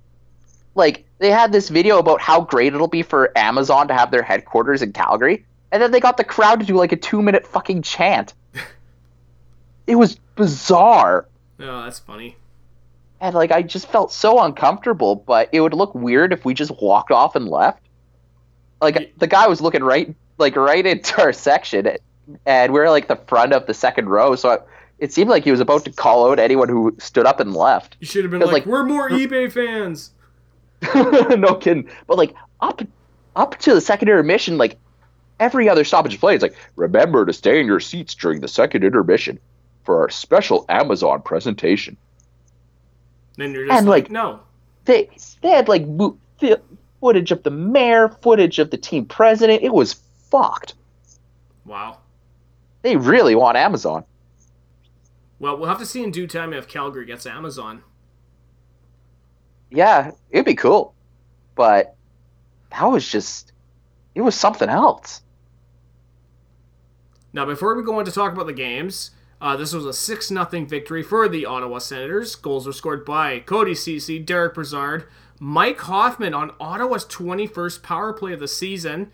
Like 0.76 1.05
they 1.18 1.32
had 1.32 1.51
this 1.51 1.70
video 1.70 1.97
about 1.97 2.22
how 2.22 2.41
great 2.41 2.74
it'll 2.74 2.88
be 2.88 3.01
for 3.01 3.36
Amazon 3.38 3.88
to 3.88 3.93
have 3.95 4.12
their 4.12 4.22
headquarters 4.24 4.82
in 4.84 4.93
Calgary, 4.93 5.45
and 5.72 5.82
then 5.82 5.91
they 5.91 5.99
got 5.99 6.18
the 6.18 6.24
crowd 6.24 6.59
to 6.59 6.66
do 6.66 6.76
like 6.76 6.91
a 6.91 6.95
two 6.97 7.22
minute 7.22 7.45
fucking 7.47 7.82
chant. 7.82 8.34
it 9.88 9.95
was 9.95 10.16
bizarre. 10.36 11.28
Oh, 11.59 11.84
that's 11.84 11.99
funny. 11.99 12.38
And 13.22 13.36
like 13.36 13.52
I 13.52 13.62
just 13.62 13.88
felt 13.88 14.12
so 14.12 14.42
uncomfortable, 14.42 15.16
but 15.16 15.48
it 15.52 15.62
would 15.62 15.74
look 15.74 15.94
weird 15.96 16.34
if 16.34 16.44
we 16.44 16.54
just 16.54 16.72
walked 16.82 17.12
off 17.12 17.36
and 17.36 17.48
left. 17.48 17.84
Like 18.82 19.14
the 19.18 19.28
guy 19.28 19.48
was 19.48 19.62
looking 19.62 19.84
right 19.84 20.14
like 20.40 20.56
right 20.56 20.86
into 20.94 21.22
our 21.22 21.32
section 21.32 21.98
and 22.46 22.74
we 22.74 22.80
are 22.80 22.90
like 22.90 23.08
the 23.08 23.16
front 23.16 23.54
of 23.54 23.68
the 23.68 23.74
second 23.74 24.10
row, 24.10 24.36
so 24.36 24.52
it, 24.52 24.64
it 25.00 25.14
seemed 25.14 25.30
like 25.30 25.44
he 25.44 25.52
was 25.52 25.60
about 25.60 25.86
to 25.86 25.92
call 25.92 26.32
out 26.32 26.40
anyone 26.40 26.70
who 26.70 26.96
stood 27.00 27.26
up 27.26 27.40
and 27.40 27.54
left. 27.54 27.98
You 28.00 28.08
should 28.08 28.24
have 28.24 28.32
been 28.32 28.42
like, 28.42 28.52
like- 28.52 28.66
"We're 28.66 28.84
more 28.84 29.10
eBay 29.10 29.52
fans." 29.52 30.12
no 30.96 31.56
kidding. 31.56 31.90
But 32.08 32.18
like 32.18 32.34
up 32.60 32.82
up 33.36 33.58
to 33.60 33.74
the 33.74 33.82
second 33.82 34.10
intermission, 34.10 34.58
like 34.58 34.78
every 35.40 35.70
other 35.70 35.84
stoppage 35.84 36.20
play, 36.20 36.36
it's 36.36 36.42
like 36.42 36.56
remember 36.76 37.26
to 37.26 37.34
stay 37.34 37.60
in 37.60 37.68
your 37.68 37.80
seats 37.80 38.16
during 38.16 38.42
the 38.42 38.48
second 38.48 38.84
intermission 38.84 39.40
for 39.84 40.00
our 40.02 40.10
special 40.10 40.66
Amazon 40.70 41.22
presentation. 41.22 41.98
Then 43.38 43.54
you're 43.54 43.66
just 43.68 43.78
And, 43.80 43.88
like, 43.88 44.06
like- 44.06 44.12
"No." 44.12 44.42
they 44.86 45.10
they 45.42 45.50
had 45.50 45.68
like 45.70 45.88
mo- 45.88 46.18
footage 47.00 47.32
of 47.32 47.44
the 47.44 47.52
mayor, 47.52 48.10
footage 48.22 48.60
of 48.60 48.72
the 48.72 48.78
team 48.78 49.06
president. 49.06 49.64
It 49.64 49.74
was 49.74 49.94
fucked. 50.30 50.74
Wow. 51.66 52.00
They 52.82 52.98
really 52.98 53.36
want 53.36 53.58
Amazon. 53.58 54.04
Well, 55.40 55.58
we'll 55.58 55.70
have 55.70 55.80
to 55.80 55.86
see 55.86 56.04
in 56.04 56.12
due 56.12 56.28
time 56.28 56.54
if 56.54 56.68
Calgary 56.68 57.06
gets 57.06 57.26
Amazon. 57.26 57.84
Yeah, 59.70 60.12
it'd 60.30 60.46
be 60.46 60.56
cool, 60.56 60.94
but 61.56 61.96
that 62.72 62.84
was 62.86 63.08
just 63.08 63.52
it 64.16 64.22
was 64.22 64.36
something 64.36 64.70
else. 64.70 65.22
Now, 67.34 67.46
before 67.46 67.76
we 67.76 67.84
go 67.84 67.98
on 67.98 68.06
to 68.06 68.12
talk 68.12 68.34
about 68.34 68.48
the 68.48 68.54
games, 68.54 69.12
uh, 69.42 69.56
this 69.58 69.74
was 69.74 69.88
a 69.88 69.94
6 69.94 70.28
0 70.28 70.46
victory 70.66 71.02
for 71.02 71.28
the 71.28 71.48
Ottawa 71.48 71.80
Senators. 71.80 72.36
Goals 72.36 72.68
were 72.68 72.74
scored 72.74 73.04
by 73.04 73.39
Cody 73.39 73.74
Ceci, 73.74 74.20
Derick 74.20 74.54
Brassard, 74.54 75.06
Mike 75.39 75.80
Hoffman 75.82 76.36
on 76.36 76.54
Ottawa's 76.60 77.06
21st 77.06 77.82
power 77.82 78.14
play 78.14 78.34
of 78.34 78.39
the 78.39 78.48
season, 78.48 79.12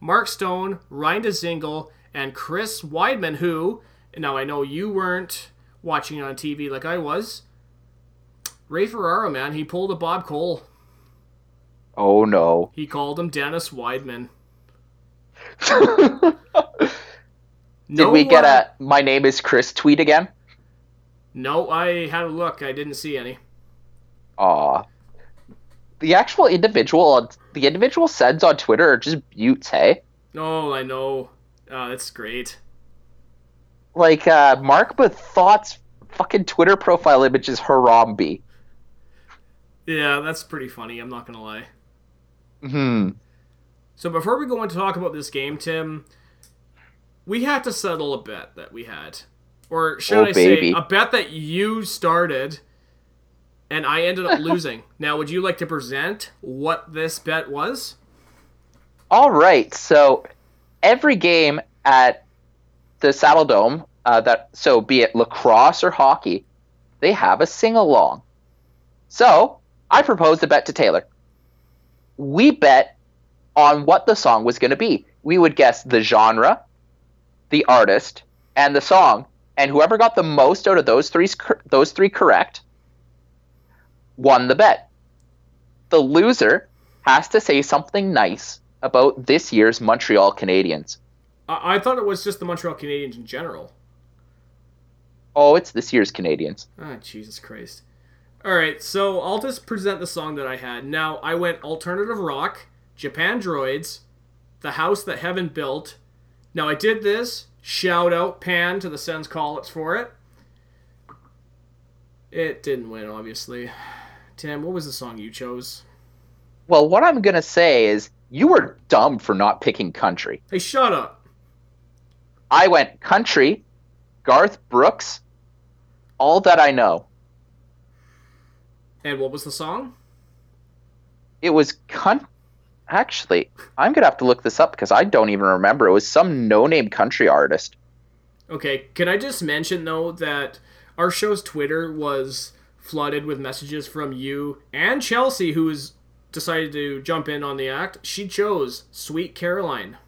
Mark 0.00 0.26
Stone, 0.26 0.80
Ryan 0.90 1.22
Dzingel, 1.22 1.90
and 2.12 2.34
Chris 2.34 2.82
Wideman, 2.82 3.36
who, 3.36 3.80
now 4.16 4.36
I 4.36 4.42
know 4.42 4.62
you 4.62 4.90
weren't 4.90 5.50
watching 5.80 6.20
on 6.20 6.34
TV 6.34 6.68
like 6.68 6.84
I 6.84 6.98
was. 6.98 7.42
Ray 8.68 8.86
Ferraro, 8.86 9.30
man, 9.30 9.52
he 9.52 9.62
pulled 9.62 9.92
a 9.92 9.94
Bob 9.94 10.26
Cole. 10.26 10.64
Oh 11.96 12.24
no. 12.24 12.72
He 12.74 12.88
called 12.88 13.20
him 13.20 13.30
Dennis 13.30 13.68
Wideman. 13.68 14.28
Did 17.92 18.08
we 18.08 18.24
get 18.24 18.44
a 18.44 18.70
my 18.78 19.00
name 19.00 19.24
is 19.24 19.40
Chris 19.40 19.72
tweet 19.72 19.98
again? 20.00 20.28
No, 21.34 21.70
I 21.70 22.06
had 22.08 22.24
a 22.24 22.28
look. 22.28 22.62
I 22.62 22.72
didn't 22.72 22.94
see 22.94 23.16
any. 23.16 23.38
Aw. 24.38 24.82
The 26.00 26.14
actual 26.14 26.46
individual 26.46 27.30
the 27.54 27.66
individual 27.66 28.06
sends 28.08 28.44
on 28.44 28.56
Twitter 28.56 28.92
are 28.92 28.96
just 28.96 29.18
buttes, 29.30 29.68
hey? 29.68 30.02
Oh, 30.36 30.72
I 30.72 30.82
know. 30.82 31.30
Uh, 31.70 31.88
that's 31.88 32.10
great. 32.10 32.58
Like 33.94 34.26
uh 34.28 34.56
Mark 34.62 34.96
but 34.96 35.14
Thought's 35.14 35.78
fucking 36.10 36.44
Twitter 36.44 36.76
profile 36.76 37.24
image 37.24 37.48
is 37.48 37.58
Harambe. 37.58 38.42
Yeah, 39.86 40.20
that's 40.20 40.44
pretty 40.44 40.68
funny. 40.68 40.98
I'm 40.98 41.08
not 41.08 41.26
gonna 41.26 41.42
lie. 41.42 41.64
Hmm. 42.60 43.10
So 43.96 44.10
before 44.10 44.38
we 44.38 44.46
go 44.46 44.60
on 44.60 44.68
to 44.68 44.74
talk 44.76 44.96
about 44.96 45.12
this 45.12 45.30
game, 45.30 45.56
Tim, 45.56 46.04
we 47.28 47.44
had 47.44 47.62
to 47.64 47.72
settle 47.72 48.14
a 48.14 48.22
bet 48.22 48.56
that 48.56 48.72
we 48.72 48.84
had, 48.84 49.20
or 49.70 50.00
should 50.00 50.18
Oh, 50.18 50.24
I 50.24 50.32
baby. 50.32 50.72
say, 50.72 50.78
a 50.78 50.82
bet 50.82 51.12
that 51.12 51.30
you 51.30 51.84
started, 51.84 52.60
and 53.70 53.86
I 53.86 54.02
ended 54.02 54.26
up 54.26 54.40
losing. 54.40 54.82
Now, 54.98 55.16
would 55.16 55.30
you 55.30 55.40
like 55.40 55.58
to 55.58 55.66
present 55.66 56.32
what 56.40 56.92
this 56.92 57.20
bet 57.20 57.48
was? 57.50 57.94
All 59.10 59.30
right. 59.30 59.72
So 59.72 60.24
every 60.82 61.14
game 61.14 61.60
at 61.84 62.24
the 63.00 63.08
Saddledome, 63.08 63.86
uh, 64.04 64.20
that 64.22 64.48
so 64.54 64.80
be 64.80 65.02
it 65.02 65.14
lacrosse 65.14 65.84
or 65.84 65.90
hockey, 65.92 66.44
they 67.00 67.12
have 67.12 67.40
a 67.40 67.46
sing 67.46 67.76
along. 67.76 68.22
So 69.08 69.58
I 69.90 70.02
proposed 70.02 70.42
a 70.42 70.46
bet 70.48 70.66
to 70.66 70.72
Taylor. 70.72 71.06
We 72.16 72.50
bet 72.50 72.96
on 73.54 73.84
what 73.86 74.06
the 74.06 74.16
song 74.16 74.44
was 74.44 74.58
going 74.58 74.70
to 74.72 74.76
be. 74.76 75.06
We 75.22 75.38
would 75.38 75.54
guess 75.56 75.84
the 75.84 76.00
genre, 76.00 76.60
the 77.50 77.64
artist, 77.66 78.22
and 78.56 78.74
the 78.74 78.80
song, 78.80 79.26
and 79.56 79.70
whoever 79.70 79.98
got 79.98 80.14
the 80.14 80.22
most 80.22 80.68
out 80.68 80.78
of 80.78 80.86
those 80.86 81.10
three 81.10 81.28
those 81.66 81.92
three 81.92 82.08
correct 82.08 82.62
won 84.16 84.48
the 84.48 84.54
bet. 84.54 84.90
The 85.90 85.98
loser 85.98 86.68
has 87.02 87.28
to 87.28 87.40
say 87.40 87.62
something 87.62 88.12
nice 88.12 88.60
about 88.82 89.26
this 89.26 89.52
year's 89.52 89.80
Montreal 89.80 90.34
Canadiens. 90.34 90.98
I, 91.48 91.76
I 91.76 91.78
thought 91.78 91.98
it 91.98 92.04
was 92.04 92.22
just 92.22 92.38
the 92.38 92.44
Montreal 92.44 92.74
Canadiens 92.74 93.16
in 93.16 93.24
general. 93.24 93.72
Oh, 95.34 95.54
it's 95.56 95.70
this 95.70 95.92
year's 95.92 96.12
Canadiens. 96.12 96.66
Ah, 96.78 96.96
Jesus 97.00 97.38
Christ. 97.38 97.82
All 98.44 98.54
right, 98.54 98.82
so 98.82 99.20
I'll 99.20 99.40
just 99.40 99.66
present 99.66 100.00
the 100.00 100.06
song 100.06 100.34
that 100.36 100.46
I 100.46 100.56
had. 100.56 100.84
Now, 100.84 101.16
I 101.18 101.34
went 101.34 101.62
alternative 101.62 102.18
rock, 102.18 102.66
Japandroids, 102.96 104.00
The 104.60 104.72
House 104.72 105.02
That 105.04 105.20
Heaven 105.20 105.48
Built. 105.48 105.96
Now, 106.54 106.68
I 106.68 106.74
did 106.74 107.02
this. 107.02 107.46
Shout 107.60 108.12
out 108.12 108.40
Pan 108.40 108.80
to 108.80 108.88
the 108.88 108.98
Sens 108.98 109.28
Collets 109.28 109.68
for 109.68 109.96
it. 109.96 110.12
It 112.30 112.62
didn't 112.62 112.90
win, 112.90 113.08
obviously. 113.08 113.70
Tim, 114.36 114.62
what 114.62 114.72
was 114.72 114.86
the 114.86 114.92
song 114.92 115.18
you 115.18 115.30
chose? 115.30 115.82
Well, 116.66 116.88
what 116.88 117.02
I'm 117.02 117.22
gonna 117.22 117.42
say 117.42 117.86
is 117.86 118.10
you 118.30 118.48
were 118.48 118.76
dumb 118.88 119.18
for 119.18 119.34
not 119.34 119.60
picking 119.60 119.92
country. 119.92 120.42
Hey, 120.50 120.58
shut 120.58 120.92
up. 120.92 121.26
I 122.50 122.68
went 122.68 123.00
country, 123.00 123.64
Garth 124.22 124.58
Brooks, 124.68 125.20
all 126.18 126.40
that 126.40 126.60
I 126.60 126.70
know. 126.70 127.06
And 129.04 129.18
what 129.18 129.30
was 129.30 129.44
the 129.44 129.50
song? 129.50 129.94
It 131.40 131.50
was 131.50 131.78
cunt. 131.88 132.26
Actually, 132.88 133.50
I'm 133.76 133.92
gonna 133.92 134.06
have 134.06 134.16
to 134.18 134.24
look 134.24 134.42
this 134.42 134.60
up 134.60 134.72
because 134.72 134.90
I 134.90 135.04
don't 135.04 135.30
even 135.30 135.46
remember. 135.46 135.86
It 135.88 135.92
was 135.92 136.06
some 136.08 136.48
no-name 136.48 136.88
country 136.90 137.28
artist. 137.28 137.76
Okay, 138.50 138.86
can 138.94 139.08
I 139.08 139.16
just 139.16 139.42
mention 139.42 139.84
though 139.84 140.12
that 140.12 140.58
our 140.96 141.10
show's 141.10 141.42
Twitter 141.42 141.92
was 141.92 142.52
flooded 142.78 143.24
with 143.26 143.38
messages 143.38 143.86
from 143.86 144.12
you 144.12 144.62
and 144.72 145.02
Chelsea, 145.02 145.52
who 145.52 145.68
has 145.68 145.92
decided 146.32 146.72
to 146.72 147.02
jump 147.02 147.28
in 147.28 147.42
on 147.44 147.56
the 147.56 147.68
act. 147.68 147.98
She 148.02 148.26
chose 148.28 148.84
"Sweet 148.90 149.34
Caroline." 149.34 149.98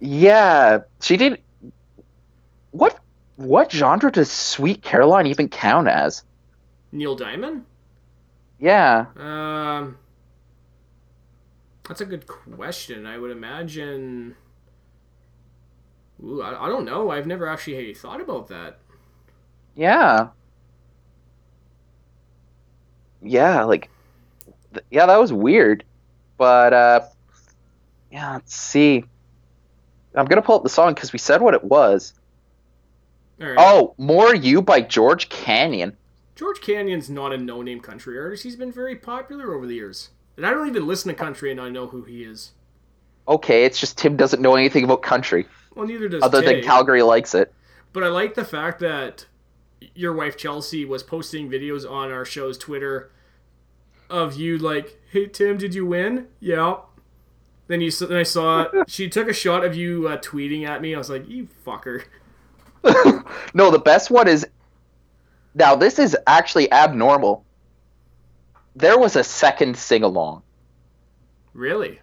Yeah, 0.00 0.80
she 1.00 1.16
did. 1.16 1.42
What 2.70 2.98
what 3.36 3.70
genre 3.70 4.10
does 4.10 4.30
Sweet 4.30 4.82
Caroline 4.82 5.26
even 5.26 5.48
count 5.48 5.88
as? 5.88 6.24
Neil 6.92 7.14
Diamond. 7.16 7.64
Yeah, 8.58 9.06
Um, 9.16 9.98
that's 11.88 12.00
a 12.00 12.06
good 12.06 12.26
question. 12.26 13.06
I 13.06 13.18
would 13.18 13.30
imagine. 13.30 14.36
Ooh, 16.22 16.42
I, 16.42 16.66
I 16.66 16.68
don't 16.68 16.84
know. 16.84 17.10
I've 17.10 17.26
never 17.26 17.46
actually 17.48 17.94
thought 17.94 18.20
about 18.20 18.48
that. 18.48 18.78
yeah, 19.74 20.28
yeah. 23.22 23.62
Like, 23.64 23.90
th- 24.72 24.84
yeah, 24.90 25.06
that 25.06 25.18
was 25.18 25.32
weird. 25.32 25.84
But 26.36 26.72
uh, 26.72 27.00
yeah, 28.12 28.34
let's 28.34 28.54
see. 28.54 29.04
I'm 30.14 30.26
gonna 30.26 30.42
pull 30.42 30.56
up 30.56 30.62
the 30.62 30.68
song 30.68 30.94
because 30.94 31.12
we 31.12 31.18
said 31.18 31.40
what 31.40 31.54
it 31.54 31.64
was. 31.64 32.14
Right. 33.38 33.54
Oh, 33.56 33.94
"More 33.98 34.34
You" 34.34 34.62
by 34.62 34.80
George 34.80 35.28
Canyon. 35.28 35.96
George 36.34 36.60
Canyon's 36.60 37.10
not 37.10 37.32
a 37.32 37.38
no-name 37.38 37.80
country 37.80 38.18
artist. 38.18 38.42
He's 38.44 38.56
been 38.56 38.72
very 38.72 38.94
popular 38.96 39.54
over 39.54 39.66
the 39.66 39.74
years, 39.74 40.10
and 40.38 40.46
I 40.46 40.50
don't 40.50 40.68
even 40.68 40.86
listen 40.86 41.10
to 41.10 41.14
country, 41.14 41.50
and 41.50 41.60
I 41.60 41.68
know 41.68 41.88
who 41.88 42.04
he 42.04 42.22
is. 42.22 42.52
Okay, 43.26 43.64
it's 43.64 43.78
just 43.78 43.98
Tim 43.98 44.16
doesn't 44.16 44.40
know 44.40 44.54
anything 44.54 44.84
about 44.84 45.02
country 45.02 45.46
Well, 45.74 45.86
neither 45.86 46.08
does 46.08 46.22
other 46.22 46.40
Tay. 46.40 46.54
than 46.54 46.64
Calgary 46.64 47.02
likes 47.02 47.34
it. 47.34 47.52
But 47.92 48.02
I 48.04 48.08
like 48.08 48.34
the 48.34 48.44
fact 48.44 48.80
that 48.80 49.26
your 49.94 50.14
wife 50.14 50.36
Chelsea 50.38 50.86
was 50.86 51.02
posting 51.02 51.50
videos 51.50 51.88
on 51.88 52.10
our 52.10 52.24
show's 52.24 52.56
Twitter 52.56 53.10
of 54.08 54.36
you 54.36 54.56
like, 54.56 54.98
"Hey 55.10 55.26
Tim, 55.26 55.58
did 55.58 55.74
you 55.74 55.84
win?" 55.84 56.28
Yeah. 56.40 56.76
Then 57.66 57.82
you 57.82 57.90
then 57.90 58.16
I 58.16 58.22
saw 58.22 58.66
she 58.88 59.10
took 59.10 59.28
a 59.28 59.34
shot 59.34 59.64
of 59.64 59.74
you 59.74 60.08
uh, 60.08 60.16
tweeting 60.18 60.66
at 60.66 60.80
me. 60.80 60.94
I 60.94 60.98
was 60.98 61.10
like, 61.10 61.28
you 61.28 61.48
fucker. 61.66 62.04
No, 63.54 63.70
the 63.70 63.78
best 63.78 64.10
one 64.10 64.28
is 64.28 64.46
now. 65.54 65.74
This 65.74 65.98
is 65.98 66.16
actually 66.26 66.70
abnormal. 66.72 67.44
There 68.78 68.96
was 68.96 69.16
a 69.16 69.24
second 69.24 69.76
sing 69.76 70.04
along, 70.04 70.42
Really? 71.52 72.00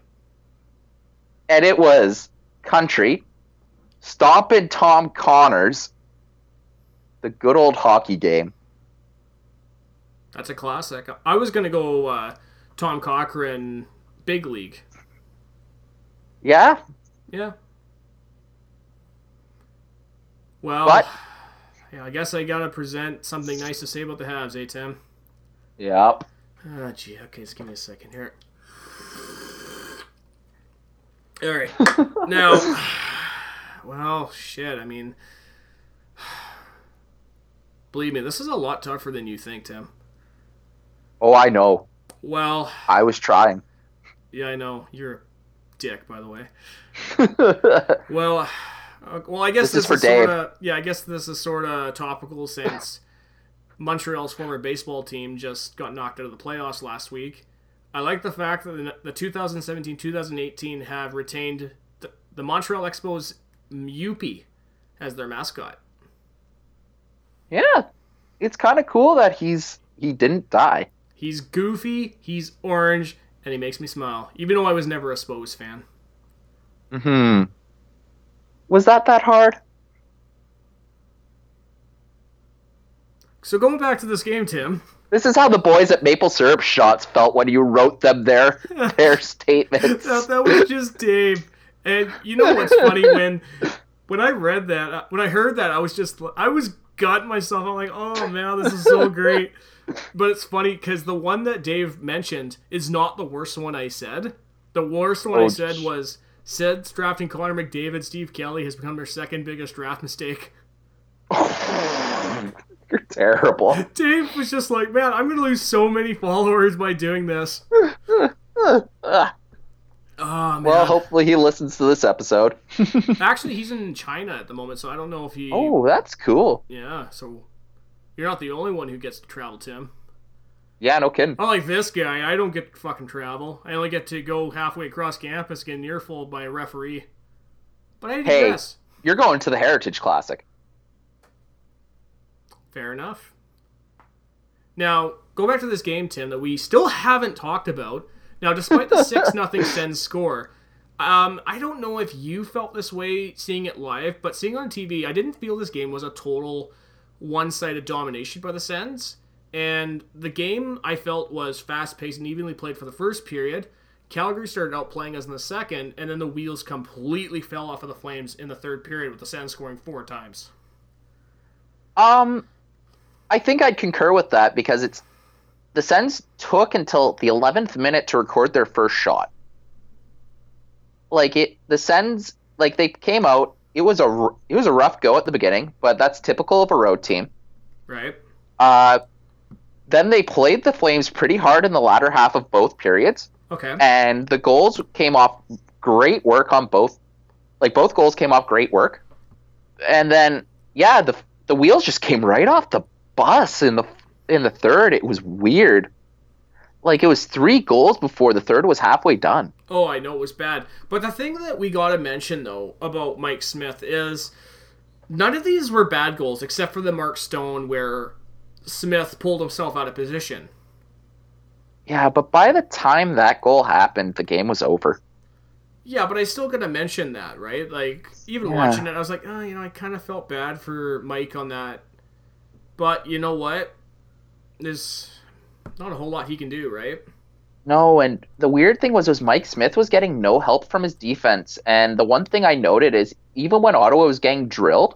and 1.47 1.63
it 1.63 1.79
was 1.79 2.29
country, 2.63 3.23
stomping 4.01 4.67
Tom 4.67 5.09
Connors, 5.09 5.93
the 7.21 7.29
good 7.29 7.55
old 7.55 7.77
hockey 7.77 8.17
game. 8.17 8.53
That's 10.33 10.49
a 10.49 10.53
classic. 10.53 11.07
I 11.25 11.35
was 11.37 11.49
gonna 11.49 11.69
go 11.69 12.07
uh, 12.07 12.35
Tom 12.75 12.99
Cochrane, 12.99 13.85
Big 14.25 14.45
League. 14.45 14.81
Yeah, 16.41 16.79
Yeah. 17.31 17.53
Well, 20.61 20.87
But- 20.87 21.07
yeah, 21.93 22.03
I 22.03 22.09
guess 22.09 22.33
I 22.33 22.43
gotta 22.43 22.67
present 22.69 23.23
something 23.23 23.59
nice 23.59 23.79
to 23.79 23.87
say 23.87 24.01
about 24.01 24.17
the 24.17 24.25
Habs, 24.25 24.61
eh, 24.61 24.65
Tim? 24.65 24.99
yep. 25.77 26.25
Ah, 26.67 26.91
gee. 26.91 27.19
Okay, 27.25 27.41
just 27.41 27.55
give 27.55 27.67
me 27.67 27.73
a 27.73 27.77
second 27.77 28.11
here. 28.11 28.33
All 31.43 31.49
right. 31.49 31.69
now, 32.27 32.77
well, 33.83 34.31
shit. 34.31 34.79
I 34.79 34.85
mean, 34.85 35.15
believe 37.91 38.13
me, 38.13 38.21
this 38.21 38.39
is 38.39 38.47
a 38.47 38.55
lot 38.55 38.81
tougher 38.81 39.11
than 39.11 39.27
you 39.27 39.37
think, 39.37 39.65
Tim. 39.65 39.89
Oh, 41.21 41.33
I 41.33 41.49
know. 41.49 41.87
Well, 42.21 42.71
I 42.87 43.03
was 43.03 43.19
trying. 43.19 43.61
yeah, 44.31 44.47
I 44.47 44.55
know 44.55 44.87
you're 44.91 45.13
a 45.13 45.19
dick, 45.77 46.07
by 46.07 46.19
the 46.21 46.27
way. 46.27 46.47
Well, 48.09 48.39
uh, 49.05 49.19
well, 49.27 49.43
I 49.43 49.51
guess 49.51 49.71
This 49.71 49.85
this, 49.85 49.85
is 49.85 49.85
for 49.85 49.97
Dave. 49.97 50.25
Sorta, 50.25 50.51
yeah, 50.61 50.75
I 50.75 50.81
guess 50.81 51.01
this 51.01 51.27
is 51.27 51.39
sort 51.39 51.65
of 51.65 51.93
topical 51.93 52.47
since 52.47 53.01
Montreal's 53.77 54.33
former 54.33 54.57
baseball 54.57 55.03
team 55.03 55.37
just 55.37 55.75
got 55.75 55.93
knocked 55.93 56.19
out 56.19 56.25
of 56.25 56.31
the 56.31 56.43
playoffs 56.43 56.81
last 56.81 57.11
week. 57.11 57.45
I 57.93 57.99
like 57.99 58.21
the 58.23 58.31
fact 58.31 58.65
that 58.65 59.03
the 59.03 59.13
2017-2018 59.13 60.85
have 60.85 61.13
retained 61.13 61.71
the, 62.01 62.11
the 62.33 62.43
Montreal 62.43 62.83
Expos 62.83 63.35
Youppi 63.71 64.43
as 64.99 65.15
their 65.15 65.27
mascot. 65.27 65.79
yeah, 67.49 67.83
it's 68.39 68.57
kind 68.57 68.79
of 68.79 68.85
cool 68.85 69.15
that 69.15 69.37
he's 69.37 69.79
he 69.97 70.11
didn't 70.13 70.49
die. 70.49 70.89
He's 71.13 71.39
goofy, 71.39 72.17
he's 72.19 72.51
orange, 72.63 73.17
and 73.45 73.51
he 73.53 73.57
makes 73.57 73.79
me 73.79 73.87
smile. 73.87 74.31
Even 74.35 74.55
though 74.57 74.65
I 74.65 74.73
was 74.73 74.87
never 74.87 75.11
a 75.11 75.15
Spos 75.15 75.55
fan. 75.55 75.83
Hmm. 76.91 77.43
Was 78.67 78.85
that 78.85 79.05
that 79.05 79.21
hard? 79.21 79.55
So 83.45 83.59
going 83.59 83.77
back 83.77 83.99
to 83.99 84.07
this 84.07 84.23
game, 84.23 84.47
Tim. 84.47 84.81
This 85.11 85.23
is 85.23 85.35
how 85.35 85.47
the 85.49 85.59
boys 85.59 85.91
at 85.91 86.01
Maple 86.01 86.31
Syrup 86.31 86.61
Shots 86.61 87.05
felt 87.05 87.35
when 87.35 87.47
you 87.47 87.61
wrote 87.61 88.01
them 88.01 88.23
their 88.23 88.59
their 88.97 89.19
statements. 89.19 90.03
that, 90.05 90.25
that 90.29 90.43
was 90.43 90.67
just 90.67 90.97
Dave. 90.97 91.45
And 91.85 92.11
you 92.23 92.37
know 92.37 92.55
what's 92.55 92.73
funny 92.73 93.03
when 93.13 93.41
when 94.07 94.19
I 94.19 94.31
read 94.31 94.67
that 94.69 94.91
uh, 94.91 95.03
when 95.09 95.21
I 95.21 95.27
heard 95.27 95.57
that 95.57 95.69
I 95.69 95.77
was 95.77 95.95
just 95.95 96.19
I 96.35 96.47
was 96.47 96.69
gutting 96.95 97.27
myself. 97.27 97.67
I'm 97.67 97.75
like, 97.75 97.91
oh 97.93 98.27
man, 98.29 98.63
this 98.63 98.73
is 98.73 98.83
so 98.83 99.09
great. 99.09 99.51
But 100.15 100.31
it's 100.31 100.43
funny 100.43 100.71
because 100.71 101.03
the 101.03 101.13
one 101.13 101.43
that 101.43 101.61
Dave 101.61 102.01
mentioned 102.01 102.57
is 102.71 102.89
not 102.89 103.15
the 103.15 103.25
worst 103.25 103.59
one 103.59 103.75
I 103.75 103.89
said. 103.89 104.33
The 104.73 104.85
worst 104.85 105.23
one 105.27 105.41
I 105.41 105.43
Oh, 105.43 105.47
said 105.49 105.75
sh- 105.75 105.83
was 105.83 106.17
Seds 106.43 106.91
drafting 106.91 107.29
Connor 107.29 107.53
McDavid, 107.53 108.03
Steve 108.03 108.33
Kelly 108.33 108.63
has 108.63 108.75
become 108.75 108.95
their 108.95 109.05
second 109.05 109.45
biggest 109.45 109.75
draft 109.75 110.01
mistake. 110.01 110.51
You're 112.91 112.99
terrible. 113.09 113.75
Dave 113.93 114.35
was 114.35 114.49
just 114.51 114.69
like, 114.71 114.91
man, 114.91 115.11
I'm 115.13 115.27
gonna 115.29 115.41
lose 115.41 115.61
so 115.61 115.89
many 115.89 116.13
followers 116.13 116.75
by 116.75 116.93
doing 116.93 117.25
this. 117.25 117.63
Oh 118.57 118.87
man. 119.03 120.63
well, 120.63 120.85
hopefully 120.85 121.25
he 121.25 121.35
listens 121.35 121.77
to 121.77 121.85
this 121.85 122.03
episode. 122.03 122.55
Actually, 123.19 123.55
he's 123.55 123.71
in 123.71 123.93
China 123.93 124.33
at 124.35 124.47
the 124.47 124.53
moment, 124.53 124.79
so 124.79 124.89
I 124.89 124.95
don't 124.95 125.09
know 125.09 125.25
if 125.25 125.33
he. 125.33 125.51
oh, 125.51 125.85
that's 125.85 126.15
cool. 126.15 126.63
Yeah, 126.67 127.09
so 127.09 127.43
you're 128.15 128.27
not 128.27 128.39
the 128.39 128.51
only 128.51 128.71
one 128.71 128.87
who 128.87 128.97
gets 128.97 129.19
to 129.19 129.27
travel, 129.27 129.57
Tim. 129.57 129.91
Yeah, 130.79 130.99
no 130.99 131.09
kidding. 131.09 131.35
I 131.39 131.45
like 131.45 131.65
this 131.65 131.89
guy, 131.91 132.31
I 132.31 132.35
don't 132.35 132.51
get 132.51 132.73
to 132.73 132.79
fucking 132.79 133.07
travel. 133.07 133.61
I 133.65 133.73
only 133.73 133.89
get 133.89 134.07
to 134.07 134.21
go 134.21 134.51
halfway 134.51 134.87
across 134.87 135.17
campus, 135.17 135.63
get 135.63 135.75
an 135.75 135.83
earful 135.85 136.25
by 136.25 136.43
a 136.43 136.51
referee. 136.51 137.05
But 137.99 138.11
I 138.11 138.21
Hey. 138.21 138.41
digress. 138.43 138.77
You're 139.03 139.15
going 139.15 139.39
to 139.41 139.49
the 139.49 139.57
Heritage 139.57 140.01
Classic. 140.01 140.44
Fair 142.75 142.91
enough. 142.91 143.33
Now, 144.75 145.13
go 145.33 145.47
back 145.47 145.61
to 145.61 145.65
this 145.65 145.81
game, 145.81 146.09
Tim, 146.09 146.29
that 146.29 146.39
we 146.39 146.57
still 146.57 146.89
haven't 146.89 147.37
talked 147.37 147.69
about. 147.69 148.05
Now, 148.41 148.51
despite 148.51 148.89
the 148.89 149.01
6 149.01 149.33
nothing 149.33 149.63
Sens 149.63 150.01
score, 150.01 150.51
um, 150.99 151.39
I 151.47 151.57
don't 151.57 151.79
know 151.79 151.99
if 151.99 152.13
you 152.13 152.43
felt 152.43 152.73
this 152.73 152.91
way 152.91 153.33
seeing 153.35 153.65
it 153.65 153.79
live, 153.79 154.21
but 154.21 154.35
seeing 154.35 154.55
it 154.55 154.57
on 154.57 154.69
TV, 154.69 155.05
I 155.05 155.13
didn't 155.13 155.37
feel 155.37 155.55
this 155.55 155.69
game 155.69 155.89
was 155.89 156.03
a 156.03 156.09
total 156.09 156.73
one 157.19 157.49
sided 157.49 157.85
domination 157.85 158.41
by 158.41 158.51
the 158.51 158.59
Sens. 158.59 159.15
And 159.53 160.03
the 160.13 160.27
game 160.27 160.81
I 160.83 160.97
felt 160.97 161.31
was 161.31 161.61
fast 161.61 161.97
paced 161.97 162.17
and 162.17 162.27
evenly 162.27 162.53
played 162.53 162.77
for 162.77 162.83
the 162.83 162.91
first 162.91 163.25
period. 163.25 163.69
Calgary 164.09 164.49
started 164.49 164.75
out 164.75 164.91
playing 164.91 165.15
us 165.15 165.23
in 165.23 165.31
the 165.31 165.39
second, 165.39 165.93
and 165.97 166.09
then 166.09 166.19
the 166.19 166.27
wheels 166.27 166.61
completely 166.61 167.39
fell 167.39 167.69
off 167.69 167.83
of 167.83 167.87
the 167.87 167.95
Flames 167.95 168.35
in 168.35 168.49
the 168.49 168.55
third 168.55 168.83
period 168.83 169.11
with 169.11 169.21
the 169.21 169.25
Sens 169.25 169.53
scoring 169.53 169.77
four 169.77 170.03
times. 170.03 170.49
Um, 171.95 172.47
I 173.35 173.39
think 173.39 173.61
I'd 173.61 173.75
concur 173.75 174.13
with 174.13 174.29
that 174.29 174.55
because 174.55 174.81
it's 174.81 175.03
the 175.73 175.81
Sens 175.81 176.23
took 176.37 176.73
until 176.73 177.13
the 177.19 177.27
11th 177.27 177.75
minute 177.75 178.07
to 178.07 178.17
record 178.17 178.53
their 178.53 178.65
first 178.65 178.95
shot. 178.95 179.29
Like 181.11 181.35
it, 181.35 181.57
the 181.67 181.77
Sens 181.77 182.33
like 182.57 182.77
they 182.77 182.87
came 182.87 183.25
out. 183.25 183.55
It 183.73 183.81
was 183.81 183.99
a 183.99 184.29
it 184.47 184.55
was 184.55 184.67
a 184.67 184.71
rough 184.71 185.01
go 185.01 185.17
at 185.17 185.25
the 185.25 185.33
beginning, 185.33 185.73
but 185.81 185.97
that's 185.97 186.21
typical 186.21 186.61
of 186.61 186.71
a 186.71 186.75
road 186.77 187.03
team. 187.03 187.29
Right? 187.87 188.15
Uh, 188.57 188.99
then 189.89 190.09
they 190.11 190.23
played 190.23 190.63
the 190.63 190.71
Flames 190.71 191.09
pretty 191.09 191.35
hard 191.35 191.65
in 191.65 191.73
the 191.73 191.81
latter 191.81 192.09
half 192.09 192.35
of 192.35 192.49
both 192.51 192.77
periods, 192.77 193.29
Okay. 193.51 193.75
and 193.81 194.29
the 194.29 194.37
goals 194.37 194.79
came 194.93 195.13
off 195.17 195.41
great 195.81 196.23
work 196.23 196.53
on 196.53 196.67
both. 196.67 196.97
Like 197.59 197.73
both 197.73 197.95
goals 197.95 198.15
came 198.15 198.31
off 198.31 198.47
great 198.47 198.71
work, 198.71 199.05
and 199.85 200.09
then 200.09 200.45
yeah, 200.73 201.01
the 201.01 201.13
the 201.47 201.55
wheels 201.55 201.83
just 201.83 201.99
came 201.99 202.23
right 202.23 202.47
off 202.47 202.69
the 202.69 202.81
bus 203.15 203.61
in 203.61 203.75
the 203.75 203.83
in 204.29 204.43
the 204.43 204.49
third. 204.49 204.93
It 204.93 205.03
was 205.03 205.21
weird. 205.21 205.91
Like 206.83 207.03
it 207.03 207.07
was 207.07 207.25
three 207.25 207.59
goals 207.59 207.97
before 207.97 208.33
the 208.33 208.41
third 208.41 208.65
was 208.65 208.79
halfway 208.79 209.15
done. 209.15 209.53
Oh, 209.69 209.87
I 209.87 209.99
know 209.99 210.13
it 210.13 210.19
was 210.19 210.31
bad. 210.31 210.67
But 210.89 211.01
the 211.01 211.11
thing 211.11 211.35
that 211.35 211.57
we 211.59 211.69
got 211.69 211.89
to 211.89 211.97
mention, 211.97 212.43
though, 212.43 212.75
about 212.81 213.19
Mike 213.19 213.41
Smith 213.41 213.81
is 213.81 214.31
none 215.09 215.35
of 215.35 215.43
these 215.43 215.71
were 215.71 215.85
bad 215.85 216.17
goals 216.17 216.43
except 216.43 216.73
for 216.73 216.81
the 216.81 216.91
Mark 216.91 217.17
Stone 217.17 217.67
where 217.67 218.13
Smith 218.65 219.17
pulled 219.19 219.41
himself 219.41 219.75
out 219.75 219.87
of 219.87 219.95
position. 219.95 220.49
Yeah, 221.87 222.09
but 222.09 222.31
by 222.31 222.51
the 222.51 222.61
time 222.63 223.15
that 223.15 223.41
goal 223.41 223.63
happened, 223.63 224.15
the 224.15 224.23
game 224.23 224.47
was 224.47 224.61
over. 224.61 224.99
Yeah, 225.83 226.07
but 226.07 226.17
I 226.17 226.23
still 226.23 226.49
got 226.49 226.61
to 226.61 226.67
mention 226.67 227.13
that, 227.13 227.39
right? 227.39 227.69
Like, 227.69 228.07
even 228.27 228.49
Yeah. 228.49 228.55
watching 228.55 228.87
it, 228.87 228.95
I 228.95 228.99
was 228.99 229.09
like, 229.09 229.23
oh, 229.25 229.41
you 229.41 229.53
know, 229.53 229.61
I 229.61 229.69
kind 229.69 229.93
of 229.93 230.03
felt 230.03 230.27
bad 230.27 230.59
for 230.59 231.01
Mike 231.03 231.35
on 231.35 231.49
that. 231.49 231.83
But 232.77 233.07
you 233.07 233.19
know 233.19 233.35
what? 233.35 233.75
There's 234.59 235.19
not 235.79 235.91
a 235.91 235.95
whole 235.95 236.09
lot 236.09 236.27
he 236.27 236.37
can 236.37 236.49
do, 236.49 236.69
right? 236.73 237.01
No, 237.65 237.99
and 237.99 238.25
the 238.37 238.47
weird 238.47 238.79
thing 238.79 238.93
was 238.93 239.07
was 239.07 239.21
Mike 239.21 239.45
Smith 239.45 239.75
was 239.75 239.89
getting 239.89 240.21
no 240.21 240.39
help 240.39 240.69
from 240.69 240.83
his 240.83 240.93
defense, 240.93 241.57
and 241.65 241.97
the 241.97 242.03
one 242.03 242.25
thing 242.25 242.45
I 242.45 242.55
noted 242.55 242.93
is 242.93 243.15
even 243.33 243.61
when 243.61 243.75
Ottawa 243.75 244.05
was 244.05 244.19
getting 244.19 244.47
drilled, 244.47 244.95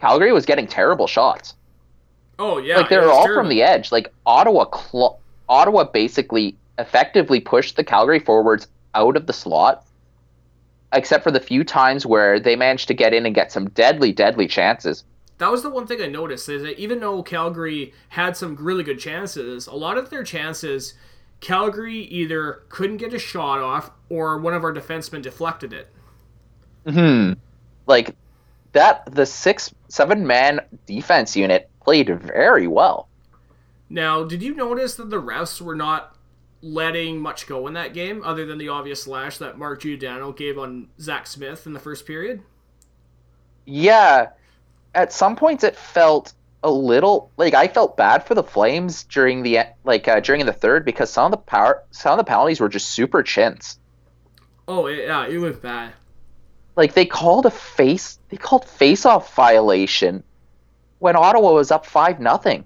Calgary 0.00 0.32
was 0.32 0.46
getting 0.46 0.66
terrible 0.66 1.06
shots. 1.06 1.54
Oh, 2.38 2.58
yeah. 2.58 2.76
like 2.76 2.90
they 2.90 2.98
were 2.98 3.10
all 3.10 3.24
terrible. 3.24 3.42
from 3.42 3.48
the 3.48 3.62
edge. 3.62 3.90
Like 3.90 4.12
Ottawa, 4.24 4.66
cl- 4.70 5.20
Ottawa 5.48 5.84
basically 5.84 6.56
effectively 6.78 7.40
pushed 7.40 7.76
the 7.76 7.84
Calgary 7.84 8.18
forwards 8.18 8.68
out 8.94 9.16
of 9.16 9.26
the 9.26 9.32
slot, 9.32 9.84
except 10.92 11.24
for 11.24 11.30
the 11.30 11.40
few 11.40 11.64
times 11.64 12.04
where 12.06 12.38
they 12.38 12.54
managed 12.54 12.88
to 12.88 12.94
get 12.94 13.14
in 13.14 13.26
and 13.26 13.34
get 13.34 13.50
some 13.50 13.70
deadly, 13.70 14.12
deadly 14.12 14.46
chances. 14.46 15.02
That 15.38 15.50
was 15.50 15.62
the 15.62 15.70
one 15.70 15.86
thing 15.86 16.00
I 16.00 16.06
noticed 16.06 16.48
is 16.48 16.62
that 16.62 16.78
even 16.78 17.00
though 17.00 17.22
Calgary 17.22 17.92
had 18.10 18.36
some 18.36 18.56
really 18.56 18.82
good 18.82 18.98
chances, 18.98 19.66
a 19.66 19.74
lot 19.74 19.98
of 19.98 20.10
their 20.10 20.24
chances, 20.24 20.94
Calgary 21.40 21.98
either 21.98 22.62
couldn't 22.68 22.96
get 22.96 23.12
a 23.12 23.18
shot 23.18 23.60
off 23.60 23.90
or 24.08 24.38
one 24.38 24.54
of 24.54 24.64
our 24.64 24.72
defensemen 24.72 25.22
deflected 25.22 25.72
it. 25.72 25.92
Hmm. 26.88 27.32
Like 27.86 28.14
that, 28.72 29.14
the 29.14 29.26
six, 29.26 29.74
seven 29.88 30.26
man 30.26 30.60
defense 30.86 31.36
unit 31.36 31.68
played 31.82 32.20
very 32.20 32.66
well. 32.66 33.08
Now, 33.88 34.24
did 34.24 34.42
you 34.42 34.54
notice 34.54 34.96
that 34.96 35.10
the 35.10 35.20
refs 35.20 35.60
were 35.60 35.76
not 35.76 36.16
letting 36.62 37.20
much 37.20 37.46
go 37.46 37.66
in 37.66 37.74
that 37.74 37.94
game, 37.94 38.22
other 38.24 38.44
than 38.44 38.58
the 38.58 38.68
obvious 38.68 39.02
slash 39.02 39.38
that 39.38 39.58
Mark 39.58 39.82
Giordano 39.82 40.32
gave 40.32 40.58
on 40.58 40.88
Zack 41.00 41.26
Smith 41.26 41.66
in 41.66 41.72
the 41.72 41.80
first 41.80 42.06
period. 42.06 42.42
Yeah, 43.64 44.30
at 44.96 45.12
some 45.12 45.36
points 45.36 45.62
it 45.62 45.76
felt 45.76 46.32
a 46.62 46.70
little 46.70 47.30
like 47.36 47.54
I 47.54 47.68
felt 47.68 47.96
bad 47.96 48.26
for 48.26 48.34
the 48.34 48.42
Flames 48.42 49.04
during 49.04 49.42
the 49.42 49.60
like 49.84 50.08
uh, 50.08 50.20
during 50.20 50.44
the 50.44 50.52
third 50.52 50.84
because 50.84 51.10
some 51.10 51.26
of 51.26 51.30
the 51.30 51.36
power 51.36 51.84
some 51.92 52.18
of 52.18 52.18
the 52.18 52.28
penalties 52.28 52.58
were 52.58 52.68
just 52.68 52.90
super 52.90 53.22
chintz. 53.22 53.78
Oh 54.66 54.88
yeah, 54.88 55.26
it 55.28 55.38
was 55.38 55.56
bad. 55.58 55.92
Like 56.74 56.94
they 56.94 57.06
called 57.06 57.46
a 57.46 57.50
face 57.50 58.18
they 58.30 58.36
called 58.36 58.64
face 58.64 59.06
off 59.06 59.34
violation 59.36 60.24
when 60.98 61.14
Ottawa 61.14 61.52
was 61.52 61.70
up 61.70 61.86
five 61.86 62.18
nothing. 62.18 62.64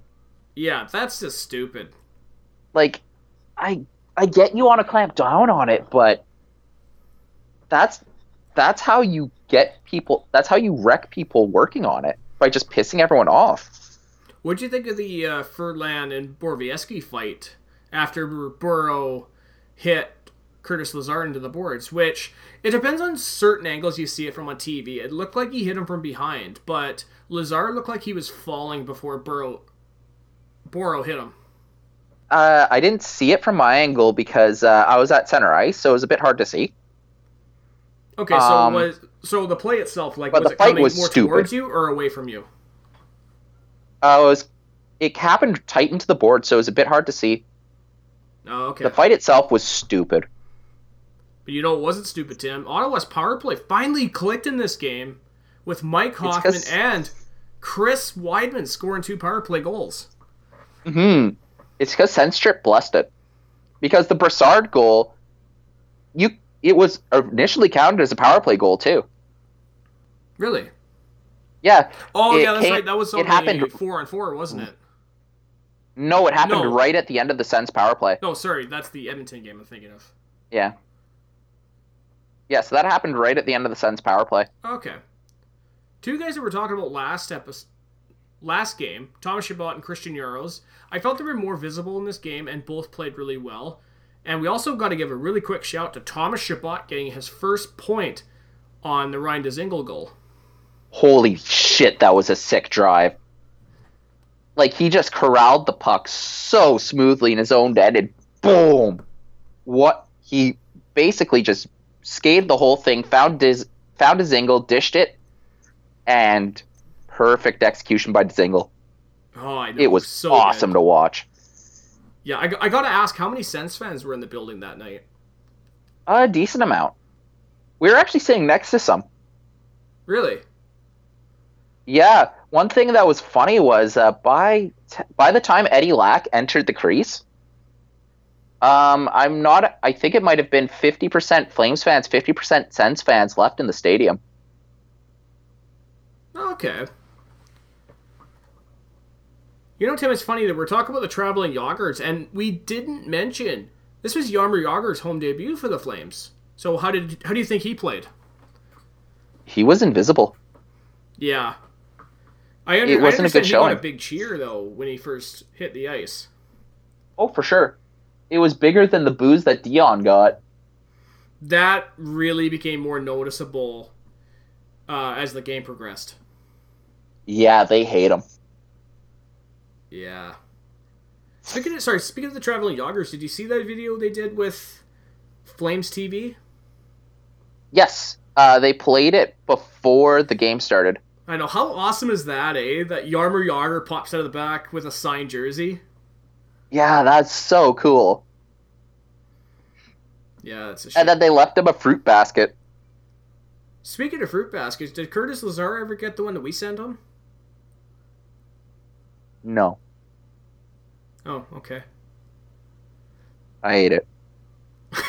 Yeah, 0.55 0.87
that's 0.91 1.19
just 1.19 1.39
stupid. 1.39 1.89
Like 2.73 3.01
I 3.57 3.85
I 4.17 4.25
get 4.25 4.55
you 4.55 4.65
want 4.65 4.79
to 4.79 4.85
clamp 4.85 5.15
down 5.15 5.49
on 5.49 5.69
it, 5.69 5.89
but 5.91 6.25
that's 7.69 8.03
that's 8.55 8.81
how 8.81 9.01
you 9.01 9.29
get 9.47 9.83
people 9.83 10.27
that's 10.31 10.47
how 10.47 10.55
you 10.55 10.75
wreck 10.75 11.11
people 11.11 11.47
working 11.47 11.85
on 11.85 12.05
it 12.05 12.17
by 12.41 12.49
just 12.49 12.69
pissing 12.69 12.99
everyone 12.99 13.29
off. 13.29 13.97
What 14.41 14.57
do 14.57 14.65
you 14.65 14.69
think 14.69 14.87
of 14.87 14.97
the 14.97 15.25
uh, 15.25 15.43
Furlan 15.43 16.11
and 16.15 16.37
Borowiecki 16.39 17.01
fight 17.01 17.55
after 17.93 18.49
Burrow 18.49 19.27
hit 19.75 20.31
Curtis 20.63 20.93
Lazar 20.95 21.23
into 21.23 21.39
the 21.39 21.47
boards? 21.47 21.91
Which 21.91 22.33
it 22.63 22.71
depends 22.71 22.99
on 22.99 23.15
certain 23.15 23.67
angles 23.67 23.99
you 23.99 24.07
see 24.07 24.27
it 24.27 24.33
from 24.33 24.49
on 24.49 24.55
TV. 24.55 24.97
It 24.97 25.11
looked 25.13 25.35
like 25.35 25.51
he 25.51 25.63
hit 25.63 25.77
him 25.77 25.85
from 25.85 26.01
behind, 26.01 26.59
but 26.65 27.05
Lazar 27.29 27.71
looked 27.71 27.87
like 27.87 28.03
he 28.03 28.13
was 28.13 28.29
falling 28.29 28.83
before 28.83 29.19
Burrow 29.19 29.61
Boro 30.65 31.03
hit 31.03 31.19
him. 31.19 31.33
Uh, 32.31 32.65
I 32.71 32.79
didn't 32.79 33.03
see 33.03 33.33
it 33.33 33.43
from 33.43 33.57
my 33.57 33.77
angle 33.77 34.13
because 34.13 34.63
uh, 34.63 34.85
I 34.87 34.97
was 34.97 35.11
at 35.11 35.29
center 35.29 35.53
ice, 35.53 35.77
so 35.77 35.91
it 35.91 35.93
was 35.93 36.03
a 36.03 36.07
bit 36.07 36.19
hard 36.19 36.37
to 36.39 36.45
see. 36.45 36.73
Okay, 38.19 38.37
so 38.37 38.45
Um, 38.45 38.73
was 38.73 38.99
so 39.23 39.45
the 39.45 39.55
play 39.55 39.77
itself 39.77 40.17
like 40.17 40.33
was 40.33 40.43
the 40.43 40.49
it 40.51 40.57
fight 40.57 40.69
coming 40.69 40.83
was 40.83 40.97
more 40.97 41.07
stupid. 41.07 41.29
towards 41.29 41.53
you 41.53 41.65
or 41.65 41.87
away 41.87 42.09
from 42.09 42.27
you? 42.29 42.45
Uh, 44.01 44.19
it 44.21 44.25
was 44.25 44.49
it 44.99 45.17
happened 45.17 45.65
tight 45.67 45.91
into 45.91 46.05
the 46.07 46.15
board, 46.15 46.45
so 46.45 46.55
it 46.55 46.57
was 46.57 46.67
a 46.67 46.71
bit 46.71 46.87
hard 46.87 47.05
to 47.07 47.11
see. 47.11 47.43
Oh, 48.47 48.65
okay. 48.69 48.83
The 48.83 48.89
fight 48.89 49.11
itself 49.11 49.51
was 49.51 49.63
stupid. 49.63 50.25
But 51.45 51.53
you 51.53 51.61
know 51.61 51.75
it 51.75 51.81
wasn't 51.81 52.07
stupid, 52.07 52.39
Tim. 52.39 52.67
Ottawa's 52.67 53.05
power 53.05 53.37
play 53.37 53.55
finally 53.55 54.07
clicked 54.07 54.45
in 54.45 54.57
this 54.57 54.75
game 54.75 55.19
with 55.65 55.83
Mike 55.83 56.15
Hoffman 56.15 56.61
and 56.71 57.09
Chris 57.61 58.13
Wideman 58.13 58.67
scoring 58.67 59.01
two 59.01 59.17
power 59.17 59.41
play 59.41 59.61
goals. 59.61 60.07
Hmm. 60.85 61.29
It's 61.79 61.93
because 61.93 62.15
Senstrip 62.15 62.61
blessed 62.63 62.95
it. 62.95 63.11
Because 63.79 64.07
the 64.07 64.15
Brassard 64.15 64.69
goal, 64.69 65.15
you 66.13 66.29
it 66.63 66.75
was 66.75 66.99
initially 67.11 67.69
counted 67.69 68.01
as 68.01 68.11
a 68.11 68.15
power 68.15 68.39
play 68.41 68.57
goal 68.57 68.77
too. 68.77 69.03
Really? 70.37 70.69
Yeah. 71.61 71.91
Oh 72.15 72.37
yeah, 72.37 72.53
that's 72.53 72.65
came- 72.65 72.73
right. 72.73 72.85
That 72.85 72.97
was 72.97 73.13
it 73.13 73.25
happened- 73.25 73.71
four 73.71 73.99
on 73.99 74.05
four, 74.07 74.35
wasn't 74.35 74.63
it? 74.63 74.77
No, 75.95 76.25
it 76.27 76.33
happened 76.33 76.61
No. 76.63 76.71
right 76.73 76.95
at 76.95 77.07
the 77.07 77.19
end 77.19 77.29
of 77.31 77.37
the 77.37 77.43
Sens 77.43 77.69
power 77.69 77.93
play. 77.95 78.17
No, 78.21 78.33
sorry, 78.33 78.65
that's 78.65 78.89
the 78.89 79.09
Edmonton 79.09 79.43
game 79.43 79.59
I'm 79.59 79.65
thinking 79.65 79.91
of. 79.91 80.11
Yeah. 80.49 80.73
Yeah, 82.49 82.61
so 82.61 82.75
that 82.75 82.85
happened 82.85 83.17
right 83.17 83.37
at 83.37 83.45
the 83.45 83.53
end 83.53 83.65
of 83.65 83.69
the 83.69 83.75
Sens 83.75 84.01
power 84.01 84.25
play. 84.25 84.45
Okay. 84.65 84.95
Two 86.01 86.17
guys 86.19 86.35
that 86.35 86.41
we're 86.41 86.49
talking 86.49 86.75
about 86.77 86.91
last 86.91 87.31
episode, 87.31 87.67
last 88.41 88.77
game, 88.77 89.09
Thomas 89.21 89.45
Chabot 89.45 89.75
and 89.75 89.83
Christian 89.83 90.13
Jaros. 90.15 90.61
I 90.91 90.99
felt 90.99 91.17
they 91.17 91.23
were 91.23 91.35
more 91.35 91.55
visible 91.55 91.97
in 91.97 92.05
this 92.05 92.17
game, 92.17 92.47
and 92.47 92.65
both 92.65 92.91
played 92.91 93.17
really 93.17 93.37
well. 93.37 93.81
And 94.25 94.41
we 94.41 94.47
also 94.47 94.75
got 94.75 94.89
to 94.89 94.95
give 94.95 95.11
a 95.11 95.15
really 95.15 95.41
quick 95.41 95.63
shout 95.63 95.93
to 95.93 95.99
Thomas 95.99 96.41
Chabot 96.41 96.87
getting 96.87 97.11
his 97.11 97.27
first 97.27 97.77
point 97.77 98.23
on 98.83 99.11
the 99.11 99.19
Ryan 99.19 99.43
Dzingel 99.43 99.85
goal. 99.85 100.11
Holy 100.91 101.35
shit, 101.37 101.99
that 101.99 102.13
was 102.13 102.29
a 102.29 102.35
sick 102.35 102.69
drive. 102.69 103.15
Like 104.55 104.73
he 104.73 104.89
just 104.89 105.13
corralled 105.13 105.65
the 105.65 105.73
puck 105.73 106.07
so 106.07 106.77
smoothly 106.77 107.31
in 107.31 107.37
his 107.37 107.51
own 107.51 107.77
end 107.77 107.97
and 107.97 108.13
boom. 108.41 109.05
What 109.63 110.07
he 110.21 110.57
basically 110.93 111.41
just 111.41 111.67
skated 112.03 112.47
the 112.47 112.57
whole 112.57 112.75
thing, 112.75 113.03
found 113.03 113.41
his 113.41 113.65
found 113.97 114.19
his 114.19 114.33
angle, 114.33 114.59
dished 114.59 114.95
it, 114.95 115.17
and 116.05 116.61
perfect 117.07 117.63
execution 117.63 118.11
by 118.11 118.23
Dzingel. 118.23 118.69
Oh, 119.37 119.57
I 119.57 119.71
know. 119.71 119.81
It 119.81 119.91
was 119.91 120.07
so 120.07 120.33
awesome 120.33 120.71
good. 120.71 120.75
to 120.75 120.81
watch. 120.81 121.27
Yeah, 122.23 122.37
I, 122.37 122.51
I 122.59 122.69
got 122.69 122.83
to 122.83 122.87
ask, 122.87 123.15
how 123.15 123.29
many 123.29 123.43
Sens 123.43 123.75
fans 123.75 124.05
were 124.05 124.13
in 124.13 124.19
the 124.19 124.27
building 124.27 124.59
that 124.59 124.77
night? 124.77 125.03
A 126.07 126.27
decent 126.27 126.63
amount. 126.63 126.93
We 127.79 127.89
were 127.89 127.95
actually 127.95 128.19
sitting 128.19 128.45
next 128.45 128.71
to 128.71 128.79
some. 128.79 129.03
Really? 130.05 130.39
Yeah, 131.85 132.29
one 132.51 132.69
thing 132.69 132.93
that 132.93 133.07
was 133.07 133.19
funny 133.19 133.59
was 133.59 133.97
uh, 133.97 134.11
by 134.11 134.71
t- 134.89 135.03
by 135.15 135.31
the 135.31 135.39
time 135.39 135.67
Eddie 135.71 135.93
Lack 135.93 136.27
entered 136.31 136.67
the 136.67 136.73
crease, 136.73 137.23
um, 138.61 139.09
I'm 139.11 139.41
not. 139.41 139.79
I 139.81 139.91
think 139.91 140.13
it 140.13 140.21
might 140.21 140.37
have 140.37 140.51
been 140.51 140.67
50% 140.67 141.51
Flames 141.51 141.83
fans, 141.83 142.07
50% 142.07 142.71
Sens 142.71 143.01
fans 143.01 143.37
left 143.37 143.59
in 143.59 143.67
the 143.67 143.73
stadium. 143.73 144.19
Okay. 146.35 146.85
You 149.81 149.87
know, 149.87 149.95
Tim, 149.95 150.11
it's 150.11 150.21
funny 150.21 150.45
that 150.45 150.55
we're 150.55 150.67
talking 150.67 150.93
about 150.93 151.01
the 151.01 151.07
traveling 151.07 151.53
Yoggers, 151.53 151.99
and 151.99 152.27
we 152.33 152.51
didn't 152.51 153.07
mention 153.07 153.71
this 154.03 154.13
was 154.13 154.29
Jaromir 154.29 154.63
Jagr's 154.63 154.99
home 154.99 155.17
debut 155.17 155.55
for 155.55 155.69
the 155.69 155.79
Flames. 155.79 156.33
So 156.55 156.77
how 156.77 156.91
did 156.91 157.17
how 157.25 157.33
do 157.33 157.39
you 157.39 157.45
think 157.45 157.63
he 157.63 157.73
played? 157.73 158.05
He 159.43 159.63
was 159.63 159.81
invisible. 159.81 160.37
Yeah, 161.17 161.55
I, 162.67 162.79
under, 162.79 162.93
It 162.93 163.01
wasn't 163.01 163.25
I 163.25 163.29
a 163.29 163.31
good 163.31 163.43
understand 163.43 163.45
he 163.47 163.51
got 163.53 163.69
showing. 163.69 163.77
a 163.79 163.81
big 163.81 163.97
cheer 163.97 164.37
though 164.37 164.61
when 164.61 164.87
he 164.87 164.97
first 164.97 165.45
hit 165.55 165.73
the 165.73 165.87
ice. 165.87 166.27
Oh, 167.17 167.29
for 167.29 167.41
sure. 167.41 167.79
It 168.29 168.37
was 168.37 168.53
bigger 168.53 168.85
than 168.85 169.03
the 169.03 169.09
booze 169.09 169.45
that 169.45 169.63
Dion 169.63 170.03
got. 170.03 170.41
That 171.41 171.89
really 171.97 172.49
became 172.49 172.81
more 172.81 172.99
noticeable 172.99 173.93
uh, 174.87 175.15
as 175.17 175.33
the 175.33 175.41
game 175.41 175.63
progressed. 175.63 176.17
Yeah, 177.25 177.63
they 177.63 177.83
hate 177.83 178.11
him. 178.11 178.21
Yeah. 179.91 180.35
Speaking 181.41 181.75
of 181.75 181.81
sorry, 181.81 181.99
speaking 181.99 182.29
of 182.29 182.33
the 182.33 182.39
traveling 182.39 182.77
Yoggers, 182.77 183.11
did 183.11 183.21
you 183.21 183.27
see 183.27 183.45
that 183.45 183.67
video 183.67 183.97
they 183.97 184.09
did 184.09 184.37
with 184.37 184.81
Flames 185.43 185.91
TV? 185.91 186.35
Yes, 187.71 188.17
uh, 188.37 188.59
they 188.59 188.73
played 188.73 189.13
it 189.13 189.35
before 189.45 190.23
the 190.23 190.35
game 190.35 190.59
started. 190.59 190.99
I 191.27 191.37
know. 191.37 191.47
How 191.47 191.73
awesome 191.73 192.09
is 192.09 192.25
that, 192.25 192.57
eh? 192.57 192.83
That 192.83 193.05
Jaromir 193.05 193.47
Jagr 193.47 193.85
pops 193.85 194.13
out 194.13 194.19
of 194.19 194.25
the 194.25 194.31
back 194.31 194.73
with 194.73 194.85
a 194.85 194.91
signed 194.91 195.29
jersey. 195.29 195.81
Yeah, 196.69 197.03
that's 197.03 197.31
so 197.31 197.73
cool. 197.73 198.23
Yeah, 200.41 200.67
that's 200.67 200.85
a 200.85 200.91
shit. 200.91 200.99
And 200.99 201.07
then 201.07 201.19
they 201.19 201.29
left 201.29 201.57
him 201.57 201.67
a 201.67 201.73
fruit 201.73 202.03
basket. 202.03 202.55
Speaking 203.83 204.21
of 204.21 204.29
fruit 204.29 204.51
baskets, 204.51 204.91
did 204.91 205.11
Curtis 205.11 205.43
Lazar 205.43 205.77
ever 205.79 205.95
get 205.95 206.15
the 206.15 206.23
one 206.23 206.33
that 206.33 206.41
we 206.41 206.51
sent 206.51 206.79
him? 206.79 206.99
No, 209.43 209.77
Oh, 211.25 211.45
okay. 211.53 211.83
I 213.63 213.73
hate 213.73 213.91
it. 213.91 214.07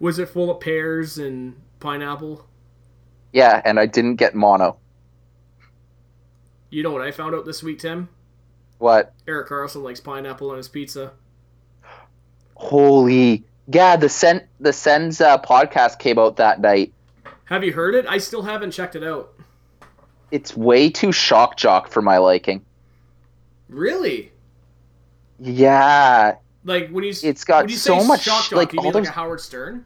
Was 0.00 0.18
it 0.18 0.28
full 0.28 0.50
of 0.50 0.60
pears 0.60 1.18
and 1.18 1.56
pineapple? 1.80 2.46
Yeah, 3.32 3.62
and 3.64 3.80
I 3.80 3.86
didn't 3.86 4.16
get 4.16 4.34
mono. 4.34 4.76
You 6.70 6.82
know 6.82 6.90
what 6.90 7.00
I 7.00 7.10
found 7.12 7.34
out 7.34 7.46
this 7.46 7.62
week, 7.62 7.78
Tim? 7.78 8.10
What? 8.78 9.14
Erik 9.26 9.48
Karlsson 9.48 9.82
likes 9.82 10.00
pineapple 10.00 10.50
on 10.50 10.58
his 10.58 10.68
pizza. 10.68 11.12
Holy 12.54 13.44
yeah, 13.70 13.96
the 13.96 14.08
Sen 14.08 14.46
the 14.60 14.72
Sens 14.72 15.20
uh, 15.20 15.38
podcast 15.38 15.98
came 15.98 16.18
out 16.18 16.36
that 16.36 16.60
night. 16.60 16.92
Have 17.46 17.64
you 17.64 17.72
heard 17.72 17.94
it? 17.94 18.06
I 18.06 18.18
still 18.18 18.42
haven't 18.42 18.72
checked 18.72 18.96
it 18.96 19.04
out. 19.04 19.34
It's 20.30 20.56
way 20.56 20.90
too 20.90 21.12
shock 21.12 21.56
jock 21.56 21.88
for 21.88 22.02
my 22.02 22.18
liking. 22.18 22.64
Really? 23.68 24.32
Yeah, 25.38 26.36
Like 26.64 26.90
when 26.90 27.04
you 27.04 27.12
It's 27.22 27.44
got 27.44 27.64
when 27.64 27.68
you 27.70 27.76
so 27.76 28.04
much, 28.04 28.22
shock 28.22 28.50
jock, 28.50 28.56
like, 28.56 28.72
you 28.72 28.80
all 28.80 28.92
mean 28.92 28.92
like 28.92 29.04
a 29.04 29.10
Howard 29.12 29.40
Stern? 29.40 29.84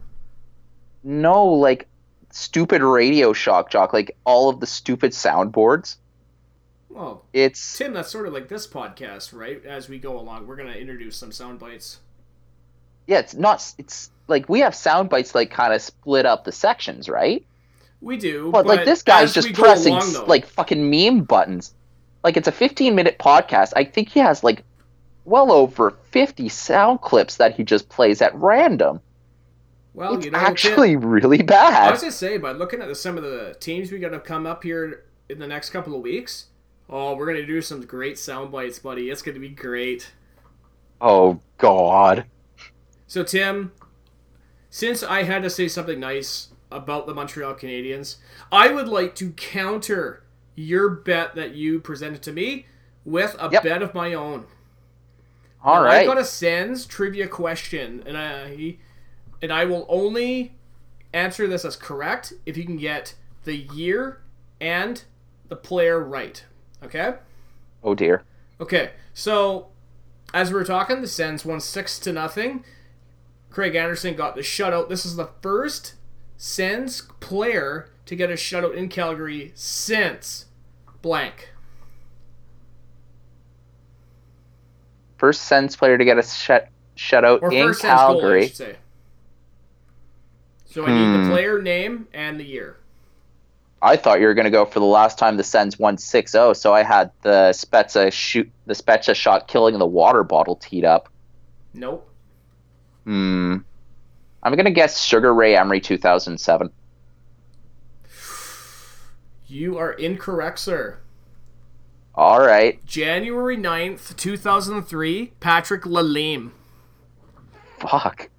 no, 1.03 1.45
like 1.45 1.87
stupid 2.31 2.81
radio 2.81 3.33
shock 3.33 3.69
jock, 3.69 3.93
like 3.93 4.17
all 4.25 4.49
of 4.49 4.59
the 4.59 4.65
stupid 4.67 5.11
soundboards. 5.11 5.97
Well, 6.89 7.25
It's 7.33 7.77
Tim, 7.77 7.93
that's 7.93 8.09
sort 8.11 8.27
of 8.27 8.33
like 8.33 8.47
this 8.49 8.67
podcast, 8.67 9.33
right? 9.33 9.63
As 9.65 9.89
we 9.89 9.99
go 9.99 10.17
along, 10.19 10.47
we're 10.47 10.55
gonna 10.55 10.73
introduce 10.73 11.17
some 11.17 11.31
sound 11.31 11.59
bites. 11.59 11.99
yeah, 13.07 13.19
it's 13.19 13.33
not. 13.35 13.73
It's 13.77 14.11
like 14.27 14.47
we 14.49 14.59
have 14.61 14.75
sound 14.75 15.09
bites 15.09 15.35
like 15.35 15.51
kind 15.51 15.73
of 15.73 15.81
split 15.81 16.25
up 16.25 16.43
the 16.45 16.51
sections, 16.51 17.09
right? 17.09 17.45
We 18.01 18.17
do, 18.17 18.51
But, 18.51 18.65
like 18.65 18.85
this 18.85 19.01
guy's 19.01 19.33
just 19.33 19.53
pressing 19.53 19.93
along, 19.93 20.27
like 20.27 20.45
fucking 20.45 20.89
meme 20.89 21.23
buttons. 21.23 21.73
Like 22.23 22.37
it's 22.37 22.47
a 22.47 22.51
15 22.51 22.95
minute 22.95 23.17
podcast. 23.19 23.73
I 23.75 23.83
think 23.83 24.09
he 24.09 24.19
has 24.19 24.43
like 24.43 24.63
well 25.25 25.51
over 25.51 25.91
50 26.11 26.49
sound 26.49 27.01
clips 27.01 27.37
that 27.37 27.55
he 27.55 27.63
just 27.63 27.89
plays 27.89 28.21
at 28.21 28.33
random. 28.35 29.01
Well, 29.93 30.15
it's 30.15 30.25
you 30.25 30.31
know, 30.31 30.39
actually 30.39 30.95
really 30.95 31.43
bad. 31.43 31.89
I 31.89 31.91
was 31.91 32.01
gonna 32.01 32.11
say, 32.11 32.37
but 32.37 32.57
looking 32.57 32.81
at 32.81 32.87
the, 32.87 32.95
some 32.95 33.17
of 33.17 33.23
the 33.23 33.55
teams 33.59 33.91
we 33.91 33.99
got 33.99 34.09
to 34.09 34.19
come 34.19 34.47
up 34.47 34.63
here 34.63 35.05
in 35.29 35.39
the 35.39 35.47
next 35.47 35.69
couple 35.69 35.95
of 35.95 36.01
weeks, 36.01 36.47
oh, 36.89 37.15
we're 37.15 37.27
gonna 37.27 37.45
do 37.45 37.61
some 37.61 37.85
great 37.85 38.17
sound 38.17 38.51
bites, 38.51 38.79
buddy. 38.79 39.09
It's 39.09 39.21
gonna 39.21 39.39
be 39.39 39.49
great. 39.49 40.11
Oh 40.99 41.41
god. 41.57 42.25
So 43.05 43.23
Tim, 43.23 43.71
since 44.71 45.03
I 45.03 45.23
had 45.23 45.43
to 45.43 45.49
say 45.49 45.67
something 45.67 45.99
nice 45.99 46.49
about 46.71 47.05
the 47.05 47.13
Montreal 47.13 47.53
Canadiens, 47.53 48.15
I 48.51 48.69
would 48.71 48.87
like 48.87 49.13
to 49.15 49.31
counter 49.33 50.22
your 50.55 50.89
bet 50.89 51.35
that 51.35 51.55
you 51.55 51.79
presented 51.79 52.21
to 52.23 52.31
me 52.31 52.65
with 53.05 53.35
a 53.39 53.49
Yep. 53.51 53.63
bet 53.63 53.81
of 53.81 53.93
my 53.93 54.13
own. 54.13 54.45
All 55.63 55.81
Now, 55.81 55.83
right. 55.83 56.01
I 56.01 56.05
got 56.05 56.17
a 56.17 56.25
Sens 56.25 56.85
trivia 56.85 57.27
question, 57.27 58.03
and 58.05 58.17
I 58.17 58.77
and 59.41 59.51
I 59.51 59.65
will 59.65 59.85
only 59.89 60.55
answer 61.13 61.47
this 61.47 61.65
as 61.65 61.75
correct 61.75 62.33
if 62.45 62.57
you 62.57 62.65
can 62.65 62.77
get 62.77 63.15
the 63.43 63.55
year 63.55 64.21
and 64.59 65.03
the 65.49 65.55
player 65.55 65.99
right. 65.99 66.43
Okay. 66.83 67.15
Oh 67.83 67.93
dear. 67.95 68.23
Okay. 68.59 68.91
So, 69.13 69.67
as 70.33 70.49
we 70.49 70.55
were 70.55 70.63
talking, 70.65 71.01
the 71.01 71.07
Sens 71.07 71.45
won 71.45 71.59
six 71.59 71.99
to 71.99 72.11
nothing. 72.13 72.63
Craig 73.49 73.75
Anderson 73.75 74.15
got 74.15 74.35
the 74.35 74.41
shutout. 74.41 74.89
This 74.89 75.05
is 75.05 75.15
the 75.15 75.29
first 75.41 75.95
Sens 76.37 77.01
player 77.19 77.89
to 78.05 78.15
get 78.15 78.29
a 78.29 78.33
shutout 78.33 78.75
in 78.75 78.89
Calgary 78.89 79.51
since 79.55 80.45
blank. 81.01 81.49
First 85.17 85.43
Sens 85.43 85.75
player 85.75 85.97
to 85.97 86.05
get 86.05 86.17
a 86.17 86.23
shut 86.23 86.69
shutout 86.97 87.41
Or 87.41 87.51
in 87.51 87.67
first 87.67 87.81
Sens 87.81 87.99
goal, 88.01 88.09
I 88.09 88.13
Calgary. 88.21 88.47
So 90.65 90.85
I 90.85 90.91
need 90.91 91.05
Hmm. 91.17 91.23
the 91.23 91.29
player 91.29 91.61
name 91.61 92.07
and 92.13 92.39
the 92.39 92.43
year. 92.43 92.77
I 93.81 93.95
thought 93.97 94.19
you 94.21 94.27
were 94.27 94.33
going 94.33 94.45
to 94.45 94.51
go 94.51 94.65
for 94.65 94.79
the 94.79 94.85
last 94.85 95.17
time 95.17 95.35
the 95.37 95.43
Sens 95.43 95.77
won 95.77 95.97
6-0, 95.97 96.53
so 96.55 96.73
I 96.73 96.83
had 96.83 97.11
the 97.21 97.51
Spezza 97.53 98.11
shoot 98.11 98.49
the 98.65 98.73
Spezza 98.73 99.13
shot 99.13 99.47
killing 99.47 99.77
the 99.77 99.85
water 99.85 100.23
bottle 100.23 100.55
teed 100.55 100.85
up. 100.85 101.09
Nope. 101.73 102.09
Hmm. 103.03 103.57
I'm 104.41 104.53
going 104.55 104.65
to 104.65 104.71
guess 104.71 105.01
Sugar 105.03 105.33
Ray 105.33 105.55
Emery 105.57 105.81
2007. 105.81 106.69
You 109.53 109.77
are 109.77 109.91
incorrect, 109.91 110.57
sir. 110.57 110.97
All 112.15 112.39
right. 112.39 112.83
January 112.87 113.55
9th, 113.55 114.17
2003, 114.17 115.33
Patrick 115.39 115.83
Lalime. 115.83 116.49
Fuck. 117.77 118.31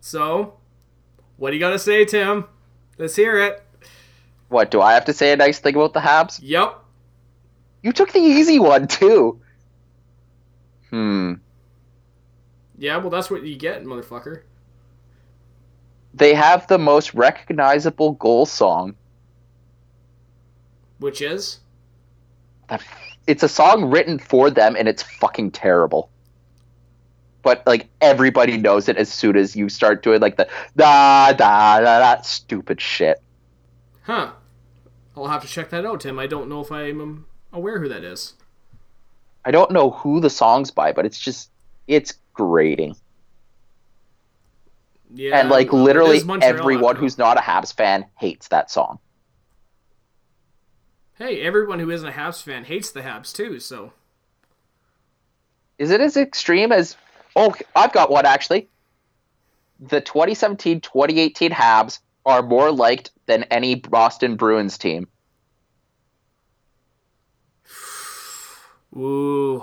So, 0.00 0.58
what 1.38 1.50
do 1.50 1.56
you 1.56 1.60
got 1.60 1.70
to 1.70 1.78
say, 1.80 2.04
Tim? 2.04 2.44
Let's 2.98 3.16
hear 3.16 3.36
it. 3.36 3.64
What, 4.48 4.70
do 4.70 4.80
I 4.80 4.92
have 4.94 5.06
to 5.06 5.12
say 5.12 5.32
a 5.32 5.36
nice 5.36 5.58
thing 5.58 5.74
about 5.74 5.92
the 5.92 5.98
Habs? 5.98 6.38
Yep. 6.40 6.84
You 7.82 7.92
took 7.92 8.12
the 8.12 8.20
easy 8.20 8.60
one, 8.60 8.86
too. 8.86 9.40
Hmm. 10.90 11.34
Yeah, 12.78 12.98
well, 12.98 13.10
that's 13.10 13.28
what 13.28 13.42
you 13.42 13.56
get, 13.56 13.84
motherfucker. 13.84 14.42
They 16.14 16.32
have 16.34 16.68
the 16.68 16.78
most 16.78 17.12
recognizable 17.12 18.12
goal 18.12 18.46
song. 18.46 18.94
Which 20.98 21.20
is? 21.20 21.60
That 22.68 22.82
it's 23.26 23.42
a 23.42 23.48
song 23.48 23.86
written 23.86 24.18
for 24.18 24.50
them 24.50 24.76
and 24.76 24.88
it's 24.88 25.02
fucking 25.02 25.52
terrible. 25.52 26.10
But 27.42 27.62
like 27.66 27.88
everybody 28.00 28.56
knows 28.56 28.88
it 28.88 28.96
as 28.96 29.12
soon 29.12 29.36
as 29.36 29.54
you 29.54 29.68
start 29.68 30.02
doing 30.02 30.20
like 30.20 30.36
the 30.36 30.48
da 30.76 31.32
da 31.32 31.80
da 31.80 32.00
da 32.00 32.22
stupid 32.22 32.80
shit. 32.80 33.22
Huh. 34.02 34.32
I'll 35.16 35.28
have 35.28 35.42
to 35.42 35.48
check 35.48 35.70
that 35.70 35.86
out, 35.86 36.00
Tim. 36.00 36.18
I 36.18 36.26
don't 36.26 36.48
know 36.48 36.60
if 36.60 36.70
I'm 36.70 37.26
aware 37.52 37.80
who 37.80 37.88
that 37.88 38.04
is. 38.04 38.34
I 39.44 39.50
don't 39.50 39.70
know 39.70 39.90
who 39.90 40.20
the 40.20 40.28
song's 40.28 40.70
by, 40.70 40.92
but 40.92 41.06
it's 41.06 41.18
just 41.18 41.50
it's 41.86 42.14
grating. 42.34 42.96
Yeah. 45.14 45.38
and 45.38 45.48
like 45.48 45.72
literally 45.72 46.20
everyone 46.42 46.96
who's 46.96 47.16
not 47.16 47.38
a 47.38 47.40
Habs 47.40 47.72
fan 47.72 48.04
hates 48.16 48.48
that 48.48 48.70
song. 48.70 48.98
Hey, 51.18 51.40
everyone 51.40 51.80
who 51.80 51.90
isn't 51.90 52.08
a 52.08 52.12
Habs 52.12 52.42
fan 52.42 52.64
hates 52.64 52.90
the 52.90 53.00
Habs 53.00 53.34
too, 53.34 53.58
so. 53.58 53.92
Is 55.78 55.90
it 55.90 56.00
as 56.00 56.16
extreme 56.16 56.72
as 56.72 56.96
Oh, 57.34 57.54
I've 57.74 57.92
got 57.92 58.10
one 58.10 58.24
actually. 58.24 58.68
The 59.78 60.00
2017-2018 60.00 61.50
Habs 61.50 62.00
are 62.24 62.42
more 62.42 62.72
liked 62.72 63.10
than 63.26 63.44
any 63.44 63.74
Boston 63.74 64.36
Bruins 64.36 64.78
team. 64.78 65.06
Ooh. 68.96 69.62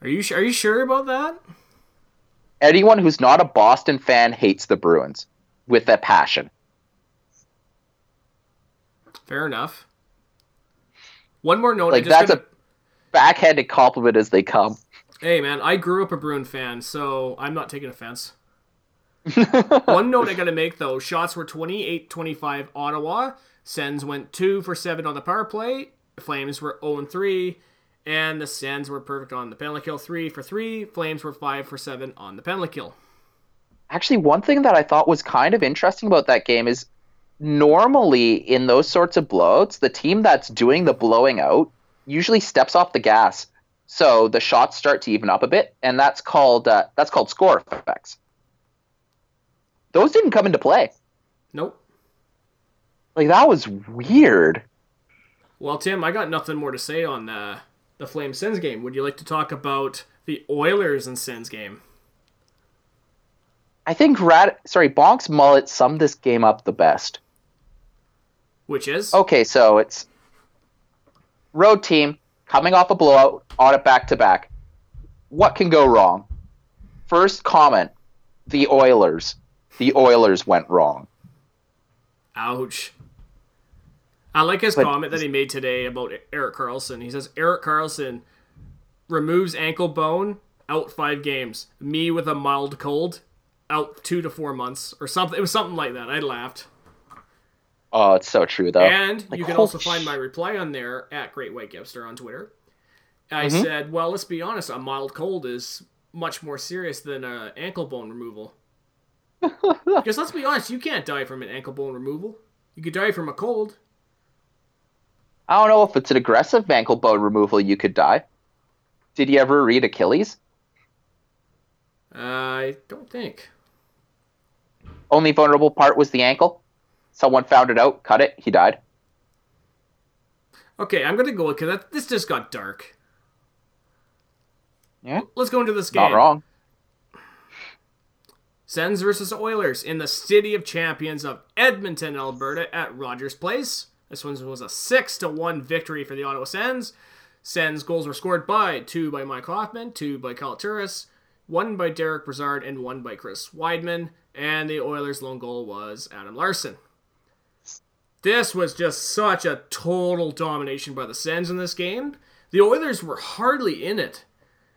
Are 0.00 0.08
you, 0.08 0.22
are 0.34 0.42
you 0.42 0.52
sure 0.52 0.82
about 0.82 1.06
that? 1.06 1.40
Anyone 2.60 2.98
who's 2.98 3.20
not 3.20 3.40
a 3.40 3.44
Boston 3.44 3.98
fan 3.98 4.32
hates 4.32 4.66
the 4.66 4.76
Bruins 4.76 5.26
with 5.66 5.88
a 5.88 5.98
passion. 5.98 6.50
Fair 9.26 9.46
enough. 9.46 9.88
One 11.42 11.60
more 11.60 11.74
note. 11.74 11.92
Like 11.92 12.04
that's 12.04 12.30
gotta- 12.30 12.42
a 12.42 12.44
backhanded 13.12 13.68
compliment 13.68 14.16
as 14.16 14.30
they 14.30 14.42
come. 14.42 14.76
Hey 15.20 15.40
man, 15.40 15.60
I 15.60 15.76
grew 15.76 16.02
up 16.02 16.12
a 16.12 16.16
Bruin 16.16 16.44
fan, 16.44 16.80
so 16.80 17.34
I'm 17.38 17.52
not 17.54 17.68
taking 17.68 17.90
offense. 17.90 18.32
One 19.84 20.10
note 20.10 20.28
I 20.28 20.34
gotta 20.34 20.52
make 20.52 20.78
though: 20.78 20.98
shots 20.98 21.36
were 21.36 21.44
28-25 21.44 22.68
Ottawa. 22.74 23.32
Sens 23.62 24.04
went 24.04 24.32
two 24.32 24.62
for 24.62 24.74
seven 24.74 25.06
on 25.06 25.14
the 25.14 25.20
power 25.20 25.44
play. 25.44 25.90
Flames 26.18 26.62
were 26.62 26.78
0 26.82 26.98
and 27.00 27.10
three, 27.10 27.58
and 28.06 28.40
the 28.40 28.46
Sens 28.46 28.88
were 28.88 29.00
perfect 29.00 29.32
on 29.32 29.50
the 29.50 29.56
penalty 29.56 29.82
kill, 29.84 29.98
three 29.98 30.28
for 30.30 30.42
three. 30.42 30.84
Flames 30.86 31.22
were 31.22 31.32
five 31.32 31.68
for 31.68 31.76
seven 31.76 32.14
on 32.16 32.36
the 32.36 32.42
penalty 32.42 32.72
kill. 32.72 32.94
Actually, 33.90 34.16
one 34.18 34.40
thing 34.40 34.62
that 34.62 34.74
I 34.74 34.82
thought 34.82 35.08
was 35.08 35.22
kind 35.22 35.54
of 35.54 35.62
interesting 35.62 36.06
about 36.06 36.26
that 36.28 36.44
game 36.46 36.66
is 36.66 36.86
normally 37.40 38.34
in 38.34 38.66
those 38.66 38.88
sorts 38.88 39.16
of 39.16 39.26
blowouts, 39.28 39.80
the 39.80 39.88
team 39.88 40.22
that's 40.22 40.48
doing 40.48 40.84
the 40.84 40.92
blowing 40.92 41.40
out 41.40 41.70
usually 42.06 42.40
steps 42.40 42.76
off 42.76 42.92
the 42.92 42.98
gas, 42.98 43.46
so 43.86 44.28
the 44.28 44.40
shots 44.40 44.76
start 44.76 45.02
to 45.02 45.10
even 45.10 45.30
up 45.30 45.42
a 45.42 45.48
bit, 45.48 45.74
and 45.82 45.98
that's 45.98 46.20
called 46.20 46.68
uh, 46.68 46.84
that's 46.96 47.10
called 47.10 47.30
score 47.30 47.62
effects. 47.72 48.18
Those 49.92 50.12
didn't 50.12 50.30
come 50.30 50.46
into 50.46 50.58
play. 50.58 50.92
Nope. 51.52 51.82
Like 53.16 53.28
that 53.28 53.48
was 53.48 53.66
weird. 53.66 54.62
Well, 55.58 55.78
Tim, 55.78 56.04
I 56.04 56.12
got 56.12 56.30
nothing 56.30 56.56
more 56.56 56.70
to 56.70 56.78
say 56.78 57.04
on 57.04 57.28
uh, 57.28 57.58
the 57.98 58.06
Flame 58.06 58.32
Sens 58.32 58.60
game. 58.60 58.82
Would 58.82 58.94
you 58.94 59.02
like 59.02 59.16
to 59.16 59.24
talk 59.24 59.50
about 59.50 60.04
the 60.26 60.44
Oilers 60.48 61.06
and 61.06 61.18
Sens 61.18 61.48
game? 61.48 61.82
I 63.86 63.94
think 63.94 64.20
Rad 64.20 64.56
sorry, 64.66 64.90
Bonk's 64.90 65.28
mullet 65.28 65.68
summed 65.68 66.00
this 66.00 66.14
game 66.14 66.44
up 66.44 66.64
the 66.64 66.72
best. 66.72 67.18
Which 68.70 68.86
is 68.86 69.12
Okay, 69.12 69.42
so 69.42 69.78
it's 69.78 70.06
road 71.52 71.82
team 71.82 72.16
coming 72.46 72.72
off 72.72 72.88
a 72.90 72.94
blowout 72.94 73.44
on 73.58 73.74
it 73.74 73.82
back 73.82 74.06
to 74.06 74.16
back. 74.16 74.48
What 75.30 75.56
can 75.56 75.70
go 75.70 75.84
wrong? 75.86 76.24
First 77.08 77.42
comment: 77.42 77.90
the 78.46 78.68
Oilers. 78.68 79.34
The 79.78 79.92
Oilers 79.96 80.46
went 80.46 80.70
wrong. 80.70 81.08
Ouch. 82.36 82.92
I 84.36 84.42
like 84.42 84.60
his 84.60 84.76
But- 84.76 84.84
comment 84.84 85.10
that 85.10 85.20
he 85.20 85.26
made 85.26 85.50
today 85.50 85.84
about 85.84 86.12
Erik 86.32 86.54
Karlsson. 86.54 87.02
He 87.02 87.10
says 87.10 87.30
Erik 87.36 87.64
Karlsson 87.64 88.20
removes 89.08 89.56
ankle 89.56 89.88
bone, 89.88 90.38
out 90.68 90.92
five 90.92 91.24
games. 91.24 91.66
Me 91.80 92.12
with 92.12 92.28
a 92.28 92.36
mild 92.36 92.78
cold, 92.78 93.18
out 93.68 94.04
two 94.04 94.22
to 94.22 94.30
four 94.30 94.52
months 94.52 94.94
or 95.00 95.08
something. 95.08 95.36
It 95.36 95.40
was 95.40 95.50
something 95.50 95.74
like 95.74 95.92
that. 95.94 96.08
I 96.08 96.20
laughed. 96.20 96.68
Oh, 97.92 98.14
it's 98.14 98.30
so 98.30 98.46
true 98.46 98.70
though. 98.70 98.86
And 98.86 99.24
Like, 99.30 99.38
you 99.38 99.44
can 99.44 99.56
also 99.56 99.78
find 99.78 100.04
my 100.04 100.14
reply 100.14 100.56
on 100.56 100.72
there 100.72 101.12
at 101.12 101.32
Great 101.34 101.52
White 101.52 101.72
Gipster 101.72 102.06
on 102.06 102.16
Twitter. 102.16 102.52
I 103.30 103.46
Mhm. 103.46 103.62
said, 103.62 103.92
well, 103.92 104.10
let's 104.10 104.24
be 104.24 104.42
honest, 104.42 104.70
a 104.70 104.78
mild 104.78 105.14
cold 105.14 105.46
is 105.46 105.84
much 106.12 106.42
more 106.42 106.58
serious 106.58 107.00
than 107.00 107.24
an 107.24 107.52
ankle 107.56 107.86
bone 107.86 108.08
removal. 108.10 108.54
because 109.40 110.18
let's 110.18 110.32
be 110.32 110.44
honest, 110.44 110.70
you 110.70 110.78
can't 110.78 111.06
die 111.06 111.24
from 111.24 111.42
an 111.42 111.48
ankle 111.48 111.72
bone 111.72 111.94
removal. 111.94 112.38
You 112.74 112.82
could 112.82 112.92
die 112.92 113.12
from 113.12 113.28
a 113.28 113.32
cold. 113.32 113.78
I 115.48 115.56
don't 115.56 115.68
know 115.68 115.82
if 115.82 115.96
it's 115.96 116.10
an 116.10 116.16
aggressive 116.16 116.70
ankle 116.70 116.96
bone 116.96 117.20
removal. 117.20 117.60
You 117.60 117.76
could 117.76 117.94
die. 117.94 118.24
Did 119.14 119.28
you 119.28 119.38
ever 119.40 119.64
read 119.64 119.84
Achilles? 119.84 120.36
I 122.12 122.76
don't 122.88 123.08
think. 123.10 123.50
Only 125.10 125.32
vulnerable 125.32 125.70
part 125.70 125.96
was 125.96 126.10
the 126.10 126.22
ankle. 126.22 126.62
Someone 127.20 127.44
found 127.44 127.68
it 127.68 127.78
out, 127.78 128.02
cut 128.02 128.22
it, 128.22 128.32
he 128.38 128.50
died. 128.50 128.78
Okay, 130.78 131.04
I'm 131.04 131.18
gonna 131.18 131.32
go 131.32 131.48
because 131.48 131.80
this 131.92 132.06
just 132.06 132.26
got 132.26 132.50
dark. 132.50 132.96
Yeah. 135.02 135.20
Let's 135.34 135.50
go 135.50 135.60
into 135.60 135.74
this 135.74 135.90
game. 135.90 136.00
Not 136.00 136.16
wrong. 136.16 136.42
Sens 138.64 139.02
versus 139.02 139.34
Oilers 139.34 139.82
in 139.82 139.98
the 139.98 140.06
City 140.06 140.54
of 140.54 140.64
Champions 140.64 141.22
of 141.22 141.42
Edmonton, 141.58 142.16
Alberta, 142.16 142.74
at 142.74 142.96
Rogers 142.96 143.34
Place. 143.34 143.88
This 144.08 144.24
one 144.24 144.42
was 144.48 144.62
a 144.62 144.70
six 144.70 145.18
to 145.18 145.28
one 145.28 145.60
victory 145.60 146.04
for 146.04 146.14
the 146.14 146.22
Ottawa 146.22 146.44
Sens. 146.44 146.94
Sens 147.42 147.82
goals 147.82 148.06
were 148.06 148.14
scored 148.14 148.46
by 148.46 148.80
two 148.80 149.10
by 149.10 149.24
Mike 149.24 149.44
Hoffman, 149.44 149.92
two 149.92 150.18
by 150.18 150.32
Kyle 150.32 150.56
Turris, 150.56 151.08
one 151.46 151.76
by 151.76 151.90
Derick 151.90 152.24
Brassard, 152.24 152.64
and 152.64 152.78
one 152.78 153.02
by 153.02 153.14
Chris 153.14 153.50
Wideman. 153.50 154.08
And 154.34 154.70
the 154.70 154.80
Oilers' 154.80 155.20
lone 155.20 155.38
goal 155.38 155.66
was 155.66 156.08
Adam 156.10 156.34
Larsson. 156.34 156.78
This 158.22 158.54
was 158.54 158.74
just 158.74 159.14
such 159.14 159.44
a 159.44 159.62
total 159.70 160.30
domination 160.30 160.94
by 160.94 161.06
the 161.06 161.14
Sens 161.14 161.48
in 161.48 161.56
this 161.56 161.74
game. 161.74 162.16
The 162.50 162.60
Oilers 162.60 163.02
were 163.02 163.16
hardly 163.16 163.84
in 163.86 163.98
it, 163.98 164.24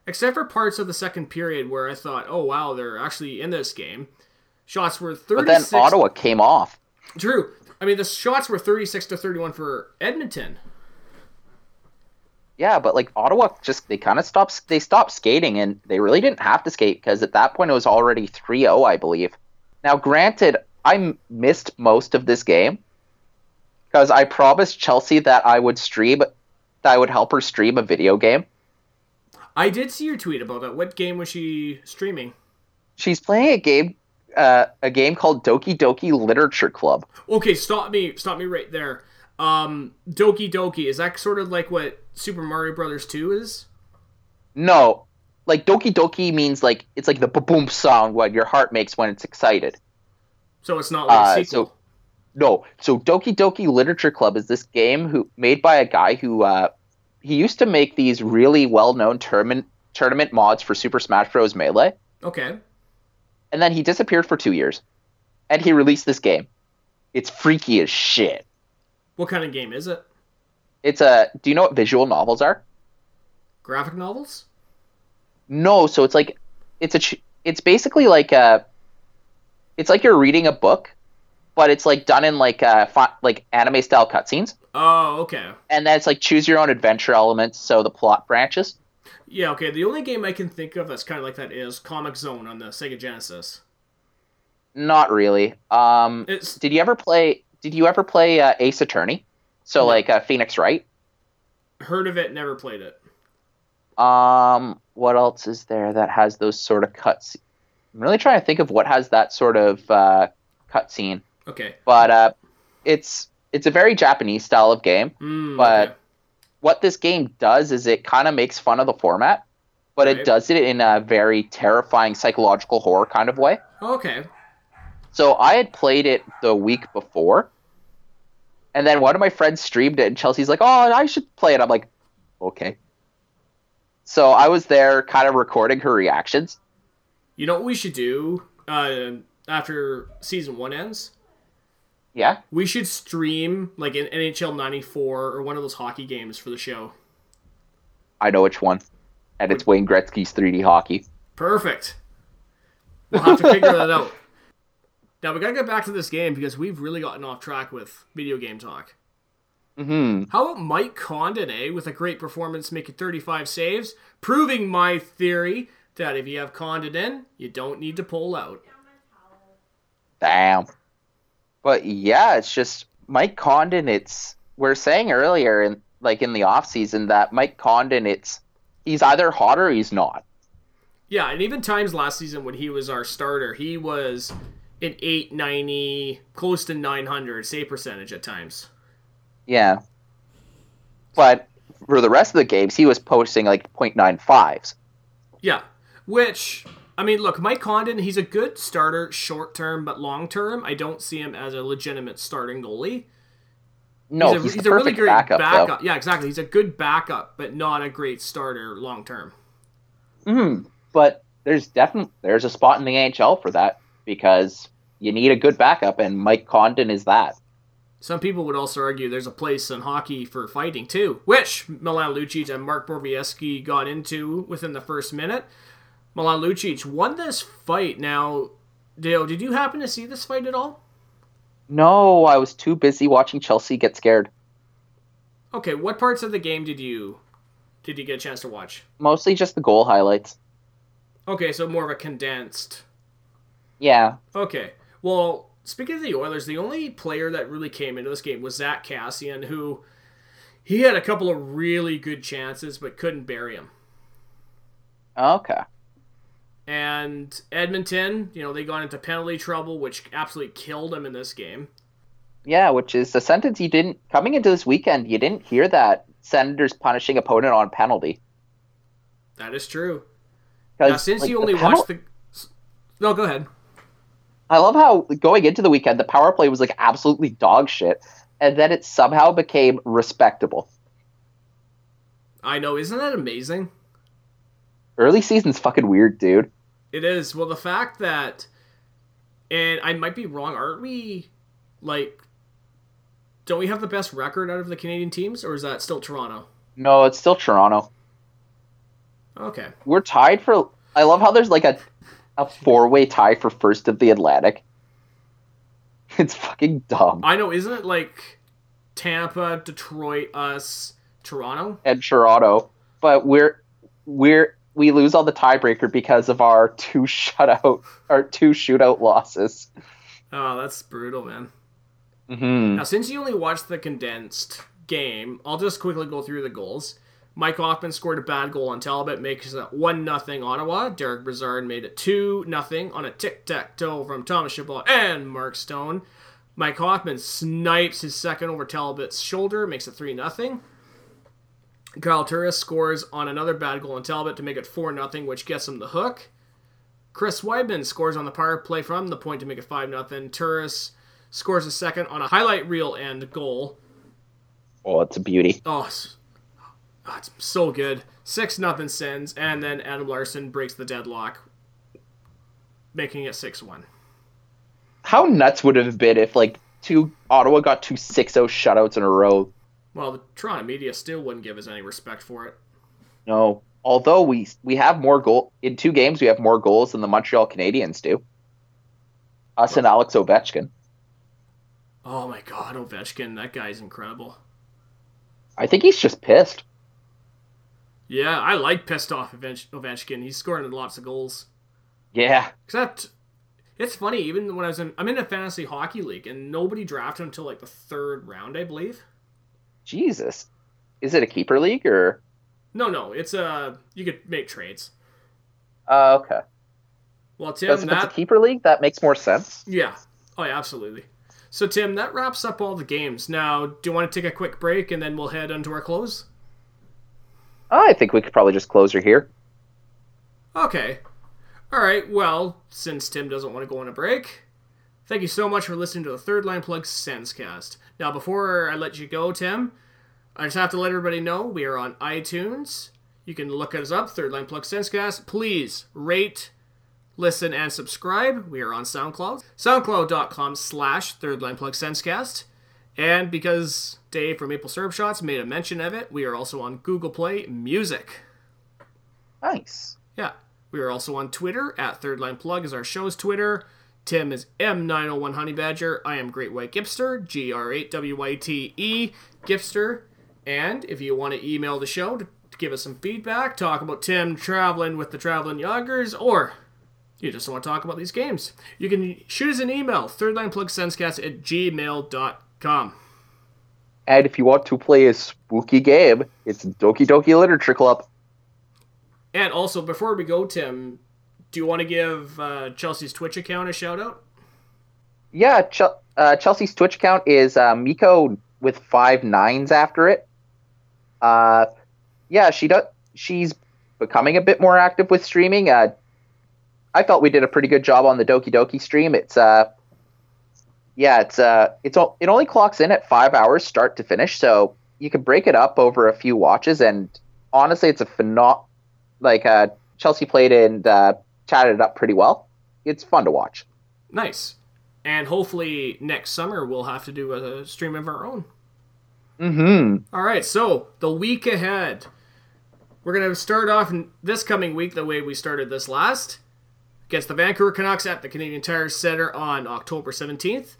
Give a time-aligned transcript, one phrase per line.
[0.07, 3.49] except for parts of the second period where I thought, "Oh wow, they're actually in
[3.49, 4.07] this game."
[4.65, 6.79] Shots were But then 36 Ottawa came off.
[7.17, 7.51] True.
[7.81, 10.57] I mean, the shots were 36 to 31 for Edmonton.
[12.57, 16.21] Yeah, but like Ottawa just they kind of stopped they stopped skating and they really
[16.21, 19.35] didn't have to skate because at that point it was already 3-0, I believe.
[19.83, 22.77] Now, granted, I missed most of this game
[23.93, 26.33] because I promised Chelsea that I would stream that
[26.83, 28.45] I would help her stream a video game.
[29.55, 30.75] I did see your tweet about that.
[30.75, 32.33] What game was she streaming?
[32.95, 33.95] She's playing a game
[34.35, 37.05] uh, a game called Doki Doki Literature Club.
[37.29, 39.03] Okay, stop me, stop me right there.
[39.37, 43.65] Um, Doki Doki is that sort of like what Super Mario Brothers 2 is?
[44.55, 45.05] No,
[45.45, 49.09] like Doki Doki means like it's like the boom sound what your heart makes when
[49.11, 49.75] it's excited.
[50.63, 51.65] So it's not like Uh, a sequel.
[51.67, 51.71] so-
[52.35, 56.43] No, so Doki Doki Literature Club is this game who made by a guy who
[56.43, 56.69] uh,
[57.21, 61.53] he used to make these really well-known tournament tournament mods for Super Smash Bros.
[61.53, 62.57] Melee, okay.
[63.51, 64.81] and then he disappeared for two years,
[65.49, 66.47] and he released this game.
[67.13, 68.45] It's freaky as shit.
[69.15, 70.03] What kind of game is it?
[70.81, 71.29] It's a.
[71.41, 72.63] Do you know what visual novels are?
[73.61, 74.45] Graphic novels?
[75.47, 76.37] No, so it's like
[76.79, 77.17] it's a.
[77.45, 78.65] It's basically like a.
[79.77, 80.93] It's like you're reading a book,
[81.55, 85.51] but it's like done in like uh fi- like anime style cutscenes, Oh, okay.
[85.69, 88.75] and then it's like choose your own adventure elements, so the plot branches.
[89.27, 89.71] Yeah, okay.
[89.71, 92.45] The only game I can think of that's kind of like that is Comix Zone
[92.47, 93.61] on the Sega Genesis.
[94.75, 95.55] Not really.
[95.71, 97.43] Um, It's did you ever play?
[97.61, 99.25] Did you ever play uh, Ace Attorney?
[99.63, 99.85] So No.
[99.87, 100.85] like uh, Phoenix Wright.
[101.81, 102.99] heard of it, never played it.
[103.97, 107.37] Um, what else is there that has those sort of cuts?
[107.93, 110.27] I'm really trying to think of what has that sort of uh,
[110.71, 111.21] cutscene.
[111.47, 111.75] Okay.
[111.85, 112.33] But uh,
[112.85, 115.11] it's it's a very Japanese style of game.
[115.21, 115.97] Mm, But- okay.
[116.61, 119.43] What this game does is it kind of makes fun of the format,
[119.97, 120.17] but Right.
[120.19, 123.57] it does it in a very terrifying psychological horror kind of way.
[123.81, 124.23] okay.
[125.11, 127.49] So I had played it the week before,
[128.73, 131.53] and then one of my friends streamed it, and Chelsea's like, "Oh, I should play
[131.53, 131.87] it." I'm like,
[132.41, 132.77] "Okay."
[134.05, 136.59] So I was there, kind of recording her reactions.
[137.35, 139.11] You know what we should do uh,
[139.47, 141.11] after season one ends?
[142.13, 146.51] Yeah, We should stream like an NHL '94 or one of those hockey games for
[146.51, 146.93] the show.
[148.21, 148.81] I know which one,
[149.39, 151.05] and it's Wayne Gretzky's 3D hockey.
[151.35, 151.95] Perfect.
[153.09, 154.11] We'll have to figure that out.
[155.23, 158.05] Now we gotta get back to this game because we've really gotten off track with
[158.13, 158.95] video game talk.
[159.77, 160.25] Mm-hmm.
[160.29, 165.69] How about Mike Condon, eh, with a great performance, making 35 saves, proving my theory
[165.95, 168.63] that if you have Condon in, you don't need to pull out.
[170.19, 170.65] Damn.
[171.63, 173.89] But yeah, it's just Mike Condon.
[173.89, 178.05] It's we're saying earlier in like in the off season that Mike Condon.
[178.05, 178.41] It's
[178.85, 180.23] he's either hot or he's not.
[181.09, 184.31] Yeah, and even times last season when he was our starter, he was
[184.81, 188.69] an 890, close to 900 save percentage at times.
[189.45, 189.81] Yeah.
[191.15, 191.47] But
[191.85, 194.73] for the rest of the games, he was posting like .95s.
[195.41, 195.61] Yeah,
[196.05, 196.65] which
[196.97, 200.73] I mean, look, Mike Condon, he's a good starter short term, but long term, I
[200.73, 203.05] don't see him as a legitimate starting goalie.
[204.09, 205.83] No, he's he's, a, he's the a really great backup, backup.
[205.83, 206.27] Yeah, exactly.
[206.27, 209.33] He's a good backup, but not a great starter long term.
[210.25, 210.67] Mhm.
[210.91, 215.35] But there's definitely there's a spot in the NHL for that because you need a
[215.35, 217.35] good backup, and Mike Condon is that.
[217.99, 222.13] Some people would also argue there's a place in hockey for fighting too, which Milan
[222.13, 225.45] Lucic and Mark Borowiecki got into within the first minute.
[226.15, 227.99] Milan Lucic won this fight.
[227.99, 228.51] Now,
[228.99, 230.81] Dale, did you happen to see this fight at all?
[231.69, 234.29] No, I was too busy watching Chelsea get scared.
[235.53, 237.19] Okay, what parts of the game did you
[237.83, 238.83] did you get a chance to watch?
[238.99, 240.37] Mostly just the goal highlights.
[241.27, 242.83] Okay, so more of a condensed.
[243.79, 248.21] Yeah, Okay, well, speaking of the Oilers, the only player that really came into this
[248.21, 249.83] game was Zack Kassian, who
[250.63, 253.69] he had a couple of really good chances but couldn't bury him.
[255.17, 255.61] okay.
[256.65, 261.33] And Edmonton, you know, they got into penalty trouble, which absolutely killed them in this
[261.33, 261.67] game.
[262.45, 265.09] Yeah, which is a sentence you didn't coming into this weekend.
[265.09, 268.21] You didn't hear that Senators punishing opponent on penalty.
[269.37, 270.03] That is true.
[270.79, 271.99] Now, since like, you only penal- watched the.
[272.99, 273.47] No, go ahead.
[274.49, 278.03] I love how going into the weekend the power play was like absolutely dog shit,
[278.39, 280.69] and then it somehow became respectable.
[282.43, 283.69] I know, isn't that amazing?
[284.97, 286.51] Early season's fucking weird, dude.
[286.91, 287.35] It is.
[287.35, 288.47] Well, the fact that,
[289.49, 291.29] and I might be wrong, aren't we,
[291.81, 292.21] like,
[293.45, 295.99] don't we have the best record out of the Canadian teams, or is that still
[295.99, 296.47] Toronto?
[296.75, 297.91] No, it's still Toronto.
[299.37, 299.67] Okay.
[299.85, 300.69] We're tied for.
[300.95, 301.77] I love how there's like a
[302.37, 304.63] a four way tie for first of the Atlantic.
[306.19, 307.21] It's fucking dumb.
[307.23, 308.37] I know, isn't it like
[308.93, 310.93] Tampa, Detroit, us,
[311.23, 311.79] Toronto?
[311.83, 312.69] And Toronto,
[313.01, 313.63] but we're
[314.05, 319.69] we're we lose all the tiebreaker because of our two shutout our two shootout losses.
[320.31, 321.51] Oh, that's brutal, man.
[322.27, 326.49] hmm Now, since you only watched the condensed game, I'll just quickly go through the
[326.49, 326.99] goals.
[327.35, 330.89] Mike Hoffman scored a bad goal on Talbot, makes it 1 0 Ottawa.
[330.89, 335.27] Derick Brassard made it 2 0 on a tic tac toe from Thomas Chabot and
[335.27, 336.03] Mark Stone.
[336.55, 340.61] Mike Hoffman snipes his second over Talbot's shoulder, makes it 3 0.
[342.01, 345.45] Kyle Turris scores on another bad goal on Talbot to make it 4 0, which
[345.45, 346.29] gets him the hook.
[347.13, 350.27] Chris Wideman scores on the power play from the point to make it 5 0.
[350.29, 350.91] Turris
[351.29, 353.77] scores a second on a highlight reel end goal.
[354.83, 355.61] Oh, it's a beauty.
[355.65, 356.17] Oh, it's,
[357.05, 358.03] oh, it's so good.
[358.23, 361.39] 6 nothing sends, and then Adam Larsson breaks the deadlock,
[362.93, 363.85] making it 6 1.
[365.03, 369.03] How nuts would it have been if like two Ottawa got two 6-0 shutouts in
[369.03, 369.51] a row?
[369.93, 372.55] Well, the Toronto media still wouldn't give us any respect for it.
[373.27, 373.61] No.
[373.85, 377.07] Although we we have more goal in two games, we have more goals than the
[377.07, 378.23] Montreal Canadiens do.
[379.57, 380.69] Us and Alex Ovechkin.
[382.05, 384.37] Oh my god, Ovechkin, that guy's incredible.
[385.57, 386.63] I think he's just pissed.
[388.07, 390.23] Yeah, I like pissed off Ovech- Ovechkin.
[390.23, 391.47] He's scoring lots of goals.
[392.13, 392.51] Yeah.
[392.65, 393.09] Except,
[393.77, 394.19] it's funny.
[394.19, 397.29] Even when I was in, I'm in a fantasy hockey league, and nobody drafted him
[397.29, 399.03] until like the third round, I believe.
[399.83, 400.47] Jesus.
[401.01, 402.21] Is it a keeper league or?
[402.73, 404.91] No, no, it's a you could make trades.
[405.87, 406.39] Uh, okay.
[407.37, 409.63] Well, Tim, Because if it's a keeper league, that makes more sense.
[409.67, 409.95] yeah,
[410.37, 411.03] oh yeah, absolutely.
[411.49, 413.29] So Tim, that wraps up all the games.
[413.29, 415.81] Now, do you want to take a quick break and then we'll head into our
[415.81, 416.25] close?
[417.69, 419.29] I think we could probably just close her here.
[420.55, 420.99] Okay.
[421.71, 422.09] All right.
[422.09, 424.43] Well, since Tim doesn't want to go on a break,
[425.07, 427.77] thank you so much for listening to the Third Line Plug Sensecast.
[427.99, 429.71] Now, before I let you go, Tim,
[430.35, 432.89] I just have to let everybody know we are on iTunes.
[433.25, 435.25] You can look us up, Third Line Plug Sensecast.
[435.25, 436.51] Please rate,
[437.17, 438.47] listen, and subscribe.
[438.49, 439.43] We are on SoundCloud.
[439.57, 442.43] SoundCloud.com slash Third Line Plug Sensecast.
[442.97, 446.61] And because Dave from Maple Syrup Shots made a mention of it, we are also
[446.61, 448.21] on Google Play Music.
[449.41, 449.97] Nice.
[450.17, 450.33] Yeah.
[450.71, 453.65] We are also on Twitter at Third Line Plug is our show's Twitter.
[454.05, 456.01] Tim is M901 Honey Badger.
[456.05, 459.11] I am Great White Gipster, G R 8 W Y T E
[459.45, 460.01] Gipster.
[460.45, 462.27] And if you want to email the show to,
[462.57, 466.53] give us some feedback, talk about Tim traveling with the Traveling Yoggers, or
[467.19, 471.25] you just want to talk about these games, you can shoot us an email, thirdlineplugsensecast
[471.25, 472.93] at gmail.com.
[474.05, 478.05] And if you want to play a spooky game, it's Doki Doki Literature Club.
[479.33, 480.99] And also, before we go, Tim,
[481.53, 484.23] do you want to give uh, Chelsea's Twitch account a shout out?
[485.31, 485.81] Yeah, Ch-
[486.17, 490.27] uh, Chelsea's Twitch account is uh, Miko with five nines after it.
[491.21, 491.67] Uh,
[492.29, 492.83] yeah, she does.
[493.13, 493.53] She's
[493.99, 495.69] becoming a bit more active with streaming.
[495.69, 495.93] Uh,
[496.95, 499.13] I felt we did a pretty good job on the Doki Doki stream.
[499.13, 499.69] It's uh,
[500.95, 504.75] yeah, it's uh, it's it only clocks in at five hours start to finish, so
[504.97, 506.81] you can break it up over a few watches.
[506.81, 507.09] And
[507.51, 508.65] honestly, it's a phenom.
[509.19, 509.67] Like uh,
[509.97, 511.13] Chelsea played and uh,
[511.47, 512.47] chatted it up pretty well.
[512.85, 513.65] It's fun to watch.
[514.11, 514.55] Nice.
[515.05, 518.45] And hopefully next summer we'll have to do a stream of our own.
[519.39, 520.15] Mm-hmm.
[520.15, 522.05] All right, so the week ahead,
[523.03, 526.39] we're going to start off this coming week the way we started this last
[527.07, 530.75] against the Vancouver Canucks at the Canadian Tire Center on October 17th.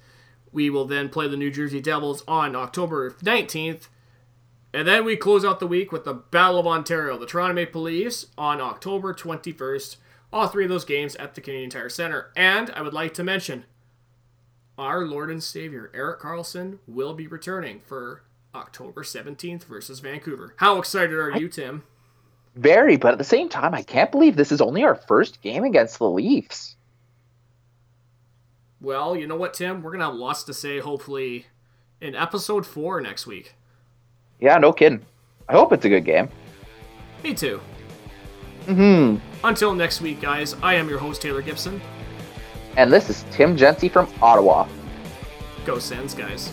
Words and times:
We 0.51 0.69
will 0.69 0.85
then 0.85 1.09
play 1.09 1.27
the 1.27 1.35
New 1.35 1.51
Jersey 1.51 1.81
Devils 1.81 2.23
on 2.27 2.55
October 2.55 3.11
19th. 3.11 3.87
And 4.73 4.87
then 4.87 5.03
we 5.03 5.15
close 5.17 5.43
out 5.43 5.59
the 5.59 5.67
week 5.67 5.91
with 5.91 6.05
the 6.05 6.13
Battle 6.13 6.59
of 6.59 6.67
Ontario, 6.67 7.17
the 7.17 7.25
Toronto 7.25 7.53
Maple 7.53 7.81
Leafs 7.81 8.27
on 8.37 8.61
October 8.61 9.13
21st. 9.13 9.97
All 10.33 10.47
three 10.47 10.65
of 10.65 10.69
those 10.69 10.83
games 10.83 11.15
at 11.17 11.35
the 11.35 11.41
Canadian 11.41 11.69
Tire 11.69 11.89
Center. 11.89 12.31
And 12.35 12.71
I 12.71 12.81
would 12.81 12.93
like 12.93 13.13
to 13.13 13.23
mention 13.23 13.65
our 14.79 15.05
Lord 15.05 15.29
and 15.29 15.43
Savior, 15.43 15.91
Erik 15.93 16.19
Karlsson, 16.19 16.79
will 16.87 17.13
be 17.13 17.27
returning 17.27 17.81
for 17.85 18.23
October 18.55 19.03
17th 19.03 19.65
versus 19.65 19.99
Vancouver. 19.99 20.55
How 20.57 20.79
excited 20.79 21.13
are 21.13 21.37
you, 21.37 21.47
Tim? 21.47 21.83
Very, 22.55 22.97
but 22.97 23.11
at 23.11 23.19
the 23.19 23.23
same 23.23 23.47
time, 23.47 23.75
I 23.75 23.83
can't 23.83 24.11
believe 24.11 24.35
this 24.35 24.51
is 24.51 24.61
only 24.61 24.83
our 24.83 24.95
first 24.95 25.41
game 25.41 25.63
against 25.63 25.99
the 25.99 26.09
Leafs. 26.09 26.75
Well, 28.81 29.15
you 29.15 29.27
know 29.27 29.35
what, 29.35 29.53
Tim? 29.53 29.81
We're 29.81 29.91
going 29.91 29.99
to 29.99 30.07
have 30.07 30.15
lots 30.15 30.43
to 30.45 30.53
say, 30.53 30.79
hopefully, 30.79 31.45
in 32.01 32.15
episode 32.15 32.65
four 32.65 32.99
next 33.01 33.25
week. 33.27 33.53
Yeah, 34.39 34.57
no 34.57 34.73
kidding. 34.73 35.05
I 35.47 35.53
hope 35.53 35.71
it's 35.73 35.85
a 35.85 35.89
good 35.89 36.05
game. 36.05 36.29
Me 37.23 37.33
too. 37.33 37.61
Hmm 38.65 39.15
Until 39.43 39.73
next 39.75 40.01
week, 40.01 40.21
guys, 40.21 40.55
I 40.61 40.75
am 40.75 40.89
your 40.89 40.99
host, 40.99 41.21
Taylor 41.21 41.41
Gibson. 41.41 41.81
And 42.77 42.91
this 42.91 43.09
is 43.09 43.25
Tim 43.31 43.55
Jency 43.55 43.91
from 43.91 44.07
Ottawa. 44.21 44.67
Go 45.65 45.79
Sens, 45.79 46.13
guys. 46.13 46.51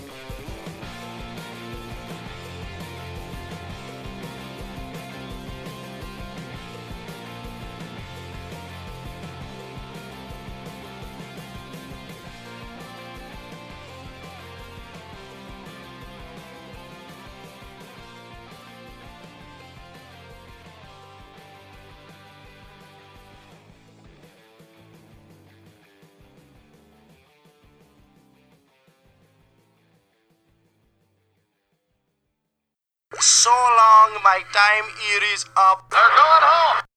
My 34.41 34.47
time 34.53 34.85
here 34.99 35.21
is 35.35 35.45
up. 35.57 35.91
They're 35.91 36.01
going 36.01 36.43
home. 36.43 36.90